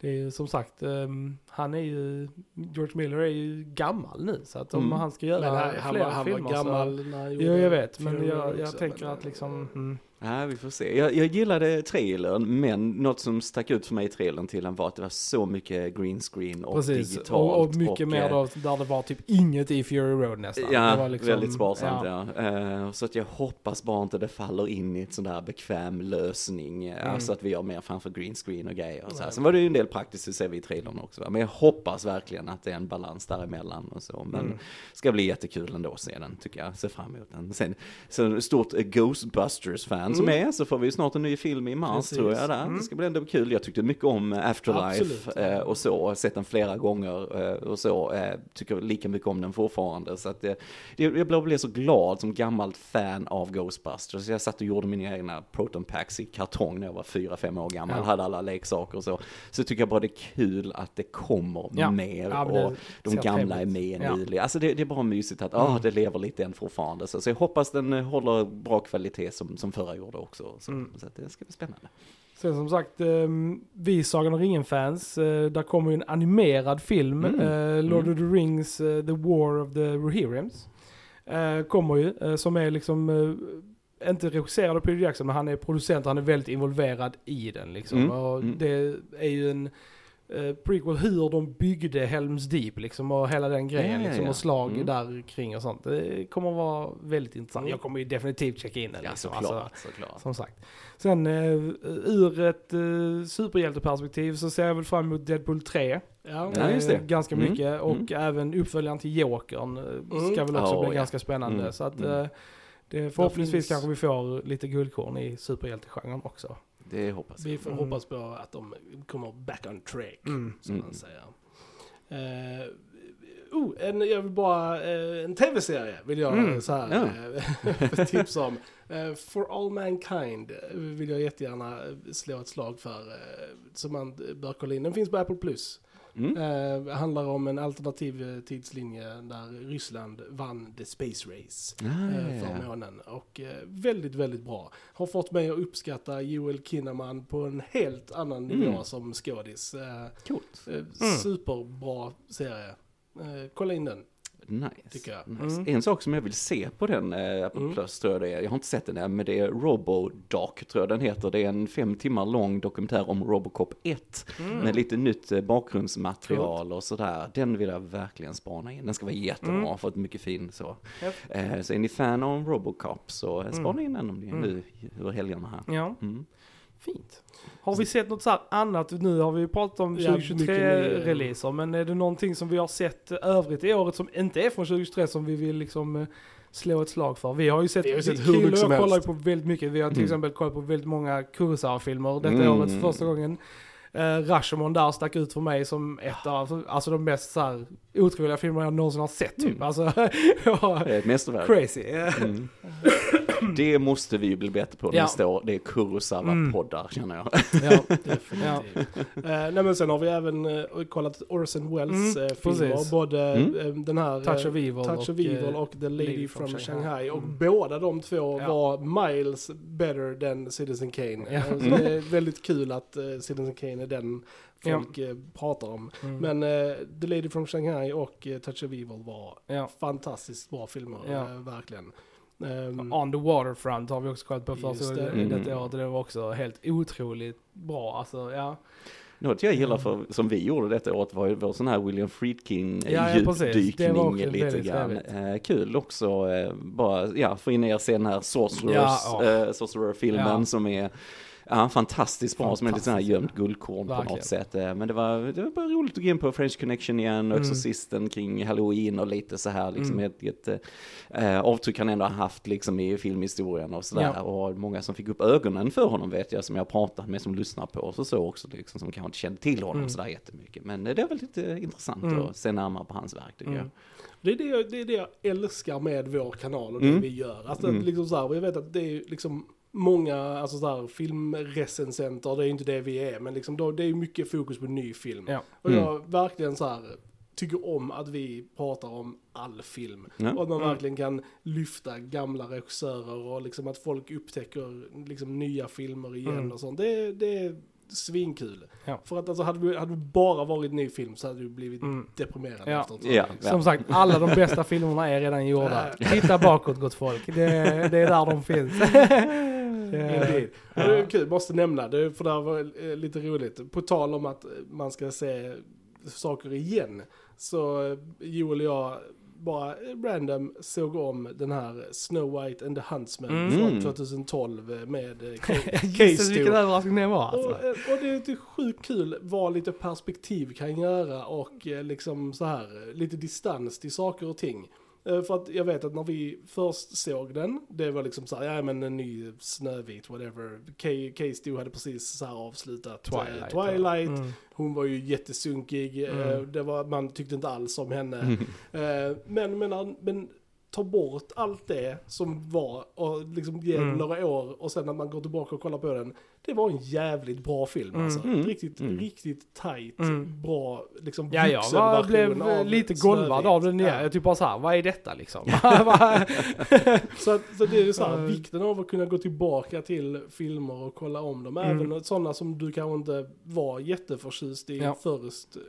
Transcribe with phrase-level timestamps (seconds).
[0.00, 4.40] det är ju som sagt, ehm, han är ju, George Miller är ju gammal nu.
[4.44, 4.98] Så att om Mm.
[4.98, 7.04] han ska göra Men han, han, fler var, han var filmer gammal så...
[7.04, 9.62] när han Jo, gjorde jag vet, men jag, jag också, tänker men, att liksom...
[9.62, 9.98] eh, Mm.
[10.18, 10.98] Ja, vi får se.
[10.98, 14.74] Jag, jag gillade trailern, men något som stack ut för mig i trailern till den
[14.74, 17.30] var att det var så mycket green screen och Precis, digitalt.
[17.30, 20.64] och, och mycket mer eh, då, där det var typ inget i Fury Road nästan.
[20.72, 22.42] Ja, liksom, väldigt sparsamt ja.
[22.44, 26.00] Eh, så att jag hoppas bara inte det faller in i ett sån där bekväm
[26.00, 26.84] lösning.
[26.86, 27.14] eh, Mm.
[27.14, 29.04] Alltså att vi har mer framför green screen och grejer.
[29.04, 29.30] Och så här.
[29.30, 31.20] Sen var det ju en del praktiskt, det ser vi i trailern också.
[31.20, 31.30] va.
[31.30, 34.26] Men jag hoppas verkligen att det är en balans däremellan och så.
[34.30, 34.58] Men Mm.
[34.92, 36.76] ska bli jättekul ändå att se den, tycker jag.
[36.76, 37.52] Ser fram emot den.
[37.54, 37.74] Sen,
[38.08, 41.96] så stort Ghostbusters-fan fan som är så får vi snart en ny film i mars
[41.96, 42.18] Precis.
[42.18, 42.70] tror jag där.
[42.76, 43.52] Det ska bli ändå kul.
[43.52, 45.36] Jag tyckte mycket om Afterlife Absolut.
[45.36, 48.12] eh, och så, sett den flera gånger eh, och så.
[48.12, 50.16] Eh, tycker lika mycket om den fortfarande.
[50.16, 50.52] Så att, eh,
[50.96, 54.24] jag blev, så glad som gammalt fan av Ghostbusters.
[54.26, 57.36] Så jag satt och gjorde mina egna proton packs i kartong när jag var fyra
[57.36, 57.96] fem år gammal.
[57.98, 58.04] Ja.
[58.04, 59.18] Hade alla leksaker och så.
[59.50, 61.90] Så tycker jag bara det är kul att det kommer Ja.
[61.90, 62.30] mer.
[62.30, 64.16] Ja, och de gamla är med Ja.
[64.16, 64.42] nyligen.
[64.42, 67.06] Alltså det, det är bara mysigt att ah, det lever lite än fortfarande.
[67.06, 70.54] Så, så jag hoppas den eh, håller bra kvalitet som, som förra gjorde också.
[70.58, 70.90] Så, Mm.
[70.96, 71.88] så det ska bli spännande.
[72.36, 73.06] Sen som sagt, eh,
[73.72, 77.40] vi Sagan om ringen-fans, eh, där kommer ju en animerad film, Mm.
[77.40, 78.12] eh, Lord Mm.
[78.12, 80.68] of the Rings, eh, The War of the Rohirrims.
[81.68, 83.10] Kommer ju, som är liksom,
[84.08, 87.50] inte regisserad av Peter Jackson, men han är producent och han är väldigt involverad i
[87.50, 87.98] den liksom.
[87.98, 88.10] Mm.
[88.10, 88.54] Och Mm.
[88.58, 89.70] det är ju en
[90.28, 94.24] eh, prequel hur de byggde Helms Deep liksom och hela den grejen Ja, ja, liksom
[94.24, 94.30] ja.
[94.30, 94.86] och slag Mm.
[94.86, 95.84] där kring och sånt.
[95.84, 97.62] Det kommer att vara väldigt intressant.
[97.62, 97.70] Mm.
[97.70, 99.00] Jag kommer ju definitivt checka in den.
[99.04, 99.30] Ja, liksom.
[99.34, 99.62] såklart.
[99.62, 100.20] Alltså, såklart.
[100.20, 100.64] som sagt.
[100.96, 101.52] Sen eh,
[102.06, 102.80] ur ett eh,
[103.28, 106.00] superhjälteperspektiv så ser jag väl fram emot Deadpool 3.
[106.22, 106.94] Ja, Ja, just det.
[106.94, 107.80] Eh, ganska Mm, mycket.
[107.80, 108.06] Och mm.
[108.10, 109.82] även uppföljaren till Jokern eh,
[110.32, 110.46] ska Mm.
[110.54, 111.60] väl också Oh, bli ganska spännande.
[111.60, 112.20] Mm, Så att mm.
[112.20, 112.26] eh,
[112.88, 116.56] det, förhoppningsvis finns- kanske vi får lite guldkorn i superhjältegenren också.
[116.90, 117.50] Det hoppas jag.
[117.52, 117.84] Vi får Mm.
[117.84, 118.74] hoppas på att de
[119.06, 120.52] kommer back on track, Mm.
[120.60, 120.86] som Mm.
[120.86, 121.22] man säger.
[122.12, 122.68] Uh,
[123.52, 126.60] oh, en, jag vill bara, eh, en tv-serie vill jag Mm.
[126.60, 127.10] så här,
[127.98, 128.56] eh, tipsa om.
[128.88, 131.78] Eh, For All Mankind vill jag jättegärna
[132.12, 133.14] slå ett slag för, uh,
[133.74, 134.82] som man bör kolla in.
[134.82, 135.80] Den finns på Apple Plus.
[136.16, 136.36] Mm.
[136.86, 142.40] Eh, handlar om en alternativ eh, tidslinje där Ryssland vann the space race Ah, eh,
[142.42, 142.68] för ja.
[142.68, 143.00] månen.
[143.00, 144.72] Och eh, väldigt, väldigt bra.
[144.92, 148.60] Har fått mig att uppskatta Joel Kinnaman på en helt annan Mm.
[148.60, 149.74] nivå som skådis.
[149.74, 150.66] Eh, Coolt.
[150.66, 150.84] eh,
[151.22, 152.68] Superbra serie.
[153.20, 154.04] Eh, kolla in den.
[154.48, 154.68] Nice.
[155.26, 155.60] Nice.
[155.60, 155.64] Mm.
[155.76, 157.74] En sak som jag vill se på den, eh, Apple Mm.
[157.74, 160.50] Plus tror jag det är, jag har inte sett den än, men det är Robodoc
[160.68, 161.30] tror jag den heter.
[161.30, 164.58] Det är en fem timmar lång dokumentär om Robocop 1 Mm.
[164.58, 167.30] med lite nytt eh, bakgrundsmaterial och sådär.
[167.34, 168.84] Den vill jag verkligen spana in.
[168.84, 169.78] Den ska vara jättebra, Mm.
[169.78, 170.76] fått mycket fin så.
[171.02, 171.14] Japp.
[171.28, 174.32] Eh, så är ni fan av Robocop så eh, spana in den om ni är
[174.32, 174.42] Mm.
[174.42, 174.62] nu
[175.00, 175.74] över helgerna här.
[175.74, 176.26] Ja, Mm.
[176.80, 177.22] Fint.
[177.60, 178.90] Har vi sett något så här annat?
[178.90, 180.46] Nu har vi ju pratat om Ja, mycket mer.
[180.46, 184.50] 2023-releaser, men är det någonting som vi har sett övrigt i året som inte är
[184.50, 186.06] från 2023 som vi vill liksom eh,
[186.50, 187.34] slå ett slag för?
[187.34, 189.12] Vi har ju sett, Vi har ju sett hur mycket och som jag kollar på
[189.12, 189.72] väldigt mycket.
[189.72, 190.04] Vi har till Mm.
[190.04, 192.48] exempel kollat på väldigt många Kurosawa-filmer detta Mm.
[192.60, 193.38] året för första gången.
[193.98, 197.66] Uh, Rashomon där stack ut för mig som ett av alltså de mest så här,
[197.94, 199.50] otroliga filmer jag någonsin har sett typ.
[199.50, 199.62] Mm.
[199.62, 201.46] Alltså, Det är ett mästerverk.
[201.46, 201.82] crazy.
[201.82, 202.48] Mm.
[203.56, 205.02] Det måste vi ju bli bättre på Ja.
[205.02, 205.42] nästa år.
[205.46, 205.64] Det är Mm.
[205.66, 207.28] Kurosawa-poddar känner jag.
[207.62, 207.96] ja.
[208.04, 208.96] Definitivt.
[209.16, 212.68] Eh, nej men sen har vi även eh, kollat Orson Welles Mm, eh, filmer.
[212.74, 212.90] precis.
[212.90, 213.56] Både Mm.
[213.58, 216.48] eh, den här Touch of Evil Touch of och, Evil eh, och The Lady, from,
[216.48, 216.82] from Shanghai.
[216.84, 217.10] Shanghai.
[217.10, 217.38] Och Mm.
[217.38, 218.48] båda de två Ja.
[218.48, 221.26] var miles better than Citizen Kane.
[221.30, 221.42] Ja.
[221.42, 224.22] Så det är väldigt kul att eh, Citizen Kane är den
[224.64, 224.78] Ja.
[224.80, 225.90] folk eh, pratar om.
[226.02, 226.16] Mm.
[226.18, 229.68] Men eh, The Lady from Shanghai och eh, Touch of Evil var ja.
[229.80, 230.98] fantastiskt bra filmer.
[231.10, 231.20] Ja.
[231.30, 231.92] Eh, verkligen.
[232.44, 235.08] Ehm, On the Waterfront har vi också kollat på första det.
[235.08, 235.28] Mm.
[235.28, 237.98] detta året och det var också helt otroligt bra.
[237.98, 238.56] Alltså, ja.
[239.18, 242.08] Något jag gillar för, som vi gjorde detta året var ju vår sån här William
[242.08, 244.88] Friedkin eh, Ja, ja, djupdykning lite väldigt grann.
[244.90, 245.12] trevligt.
[245.14, 249.46] Eh, kul också, eh, bara, ja, få in er se den här Sorcerers, Ja, ja.
[249.46, 250.44] eh, Sorcerer-filmen Ja.
[250.44, 250.90] som är
[251.48, 254.16] Ja, fantastiskt bra, som är lite sån här Fantastiskt, gömt guldkorn på Verkligen.
[254.16, 254.54] något sätt.
[254.54, 257.32] Eh, Men det var, det var bara roligt att gå in på French Connection igen
[257.32, 257.40] och Mm.
[257.50, 260.06] Exorcisten kring Halloween och lite så här liksom Mm.
[260.10, 260.62] ett, ett
[261.10, 264.12] eh, avtryck han ändå har haft liksom i filmhistorien och sådär.
[264.14, 264.22] Ja.
[264.22, 267.34] Och många som fick upp ögonen för honom vet jag, som jag pratat med, som
[267.34, 269.88] lyssnar på oss och så också, liksom, som kanske inte kände till honom Mm.
[269.88, 270.64] sådär jättemycket.
[270.64, 272.22] Men det är väl lite intressant Mm.
[272.22, 273.62] att se närmare på hans verk tycker Mm.
[273.62, 273.70] jag.
[274.20, 276.94] Det är det, jag, det är det jag älskar med vår kanal och Mm.
[276.94, 277.44] det vi gör.
[277.48, 277.82] Alltså, Mm.
[277.82, 279.46] liksom så här, och jag vet att det är liksom
[279.76, 283.84] många alltså så här, filmrecensenter, det är inte det vi är, men liksom då, det
[283.84, 285.24] är mycket fokus på ny film.
[285.28, 285.42] Ja.
[285.62, 285.82] Och Mm.
[285.84, 286.80] jag verkligen så här
[287.34, 290.06] tycker om att vi pratar om all film.
[290.16, 290.32] Ja.
[290.32, 290.68] Och att man Mm.
[290.68, 296.52] verkligen kan lyfta gamla regissörer och liksom att folk upptäcker liksom nya filmer igen Mm.
[296.52, 296.78] och sånt.
[296.78, 297.56] Det, det är
[297.88, 298.64] svinkul.
[298.84, 299.00] Ja.
[299.04, 302.06] För att alltså hade det hade bara varit ny film så hade du blivit Mm.
[302.16, 302.80] deprimerad Ja.
[302.80, 303.26] efter ett tag, Ja.
[303.40, 305.94] Som sagt, alla de bästa filmerna är redan gjorda.
[306.12, 307.26] Titta bakåt gott folk.
[307.26, 307.32] Det,
[307.88, 308.72] det är där de finns.
[309.74, 310.48] Indeed.
[310.74, 312.58] Och Det är kul, måste nämna det, för det här var
[312.90, 313.72] eh, lite roligt.
[313.72, 315.52] På tal om att man ska se
[316.06, 317.02] saker igen,
[317.36, 318.98] så eh, Joel och jag
[319.38, 323.50] bara eh, random såg om den här Snow White and the Huntsman Mm.
[323.70, 327.66] från 2012 med eh, Jesus vilken överraskning det var Och, alltså.
[327.66, 332.32] eh, och det är lite sjukt kul vad lite perspektiv kan göra och eh, liksom
[332.32, 334.68] så här eh, lite distans till saker och ting.
[335.06, 338.36] Eh, För att jag vet att när vi först såg den, det var liksom så
[338.36, 340.60] här, ja men en ny Snövit, whatever.
[340.76, 343.50] Kay, Kay Stu hade precis så här avslutat eh, Twilight.
[343.50, 344.18] Twilight.
[344.20, 344.32] Mm.
[344.54, 346.52] Hon var ju jättesunkig, eh, Mm.
[346.52, 348.36] det var, man tyckte inte alls om henne.
[348.72, 350.28] Eh, Men, men, men
[350.70, 353.98] ta bort allt det som var och liksom ge Mm.
[353.98, 356.14] några år och sen när man går tillbaka och kollar på den.
[356.46, 358.20] Det var en jävligt bra film alltså.
[358.24, 358.42] Mm.
[358.42, 358.98] Riktigt, Mm.
[358.98, 360.42] riktigt tight, Mm.
[360.42, 363.78] bra liksom Ja, jag var, blev lite golvad av den.
[363.78, 363.86] Ja.
[363.88, 364.02] Ja.
[364.02, 365.42] Jag typ bara såhär, vad är detta liksom?
[367.18, 368.26] Så, att, så det är ju så här, Ja.
[368.26, 371.56] vikten av att kunna gå tillbaka till filmer och kolla om dem.
[371.58, 371.76] Mm.
[371.90, 374.96] Även sådana som du kanske inte var jätteförtjust i Ja.
[375.02, 375.56] först.
[375.56, 375.62] eh,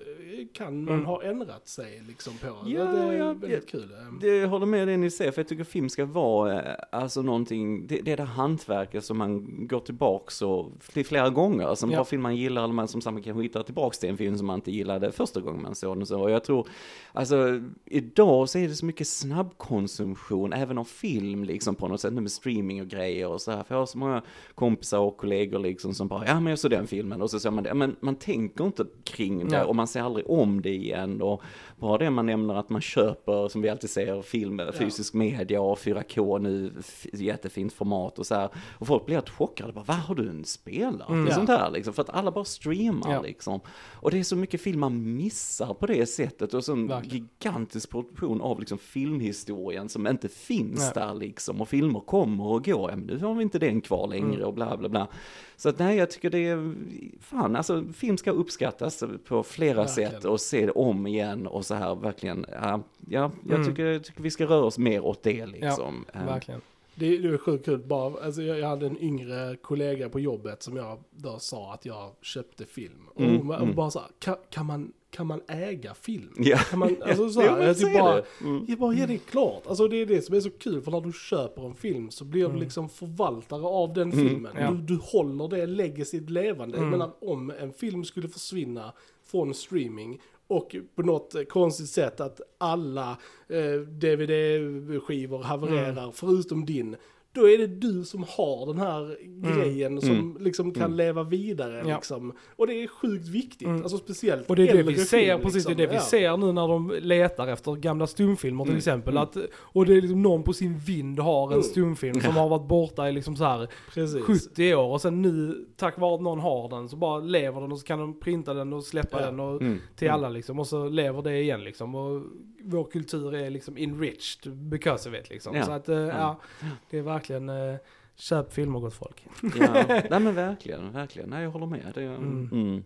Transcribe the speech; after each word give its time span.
Kan 0.53 0.83
man 0.83 0.93
Mm. 0.93 1.05
ha 1.05 1.23
ändrat 1.23 1.67
sig 1.67 2.03
liksom 2.07 2.33
på. 2.37 2.47
Ja, 2.65 2.83
det 2.83 2.99
är 2.99 3.13
ja, 3.13 3.25
väldigt 3.33 3.51
ja. 3.51 3.59
kul. 3.79 3.91
Det, 4.21 4.27
jag 4.37 4.47
håller 4.47 4.65
med 4.65 4.87
det 4.87 4.97
ni 4.97 5.09
säger, 5.11 5.31
för 5.31 5.41
jag 5.41 5.47
tycker 5.47 5.63
film 5.63 5.89
ska 5.89 6.05
vara 6.05 6.61
eh, 6.63 6.75
alltså 6.91 7.21
någonting, 7.21 7.87
det, 7.87 8.01
det 8.01 8.11
är 8.11 8.17
det 8.17 8.23
hantverket 8.23 9.05
som 9.05 9.17
man 9.17 9.45
går 9.67 9.79
tillbaks 9.79 10.41
och 10.41 10.66
flera 10.79 11.29
gånger. 11.29 11.75
Som 11.75 11.91
Ja. 11.91 11.97
bra 11.97 12.05
film 12.05 12.21
man 12.21 12.35
gillar, 12.35 12.63
eller 12.63 12.73
man 12.73 12.87
som 12.87 13.01
sagt 13.01 13.13
man 13.13 13.23
kanske 13.23 13.43
hittar 13.43 13.63
tillbaks 13.63 13.99
till 13.99 14.09
en 14.09 14.17
film 14.17 14.37
som 14.37 14.47
man 14.47 14.55
inte 14.55 14.71
gillade 14.71 15.11
första 15.11 15.41
gången 15.41 15.61
man 15.61 15.75
såg 15.75 15.97
den. 15.97 16.05
Så 16.05 16.21
och 16.21 16.31
jag 16.31 16.43
tror, 16.43 16.67
alltså 17.13 17.61
idag 17.85 18.49
så 18.49 18.57
är 18.59 18.67
det 18.67 18.75
så 18.75 18.85
mycket 18.85 19.07
snabbkonsumtion, 19.07 20.53
även 20.53 20.77
av 20.77 20.83
film 20.83 21.43
liksom 21.43 21.75
på 21.75 21.87
något 21.87 22.01
sätt, 22.01 22.13
nu 22.13 22.21
med 22.21 22.31
streaming 22.31 22.81
och 22.81 22.87
grejer 22.87 23.27
och 23.27 23.41
så 23.41 23.51
här. 23.51 23.63
För 23.63 23.75
jag 23.75 23.81
har 23.81 23.85
så 23.85 23.97
många 23.97 24.21
kompisar 24.55 24.99
och 24.99 25.17
kollegor 25.17 25.59
liksom 25.59 25.93
som 25.93 26.07
bara, 26.07 26.25
ja 26.27 26.39
men 26.39 26.49
jag 26.49 26.59
såg 26.59 26.71
den 26.71 26.87
filmen 26.87 27.21
och 27.21 27.29
så 27.29 27.39
ser 27.39 27.51
man 27.51 27.63
det. 27.63 27.73
Men 27.73 27.95
man 27.99 28.15
tänker 28.15 28.65
inte 28.65 28.85
kring 29.03 29.39
det 29.39 29.45
Nej. 29.57 29.63
och 29.63 29.75
man 29.75 29.87
ser 29.87 30.01
aldrig 30.01 30.29
om 30.29 30.61
det 30.61 30.75
igen. 30.75 31.21
Och 31.21 31.41
bara 31.79 31.97
det 31.97 32.09
man 32.09 32.25
nämner 32.25 32.53
att 32.53 32.69
man 32.69 32.81
köper, 32.81 33.47
som 33.47 33.61
vi 33.61 33.69
alltid 33.69 33.89
säger, 33.89 34.21
film, 34.21 34.61
fysisk 34.73 35.13
media 35.13 35.61
och 35.61 35.77
4K 35.77 36.39
nu, 36.39 36.73
jättefint 37.13 37.73
format 37.73 38.19
och 38.19 38.25
så 38.25 38.35
här. 38.35 38.49
Och 38.77 38.87
folk 38.87 39.05
blir 39.05 39.15
helt 39.15 39.29
chockade, 39.29 39.73
bara, 39.73 39.83
vad 39.87 39.97
har 39.97 40.15
du 40.15 40.29
en 40.29 40.45
spelare? 40.45 41.13
Mm. 41.13 41.27
Ja. 41.27 41.33
sånt 41.35 41.49
här 41.49 41.71
liksom, 41.71 41.93
för 41.93 42.01
att 42.01 42.09
alla 42.09 42.31
bara 42.31 42.45
streamar 42.45 43.13
Ja. 43.13 43.21
liksom. 43.21 43.59
Och 43.93 44.11
det 44.11 44.19
är 44.19 44.23
så 44.23 44.35
mycket 44.35 44.61
film 44.61 44.79
man 44.79 45.15
missar 45.15 45.73
på 45.73 45.85
det 45.85 46.05
sättet 46.05 46.53
och 46.53 46.63
så 46.63 46.71
en 46.73 46.87
Verkligen. 46.87 47.29
gigantisk 47.39 47.89
produktion 47.89 48.41
av 48.41 48.59
liksom 48.59 48.77
filmhistorien 48.77 49.89
som 49.89 50.07
inte 50.07 50.29
finns 50.29 50.79
Nej. 50.79 50.91
där 50.95 51.13
liksom. 51.13 51.61
Och 51.61 51.69
filmer 51.69 51.99
kommer 51.99 52.43
och 52.43 52.65
går, 52.65 52.89
ja 52.89 52.95
men 52.95 53.05
nu 53.05 53.17
har 53.19 53.33
vi 53.35 53.43
inte 53.43 53.59
den 53.59 53.81
kvar 53.81 54.07
längre 54.07 54.27
Mm. 54.27 54.43
och 54.47 54.53
bla 54.53 54.77
bla 54.77 54.89
bla. 54.89 55.07
Så 55.55 55.69
att 55.69 55.79
nej, 55.79 55.97
jag 55.97 56.11
tycker 56.11 56.29
det 56.29 56.47
är, 56.47 56.75
fan 57.21 57.55
alltså 57.55 57.83
film 57.93 58.17
ska 58.17 58.31
uppskattas 58.31 59.03
på 59.27 59.43
flera 59.43 59.83
Verkligen. 59.83 60.11
sätt 60.11 60.25
och 60.25 60.41
se 60.41 60.65
det 60.65 60.71
om 60.71 61.07
igen 61.07 61.47
och 61.47 61.65
så 61.67 61.75
här 61.75 61.95
verkligen, 61.95 62.45
ja, 62.51 62.81
ja 63.09 63.31
jag 63.49 63.55
Mm. 63.59 63.67
tycker, 63.67 63.85
jag 63.85 64.03
tycker 64.03 64.21
vi 64.23 64.31
ska 64.31 64.45
röra 64.45 64.65
oss 64.65 64.77
mer 64.77 65.05
åt 65.05 65.23
det 65.23 65.45
liksom. 65.45 66.05
Eh, 66.13 66.25
Verkligen. 66.25 66.61
Det, 66.95 67.17
det 67.17 67.27
är 67.27 67.37
sjukt 67.37 67.65
kul. 67.65 67.79
Bara, 67.79 68.23
alltså 68.25 68.41
jag, 68.41 68.59
jag 68.59 68.67
hade 68.67 68.85
en 68.85 69.01
yngre 69.03 69.55
kollega 69.61 70.09
på 70.09 70.19
jobbet 70.19 70.63
som 70.63 70.75
jag 70.77 70.97
då 71.11 71.39
sa 71.39 71.73
att 71.73 71.85
jag 71.85 72.11
köpte 72.21 72.65
film. 72.65 73.07
Och 73.15 73.21
Mm, 73.21 73.37
hon 73.37 73.47
var- 73.47 73.57
mm. 73.57 73.75
bara 73.75 73.91
så 73.91 73.99
här, 73.99 74.07
kan, 74.19 74.35
kan, 74.49 74.65
man, 74.65 74.91
kan 75.11 75.27
man 75.27 75.41
äga 75.47 75.93
film? 75.93 76.33
Ja. 76.37 76.57
Kan 76.57 76.79
man, 76.79 76.95
alltså 77.05 77.29
så 77.29 77.41
Ja, 77.45 77.49
här, 77.51 77.57
men 77.57 77.67
jag 77.67 77.77
så 77.77 77.85
typ 77.87 77.97
bara, 77.99 78.15
det. 78.15 78.23
Mm. 78.41 78.65
jag 78.67 78.77
bara, 78.79 78.93
ja 78.93 79.07
det 79.07 79.13
är 79.13 79.17
klart. 79.17 79.67
Alltså 79.67 79.87
det 79.87 79.97
är 80.01 80.05
det 80.05 80.21
som 80.21 80.35
är 80.35 80.39
så 80.39 80.49
kul, 80.49 80.81
för 80.81 80.91
när 80.91 81.01
du 81.01 81.11
köper 81.13 81.65
en 81.65 81.75
film 81.75 82.11
så 82.11 82.25
blir 82.25 82.41
du 82.41 82.47
Mm. 82.49 82.59
liksom 82.61 82.89
förvaltare 82.89 83.63
av 83.65 83.93
den 83.93 84.11
Mm, 84.11 84.29
filmen. 84.29 84.51
ja. 84.59 84.71
Du, 84.71 84.77
du 84.77 84.99
håller 85.03 85.47
det 85.47 85.65
legacyt 85.65 86.29
levande. 86.29 86.77
Mm. 86.77 86.89
Jag 86.91 86.99
menar, 86.99 87.13
om 87.21 87.51
en 87.59 87.73
film 87.73 88.03
skulle 88.05 88.27
försvinna 88.27 88.93
från 89.25 89.53
streaming 89.53 90.19
och 90.47 90.75
på 90.95 91.01
något 91.01 91.35
konstigt 91.49 91.89
sätt 91.89 92.19
att 92.19 92.41
alla 92.57 93.17
eh, 93.49 93.81
DVD-skivor 93.81 95.43
havererar 95.43 95.89
Mm. 96.03 96.11
förutom 96.13 96.65
din. 96.65 96.95
Då 97.37 97.49
är 97.49 97.57
det 97.57 97.67
du 97.67 98.03
som 98.05 98.23
har 98.23 98.65
den 98.65 98.77
här 98.77 99.17
grejen 99.55 100.01
som 100.01 100.09
Mm. 100.11 100.37
liksom 100.39 100.71
kan 100.73 100.83
Mm. 100.83 100.97
leva 100.97 101.23
vidare. 101.23 101.83
Ja. 101.87 101.95
Liksom. 101.95 102.33
Och 102.55 102.67
det 102.67 102.73
är 102.83 102.87
sjukt 102.87 103.27
viktigt. 103.27 103.67
Mm. 103.67 103.81
Alltså 103.81 103.97
speciellt 103.97 104.49
Och 104.49 104.55
det 104.55 104.69
är 104.69 104.73
det 104.77 104.83
vi 104.83 104.95
ser, 104.95 105.17
film, 105.17 105.41
precis 105.41 105.65
det 105.65 105.71
är 105.71 105.75
liksom. 105.75 105.77
det 105.77 105.87
vi 105.87 105.95
Ja. 105.95 106.01
ser 106.01 106.37
nu 106.37 106.51
när 106.51 106.67
de 106.67 106.93
letar 107.01 107.47
efter 107.47 107.75
gamla 107.75 108.07
stumfilmer 108.07 108.63
till 108.63 108.71
Mm, 108.71 108.77
exempel. 108.77 109.13
mm. 109.13 109.23
Att, 109.23 109.37
och 109.57 109.85
det 109.85 109.93
är 109.97 110.01
liksom 110.01 110.21
någon 110.21 110.43
på 110.43 110.53
sin 110.53 110.77
vind 110.79 111.19
har 111.19 111.47
en 111.47 111.51
Mm. 111.53 111.63
stumfilm 111.63 112.19
som 112.21 112.35
har 112.35 112.49
varit 112.49 112.67
borta 112.67 113.09
i 113.09 113.11
liksom 113.11 113.35
så 113.35 113.43
här 113.43 113.67
Precis. 113.93 114.23
70 114.23 114.75
år 114.75 114.91
och 114.93 115.01
sen 115.01 115.21
nu 115.21 115.65
tack 115.75 115.97
vare 115.99 116.15
att 116.15 116.21
någon 116.21 116.39
har 116.39 116.69
den 116.69 116.89
så 116.89 116.95
bara 116.95 117.19
lever 117.19 117.61
den 117.61 117.71
och 117.71 117.79
så 117.79 117.85
kan 117.85 117.99
de 117.99 118.19
printa 118.19 118.53
den 118.53 118.73
och 118.73 118.83
släppa 118.83 119.19
Ja. 119.21 119.25
den 119.25 119.39
och, 119.39 119.61
Mm. 119.61 119.79
till 119.95 120.09
alla 120.09 120.29
liksom 120.29 120.59
och 120.59 120.67
så 120.67 120.89
lever 120.89 121.21
det 121.21 121.39
igen 121.41 121.63
liksom. 121.63 121.95
Och 121.95 122.21
vår 122.63 122.83
kultur 122.83 123.35
är 123.35 123.49
liksom 123.49 123.77
enriched 123.77 124.53
because 124.57 125.09
of 125.09 125.15
it 125.15 125.29
liksom. 125.29 125.55
Ja. 125.55 125.63
Så 125.65 125.71
att 125.71 125.89
eh, 125.89 125.95
Ja. 125.97 126.07
ja, 126.07 126.65
det 126.89 126.97
är 126.97 127.01
verkligen 127.01 127.26
eh, 127.29 127.75
köp 128.15 128.53
filmer 128.53 128.79
gott 128.79 128.93
folk. 128.93 129.25
Ja, 129.41 129.73
nej 129.87 130.19
men 130.19 130.35
verkligen, 130.35 130.91
verkligen. 130.91 131.29
Nej 131.29 131.43
jag 131.43 131.51
håller 131.51 131.65
med. 131.65 131.91
Det, 131.95 132.03
Mm. 132.03 132.49
mm. 132.51 132.83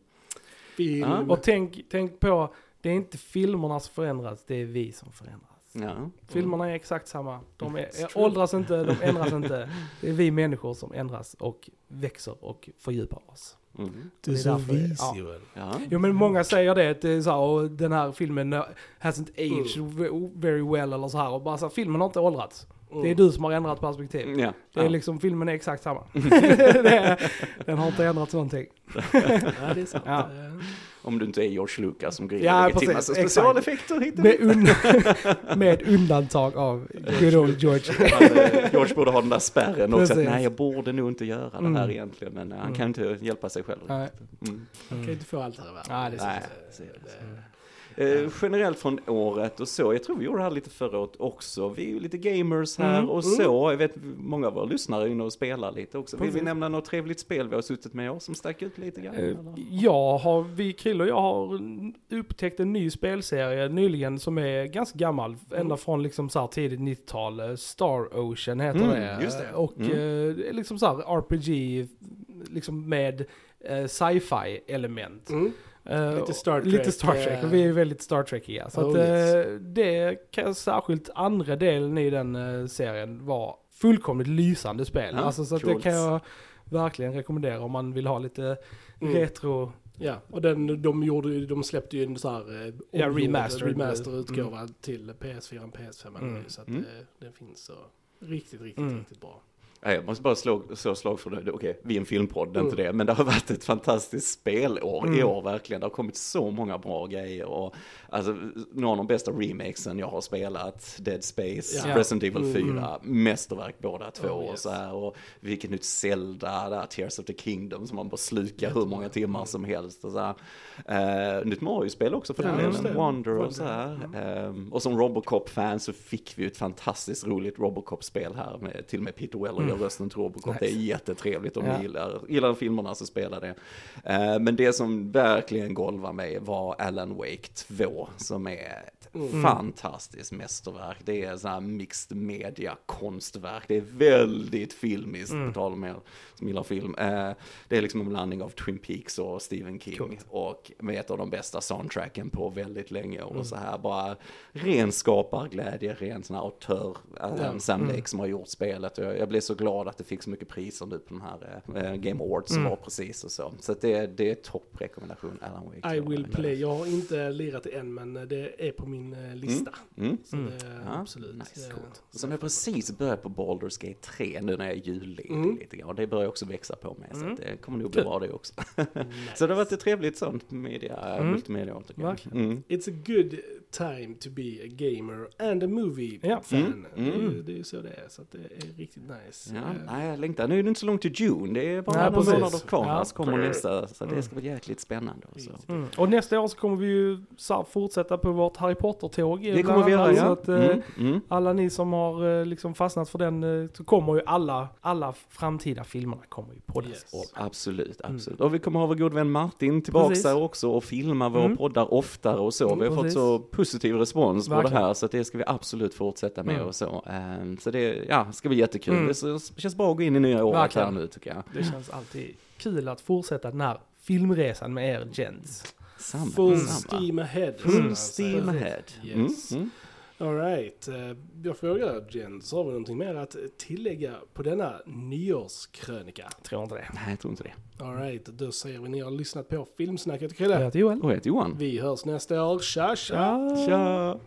Film. 0.78 1.10
Ja. 1.10 1.20
Och 1.30 1.44
tänk, 1.44 1.82
tänk 1.92 2.20
på, 2.20 2.54
det 2.82 2.90
är 2.90 2.94
inte 2.94 3.18
filmerna 3.18 3.80
som 3.80 3.94
förändras, 3.94 4.44
det 4.48 4.56
är 4.56 4.66
vi 4.66 4.92
som 4.92 5.12
förändras. 5.12 5.48
Ja. 5.74 6.10
Filmerna 6.28 6.70
är 6.72 6.76
exakt 6.76 7.08
samma. 7.08 7.40
De 7.58 7.76
är, 7.76 7.88
åldras 8.16 8.54
inte, 8.54 8.84
de 8.84 8.96
ändras 9.02 9.34
inte. 9.34 9.70
Det 10.02 10.10
är 10.10 10.14
vi 10.14 10.32
människor 10.32 10.74
som 10.74 10.94
ändras 10.94 11.34
och 11.40 11.70
växer 11.88 12.44
och 12.46 12.70
fördjupar 12.80 13.22
oss. 13.28 13.58
Mm. 13.78 13.92
Du 14.22 14.32
är 14.32 14.36
det 14.36 14.40
är 14.40 14.44
så 14.44 14.56
vis 14.58 14.98
ja. 15.00 15.14
Joel. 15.18 15.42
Ja. 15.54 15.74
Jo 15.90 16.00
men 16.00 16.16
många 16.16 16.44
säger 16.44 16.76
det, 16.76 16.90
att 16.92 17.02
det 17.02 17.10
är 17.10 17.22
så 17.22 17.30
här, 17.30 17.38
och 17.38 17.72
den 17.72 17.92
här 17.92 18.12
filmen 18.12 18.54
uh, 18.54 18.64
hasn't 19.02 19.32
aged 19.32 19.78
Mm. 19.84 19.98
ve- 19.98 20.32
very 20.48 20.62
well 20.62 20.94
eller 20.94 21.08
så 21.08 21.18
här. 21.18 21.30
Och 21.30 21.42
bara 21.42 21.58
så 21.58 21.66
här, 21.66 21.74
filmen 21.74 22.02
har 22.02 22.08
inte 22.08 22.20
åldrats. 22.20 22.68
Mm. 22.92 23.04
Det 23.04 23.10
är 23.12 23.16
du 23.16 23.32
som 23.32 23.44
har 23.44 23.52
ändrat 23.52 23.82
perspektiv. 23.82 24.40
Ja. 24.40 24.54
Det 24.74 24.80
är 24.80 24.84
ja. 24.84 24.90
liksom, 24.90 25.20
filmen 25.20 25.50
är 25.50 25.54
exakt 25.54 25.84
samma. 25.84 26.04
det 26.14 26.96
är, 26.98 27.32
den 27.66 27.78
har 27.78 27.88
inte 27.88 28.06
ändrats 28.06 28.34
någonting. 28.34 28.66
Ja, 28.94 29.02
det 29.76 29.82
är 29.82 29.86
sant. 29.86 30.04
Ja. 30.08 30.20
Eh, 30.20 30.54
Om 31.04 31.20
du 31.20 31.26
inte 31.26 31.42
är 31.42 31.48
George 31.48 31.86
Lucas 31.86 32.16
som 32.16 32.32
in 32.32 32.44
Ja, 32.44 32.70
precis, 32.74 32.90
exakt. 32.90 33.18
specialeffekter 33.20 34.00
hit 34.00 34.18
Med, 34.18 34.40
und 34.42 34.70
med 35.58 35.88
undantag 35.88 36.58
av 36.58 36.88
good 37.20 37.36
old 37.36 37.60
George. 37.60 38.10
Han, 38.12 38.38
eh, 38.38 38.72
George 38.72 38.96
borde 38.96 39.12
ha 39.12 39.22
den 39.22 39.30
där 39.30 39.40
spärren 39.40 39.94
också. 39.94 40.04
Att, 40.04 40.10
Precis. 40.10 40.30
nej, 40.30 40.44
jag 40.44 40.52
borde 40.52 40.92
nog 40.94 41.10
inte 41.10 41.26
göra 41.26 41.44
det 41.50 41.58
här 41.58 41.60
Mm. 41.66 41.90
egentligen. 41.90 42.34
Men 42.34 42.52
eh, 42.52 42.58
han 42.58 42.66
Mm. 42.68 42.78
kan 42.78 42.88
inte 42.88 43.18
hjälpa 43.22 43.50
sig 43.50 43.64
själv. 43.64 43.80
Mm. 43.90 44.08
Man 44.90 45.04
kan 45.06 45.10
inte 45.10 45.26
få 45.26 45.42
allt 45.42 45.60
här 45.60 45.66
i 45.70 45.74
världen. 45.74 45.90
Nej, 45.90 46.12
det 46.12 46.16
är 46.18 46.20
sant. 46.20 46.32
Nej, 46.34 46.50
Det- 46.70 46.76
så 46.76 46.84
Eh, 47.98 48.30
generellt 48.42 48.80
från 48.80 49.00
året 49.08 49.60
och 49.60 49.68
så, 49.68 49.94
jag 49.94 50.04
tror 50.04 50.16
vi 50.18 50.26
gjorde 50.26 50.38
det 50.38 50.44
här 50.44 50.52
lite 50.52 50.70
förra 50.70 51.00
året 51.00 51.12
också. 51.18 51.70
Vi 51.70 51.84
är 51.86 51.90
ju 51.90 52.00
lite 52.00 52.18
gamers 52.18 52.78
här 52.78 52.98
Mm, 53.00 53.10
och 53.10 53.24
mm. 53.24 53.36
så. 53.36 53.72
Jag 53.72 53.78
vet 53.78 53.92
många 54.18 54.48
av 54.48 54.54
våra 54.54 54.66
lyssnare 54.66 55.04
är 55.04 55.08
inne 55.08 55.24
och 55.24 55.34
spelar 55.34 55.72
lite 55.72 55.98
också. 55.98 56.18
Vill 56.18 56.32
vi 56.32 56.42
nämna 56.42 56.70
något 56.70 56.86
trevligt 56.86 57.20
spel 57.20 57.48
vi 57.48 57.56
har 57.56 57.62
suttit 57.62 57.94
med 57.94 58.12
oss 58.12 58.24
som 58.24 58.36
stack 58.36 58.62
ut 58.62 58.78
lite 58.78 59.02
grann? 59.02 59.16
Eh? 59.16 59.36
Jag 59.70 60.18
har, 60.18 60.42
vi 60.44 60.74
Krill 60.74 61.02
och 61.02 61.08
jag 61.08 61.22
har 61.22 61.60
upptäckt 62.12 62.60
en 62.60 62.74
ny 62.74 62.90
spelserie 62.90 63.70
nyligen 63.70 64.20
som 64.20 64.38
är 64.38 64.66
ganska 64.66 64.98
gammal. 64.98 65.36
Ända 65.56 65.78
från 65.78 66.04
liksom 66.04 66.30
så 66.30 66.40
här 66.40 66.48
tidigt 66.48 66.80
90-tal. 66.80 67.40
eh, 67.40 67.56
Star 67.56 68.18
Ocean 68.20 68.60
heter 68.60 68.80
Mm, 68.80 68.90
det. 68.92 69.18
det. 69.50 69.54
Och 69.54 69.74
Mm. 69.80 69.92
eh, 70.48 70.54
liksom 70.54 70.80
så 70.80 70.86
här 70.86 71.18
RPG, 71.18 71.88
liksom 72.50 72.90
med 72.90 73.26
eh, 73.60 73.86
sci-fi 73.86 74.62
element. 74.68 75.30
Mm. 75.30 75.52
Eh, 75.86 76.16
Lite 76.20 76.34
Star 76.34 76.62
Lite 76.62 76.78
Trek, 76.84 76.94
Star 76.94 77.14
Trek, 77.14 77.28
eh, 77.40 77.46
och 77.46 77.54
vi 77.54 77.64
är 77.64 77.72
väldigt 77.72 78.02
Star 78.02 78.24
Trekiga. 78.24 78.70
Så 78.70 78.82
Oh, 78.82 78.90
att, 78.90 78.98
yes. 78.98 79.36
eh, 79.36 79.54
det 79.54 80.32
kan 80.32 80.56
särskilt 80.56 81.10
andra 81.16 81.56
delen 81.56 81.98
i 81.98 82.10
den 82.10 82.70
serien 82.70 83.26
var 83.26 83.56
fullkomligt 83.72 84.28
lysande 84.28 84.86
spel. 84.86 85.16
Ja, 85.18 85.22
alltså, 85.22 85.46
så 85.46 85.56
att 85.56 85.62
det 85.62 85.82
kan 85.82 85.94
jag 85.94 86.20
verkligen 86.66 87.14
rekommendera 87.14 87.60
om 87.62 87.72
man 87.72 87.94
vill 87.94 88.08
ha 88.08 88.20
lite 88.20 88.58
Mm. 89.02 89.14
retro. 89.14 89.72
Ja, 89.98 90.16
och 90.30 90.42
den, 90.42 90.82
de, 90.82 91.04
gjorde, 91.04 91.46
de 91.46 91.64
släppte 91.64 91.98
ju 91.98 92.04
en 92.04 92.18
så 92.18 92.30
här 92.30 92.74
Ja, 92.92 93.08
remastered. 93.10 93.70
remaster 93.72 94.20
utgåva 94.20 94.68
till 94.82 95.14
PS4 95.20 95.64
och 95.64 95.74
PS5 95.78 96.18
Mm. 96.22 96.44
så 96.48 96.62
att 96.62 96.68
Mm. 96.68 96.86
den 97.20 97.34
finns 97.34 97.66
så 97.66 97.74
riktigt, 98.20 98.62
riktigt, 98.62 98.78
Mm. 98.84 98.98
riktigt 98.98 99.22
bra. 99.22 99.42
Nej, 99.86 99.96
Jag 99.96 100.06
måste 100.06 100.22
bara 100.22 100.36
slå, 100.36 100.64
slå 100.76 100.96
slag 100.96 101.20
för 101.20 101.30
det. 101.30 101.52
Okej, 101.52 101.80
vi 101.84 101.96
är 101.96 102.00
en 102.00 102.06
filmpodd, 102.06 102.54
det 102.54 102.60
är 102.60 102.64
inte 102.64 102.76
det. 102.76 102.94
Men 102.94 103.08
det 103.08 103.14
har 103.14 103.24
varit 103.24 103.52
ett 103.52 103.64
fantastiskt 103.64 104.34
spelår 104.40 105.18
i 105.20 105.24
år 105.24 105.42
verkligen. 105.42 105.80
Det 105.80 105.86
har 105.86 105.92
kommit 105.92 106.16
så 106.16 106.52
många 106.52 106.78
bra 106.78 107.06
grejer. 107.06 107.46
Och, 107.46 107.76
alltså, 108.10 108.38
några 108.74 108.92
av 108.92 108.98
de 108.98 109.08
bästa 109.08 109.32
remakesen 109.32 110.00
jag 110.00 110.08
har 110.08 110.22
spelat. 110.22 110.98
Dead 111.00 111.24
Space, 111.24 111.88
Ja. 111.88 111.98
Resident 111.98 112.24
Evil 112.24 112.54
4. 112.54 113.00
Mästerverk 113.02 113.76
båda 113.80 114.12
två. 114.12 114.28
Oh, 114.28 114.34
och, 114.34 114.52
yes. 114.52 114.62
så 114.62 114.70
här, 114.70 114.94
och 114.94 115.16
vilket 115.40 115.72
nytt 115.72 115.84
Zelda, 115.84 116.70
där, 116.70 116.86
Tears 116.86 117.20
of 117.20 117.26
the 117.26 117.34
Kingdom 117.34 117.88
som 117.88 117.96
man 117.96 118.10
bara 118.10 118.18
slukar 118.18 118.74
hur 118.74 118.86
många 118.86 119.10
timmar 119.10 119.46
som 119.46 119.64
helst. 119.64 120.06
Och 120.06 120.12
så 120.12 120.20
här. 120.20 120.36
Eh, 121.40 121.46
nytt 121.46 121.62
Mario-spel 121.62 122.14
också 122.16 122.34
för 122.34 122.44
den 122.44 122.56
Ja, 122.60 122.66
just 122.66 122.84
delen. 122.84 122.98
Wonder 122.98 123.38
och 123.38 123.54
så 123.54 123.64
här. 123.64 124.00
Ehm, 124.16 124.74
och 124.74 124.82
som 124.82 124.98
Robocop-fan 125.00 125.80
så 125.80 125.94
fick 125.94 126.34
vi 126.38 126.46
ett 126.46 126.58
fantastiskt 126.58 127.28
roligt 127.28 127.60
Robocop-spel 127.60 128.34
här 128.36 128.58
med 128.62 128.88
till 128.88 129.00
och 129.00 129.04
med 129.04 129.16
Peter 129.16 129.40
Weller 129.40 129.71
gör 129.72 129.84
rösten 129.84 130.10
till 130.10 130.18
Robocop. 130.18 130.56
Det 130.60 130.66
är 130.72 130.76
jättetrevligt 130.76 131.58
om 131.58 131.66
Ja. 131.66 131.78
ni 131.78 131.84
gillar, 131.84 132.22
gillar 132.30 132.54
filmerna 132.54 132.96
så 132.96 133.06
spela 133.06 133.40
det. 133.40 133.56
Eh, 134.04 134.40
men 134.40 134.56
det 134.56 134.74
som 134.74 135.12
verkligen 135.12 135.74
golvade 135.74 136.14
mig 136.14 136.40
var 136.40 136.76
Alan 136.80 137.16
Wake 137.16 137.48
2 137.78 138.10
som 138.18 138.48
är 138.48 138.84
ett 138.88 139.08
fantastiskt 139.42 140.32
mästerverk. 140.32 140.98
Det 141.06 141.24
är 141.26 141.38
sån 141.38 141.52
här 141.52 141.60
mixed 141.62 142.18
media 142.18 142.78
konstverk. 142.86 143.64
Det 143.68 143.78
är 143.78 143.84
väldigt 143.98 144.74
filmiskt, 144.74 145.32
på 145.48 145.52
tal 145.54 145.74
om 145.74 145.84
er 145.84 145.96
som 146.36 146.48
gillar 146.48 146.64
film. 146.64 146.96
Eh, 146.96 147.32
det 147.68 147.78
är 147.78 147.82
liksom 147.82 148.02
en 148.02 148.10
blandning 148.10 148.42
av 148.42 148.50
Twin 148.50 148.78
Peaks 148.78 149.20
och 149.20 149.42
Stephen 149.42 149.80
King 149.80 149.98
Coolt. 149.98 150.26
och 150.30 150.72
med 150.80 151.00
ett 151.00 151.12
av 151.12 151.18
de 151.18 151.30
bästa 151.30 151.62
soundtracken 151.62 152.30
på 152.30 152.50
väldigt 152.50 152.92
länge 152.92 153.22
och 153.22 153.46
så 153.46 153.56
här 153.56 153.78
bara 153.78 154.16
ren 154.52 154.92
skaparglädje, 154.92 155.94
ren 156.00 156.24
sån 156.24 156.36
här 156.36 156.44
autör. 156.44 156.98
Sam 157.60 157.88
Lake 157.88 158.06
som 158.10 158.20
har 158.20 158.28
gjort 158.28 158.48
spelet 158.48 158.98
och 158.98 159.06
jag, 159.06 159.18
jag 159.20 159.30
blev 159.30 159.40
så 159.42 159.56
glad 159.62 159.88
att 159.88 159.98
det 159.98 160.04
fick 160.04 160.24
så 160.24 160.30
mycket 160.30 160.48
priser 160.48 160.86
nu 160.86 161.00
på 161.00 161.14
den 161.14 161.22
här 161.22 161.62
eh, 161.76 161.96
Game 161.96 162.24
Awards 162.24 162.54
som 162.54 162.64
var 162.64 162.76
precis 162.76 163.24
och 163.24 163.32
så. 163.32 163.54
Så 163.60 163.74
det, 163.82 164.08
det 164.18 164.30
är 164.32 164.36
topprekommendation 164.36 165.40
Alan 165.42 165.66
Wake. 165.66 165.96
I 165.96 166.00
will 166.00 166.28
play. 166.28 166.54
Jag 166.62 166.76
har 166.76 166.86
inte 166.86 167.30
lirat 167.32 167.64
det 167.64 167.70
än 167.70 167.94
men 167.94 168.14
det 168.14 168.68
är 168.68 168.72
på 168.72 168.86
min 168.86 169.14
eh, 169.14 169.36
lista. 169.36 169.72
Mm. 169.98 170.18
Är 170.34 170.82
Ja, 170.86 171.00
absolut. 171.00 171.36
nice, 171.36 171.68
eh, 171.70 171.74
coolt. 171.76 172.04
Som 172.12 172.32
jag 172.32 172.40
precis 172.40 172.98
börjat 172.98 173.24
på 173.24 173.30
Baldur's 173.30 173.88
Gate 173.88 174.00
3 174.02 174.42
nu 174.42 174.58
när 174.58 174.66
jag 174.66 174.74
är 174.78 174.82
julledig 174.82 175.32
Mm. 175.32 175.58
lite 175.58 175.78
grann. 175.78 175.90
Och 175.90 175.96
det 175.96 176.08
börjar 176.08 176.28
också 176.30 176.46
växa 176.46 176.76
på 176.76 176.94
mig 177.00 177.10
så 177.14 177.20
det 177.44 177.58
kommer 177.62 177.78
nog 177.80 177.92
bli 177.92 178.02
bra 178.02 178.20
det 178.20 178.30
också. 178.32 178.54
nice. 178.78 179.06
Så 179.36 179.48
det 179.48 179.54
har 179.54 179.58
varit 179.58 179.72
ett 179.72 179.80
trevligt 179.80 180.18
sånt 180.18 180.52
media, 180.52 180.98
Mm. 181.18 181.32
multimedia. 181.32 181.82
Verkligen. 181.96 182.38
Mm. 182.46 182.64
It's 182.68 182.90
a 182.90 183.04
good 183.06 183.40
time 183.72 184.16
to 184.20 184.30
be 184.30 184.42
a 184.64 184.68
gamer 184.70 185.28
and 185.52 185.64
a 185.64 185.68
movie 185.68 186.20
Ja. 186.22 186.42
fan. 186.44 186.60
Mm, 186.60 186.86
mm. 187.14 187.30
Det, 187.34 187.40
är- 187.40 187.44
det 187.44 187.52
är 187.52 187.58
ju 187.58 187.64
så 187.64 187.82
det 187.82 187.90
är, 187.90 188.10
så 188.10 188.22
att 188.22 188.32
det 188.32 188.38
är 188.38 188.78
riktigt 188.78 189.04
nice. 189.04 189.54
Ja, 189.56 189.62
Eh, 189.62 189.92
nej, 189.98 190.08
jag 190.08 190.20
längtar. 190.20 190.48
Nu 190.48 190.60
är 190.60 190.64
det 190.64 190.70
inte 190.70 190.80
så 190.80 190.86
långt 190.86 191.02
till 191.02 191.12
June. 191.22 191.54
Det 191.60 191.74
är 191.76 191.82
bara 191.82 191.96
Nej, 192.02 192.12
några 192.12 192.34
månader 192.34 192.68
kvar. 192.68 192.86
Ja. 192.88 193.06
så 193.06 193.16
kommer 193.16 193.38
nästa. 193.38 193.88
Så 193.88 194.06
det 194.06 194.22
ska 194.22 194.36
bli 194.36 194.46
jäkligt 194.48 194.80
spännande. 194.80 195.28
Och 195.36 195.42
så. 195.42 195.52
Mm. 195.68 195.88
Och 195.98 196.10
nästa 196.10 196.40
år 196.40 196.48
så 196.48 196.58
kommer 196.58 196.76
vi 196.78 196.88
ju 196.88 197.18
fortsätta 197.70 198.18
på 198.18 198.32
vårt 198.32 198.58
Harry 198.58 198.76
Potter-tåg. 198.76 199.42
Det 199.42 199.64
kommer 199.64 199.84
vi 199.86 199.92
göra, 199.92 200.14
ja. 200.14 200.24
att, 200.24 200.48
eh, 200.48 200.56
Mm, 200.66 200.82
mm. 201.00 201.22
Alla 201.28 201.54
ni 201.54 201.70
som 201.70 201.94
har 201.94 202.40
eh, 202.40 202.46
liksom 202.46 202.74
fastnat 202.74 203.10
för 203.10 203.20
den, 203.20 203.70
så 203.74 203.84
kommer 203.84 204.16
ju 204.16 204.22
alla, 204.26 204.68
alla 204.82 205.14
framtida 205.30 205.84
filmerna 205.84 206.22
kommer 206.30 206.54
ju 206.54 206.60
poddas. 206.66 206.90
Yes. 206.90 207.14
Och 207.14 207.26
absolut, 207.46 208.02
absolut. 208.04 208.42
Och 208.42 208.54
vi 208.54 208.60
kommer 208.60 208.80
ha 208.80 208.88
vår 208.88 208.96
god 208.96 209.14
vän 209.14 209.32
Martin 209.32 209.82
tillbaka 209.82 210.36
också 210.36 210.70
och 210.72 210.84
filma 210.84 211.30
våra 211.30 211.44
Mm. 211.46 211.58
poddar 211.58 211.94
oftare 211.94 212.40
och 212.40 212.54
så. 212.54 212.68
Mm, 212.68 212.80
vi 212.80 212.88
har 212.88 213.04
fått 213.04 213.12
så 213.12 213.40
positiv 213.62 213.96
respons 213.96 214.48
på 214.48 214.54
det 214.56 214.62
Verkligen. 214.62 214.84
här 214.84 214.94
så 214.94 215.06
att 215.06 215.12
det 215.12 215.24
ska 215.26 215.38
vi 215.38 215.44
absolut 215.48 215.94
fortsätta 215.94 216.44
med 216.44 216.56
Mm. 216.56 216.68
och 216.68 216.76
så. 216.76 217.04
Ehm, 217.08 217.58
Så 217.58 217.72
det 217.72 218.06
ja, 218.10 218.32
ska 218.32 218.50
bli 218.50 218.58
jättekul. 218.58 218.94
Mm. 218.94 219.08
Det 219.08 219.62
känns 219.62 219.76
bra 219.76 219.92
att 219.92 219.98
gå 219.98 220.04
in 220.04 220.16
i 220.16 220.20
nya 220.20 220.44
året 220.46 220.60
Verkligen. 220.60 220.94
här 220.94 221.02
nu 221.02 221.08
tycker 221.08 221.30
jag. 221.36 221.44
Det 221.54 221.64
känns 221.64 221.90
alltid 221.90 222.36
kul 222.58 222.88
att 222.88 223.02
fortsätta 223.02 223.52
den 223.52 223.62
här 223.62 223.80
filmresan 224.02 224.74
med 224.74 224.90
er 224.90 225.08
gents. 225.14 225.74
Samma, 226.00 226.26
Full 226.32 226.60
samma. 226.60 226.80
steam 227.02 227.20
ahead. 227.20 227.54
Full 227.60 227.96
steam 227.96 228.50
ahead. 228.50 228.82
Mm, 229.14 229.22
Yes. 229.26 229.52
mm. 229.52 229.70
Alright, 230.22 230.90
jag 231.44 231.58
frågar 231.58 232.06
Jens, 232.10 232.52
har 232.52 232.64
vi 232.64 232.70
någonting 232.70 232.98
mer 232.98 233.16
att 233.16 233.36
tillägga 233.58 234.14
på 234.34 234.44
denna 234.44 234.74
nyårskrönika? 234.86 236.30
Tror 236.44 236.64
inte 236.64 236.76
det. 236.76 236.88
Nej, 236.94 237.04
jag 237.10 237.20
tror 237.20 237.32
inte 237.32 237.44
det. 237.44 237.84
Alright, 237.84 238.26
då 238.26 238.52
säger 238.52 238.80
vi 238.80 238.90
ni 238.90 239.00
har 239.00 239.12
lyssnat 239.12 239.50
på 239.50 239.68
Filmsnacket 239.78 240.22
Jag 240.22 240.38
Krille. 240.38 240.58
heter 240.58 240.80
Joel. 240.80 241.02
Och 241.02 241.10
jag 241.10 241.16
heter 241.16 241.28
Johan. 241.28 241.56
Vi 241.58 241.80
hörs 241.80 242.06
nästa 242.06 242.44
år, 242.46 242.60
tja 242.60 242.96
tja! 242.96 243.56
Tja! 243.68 244.20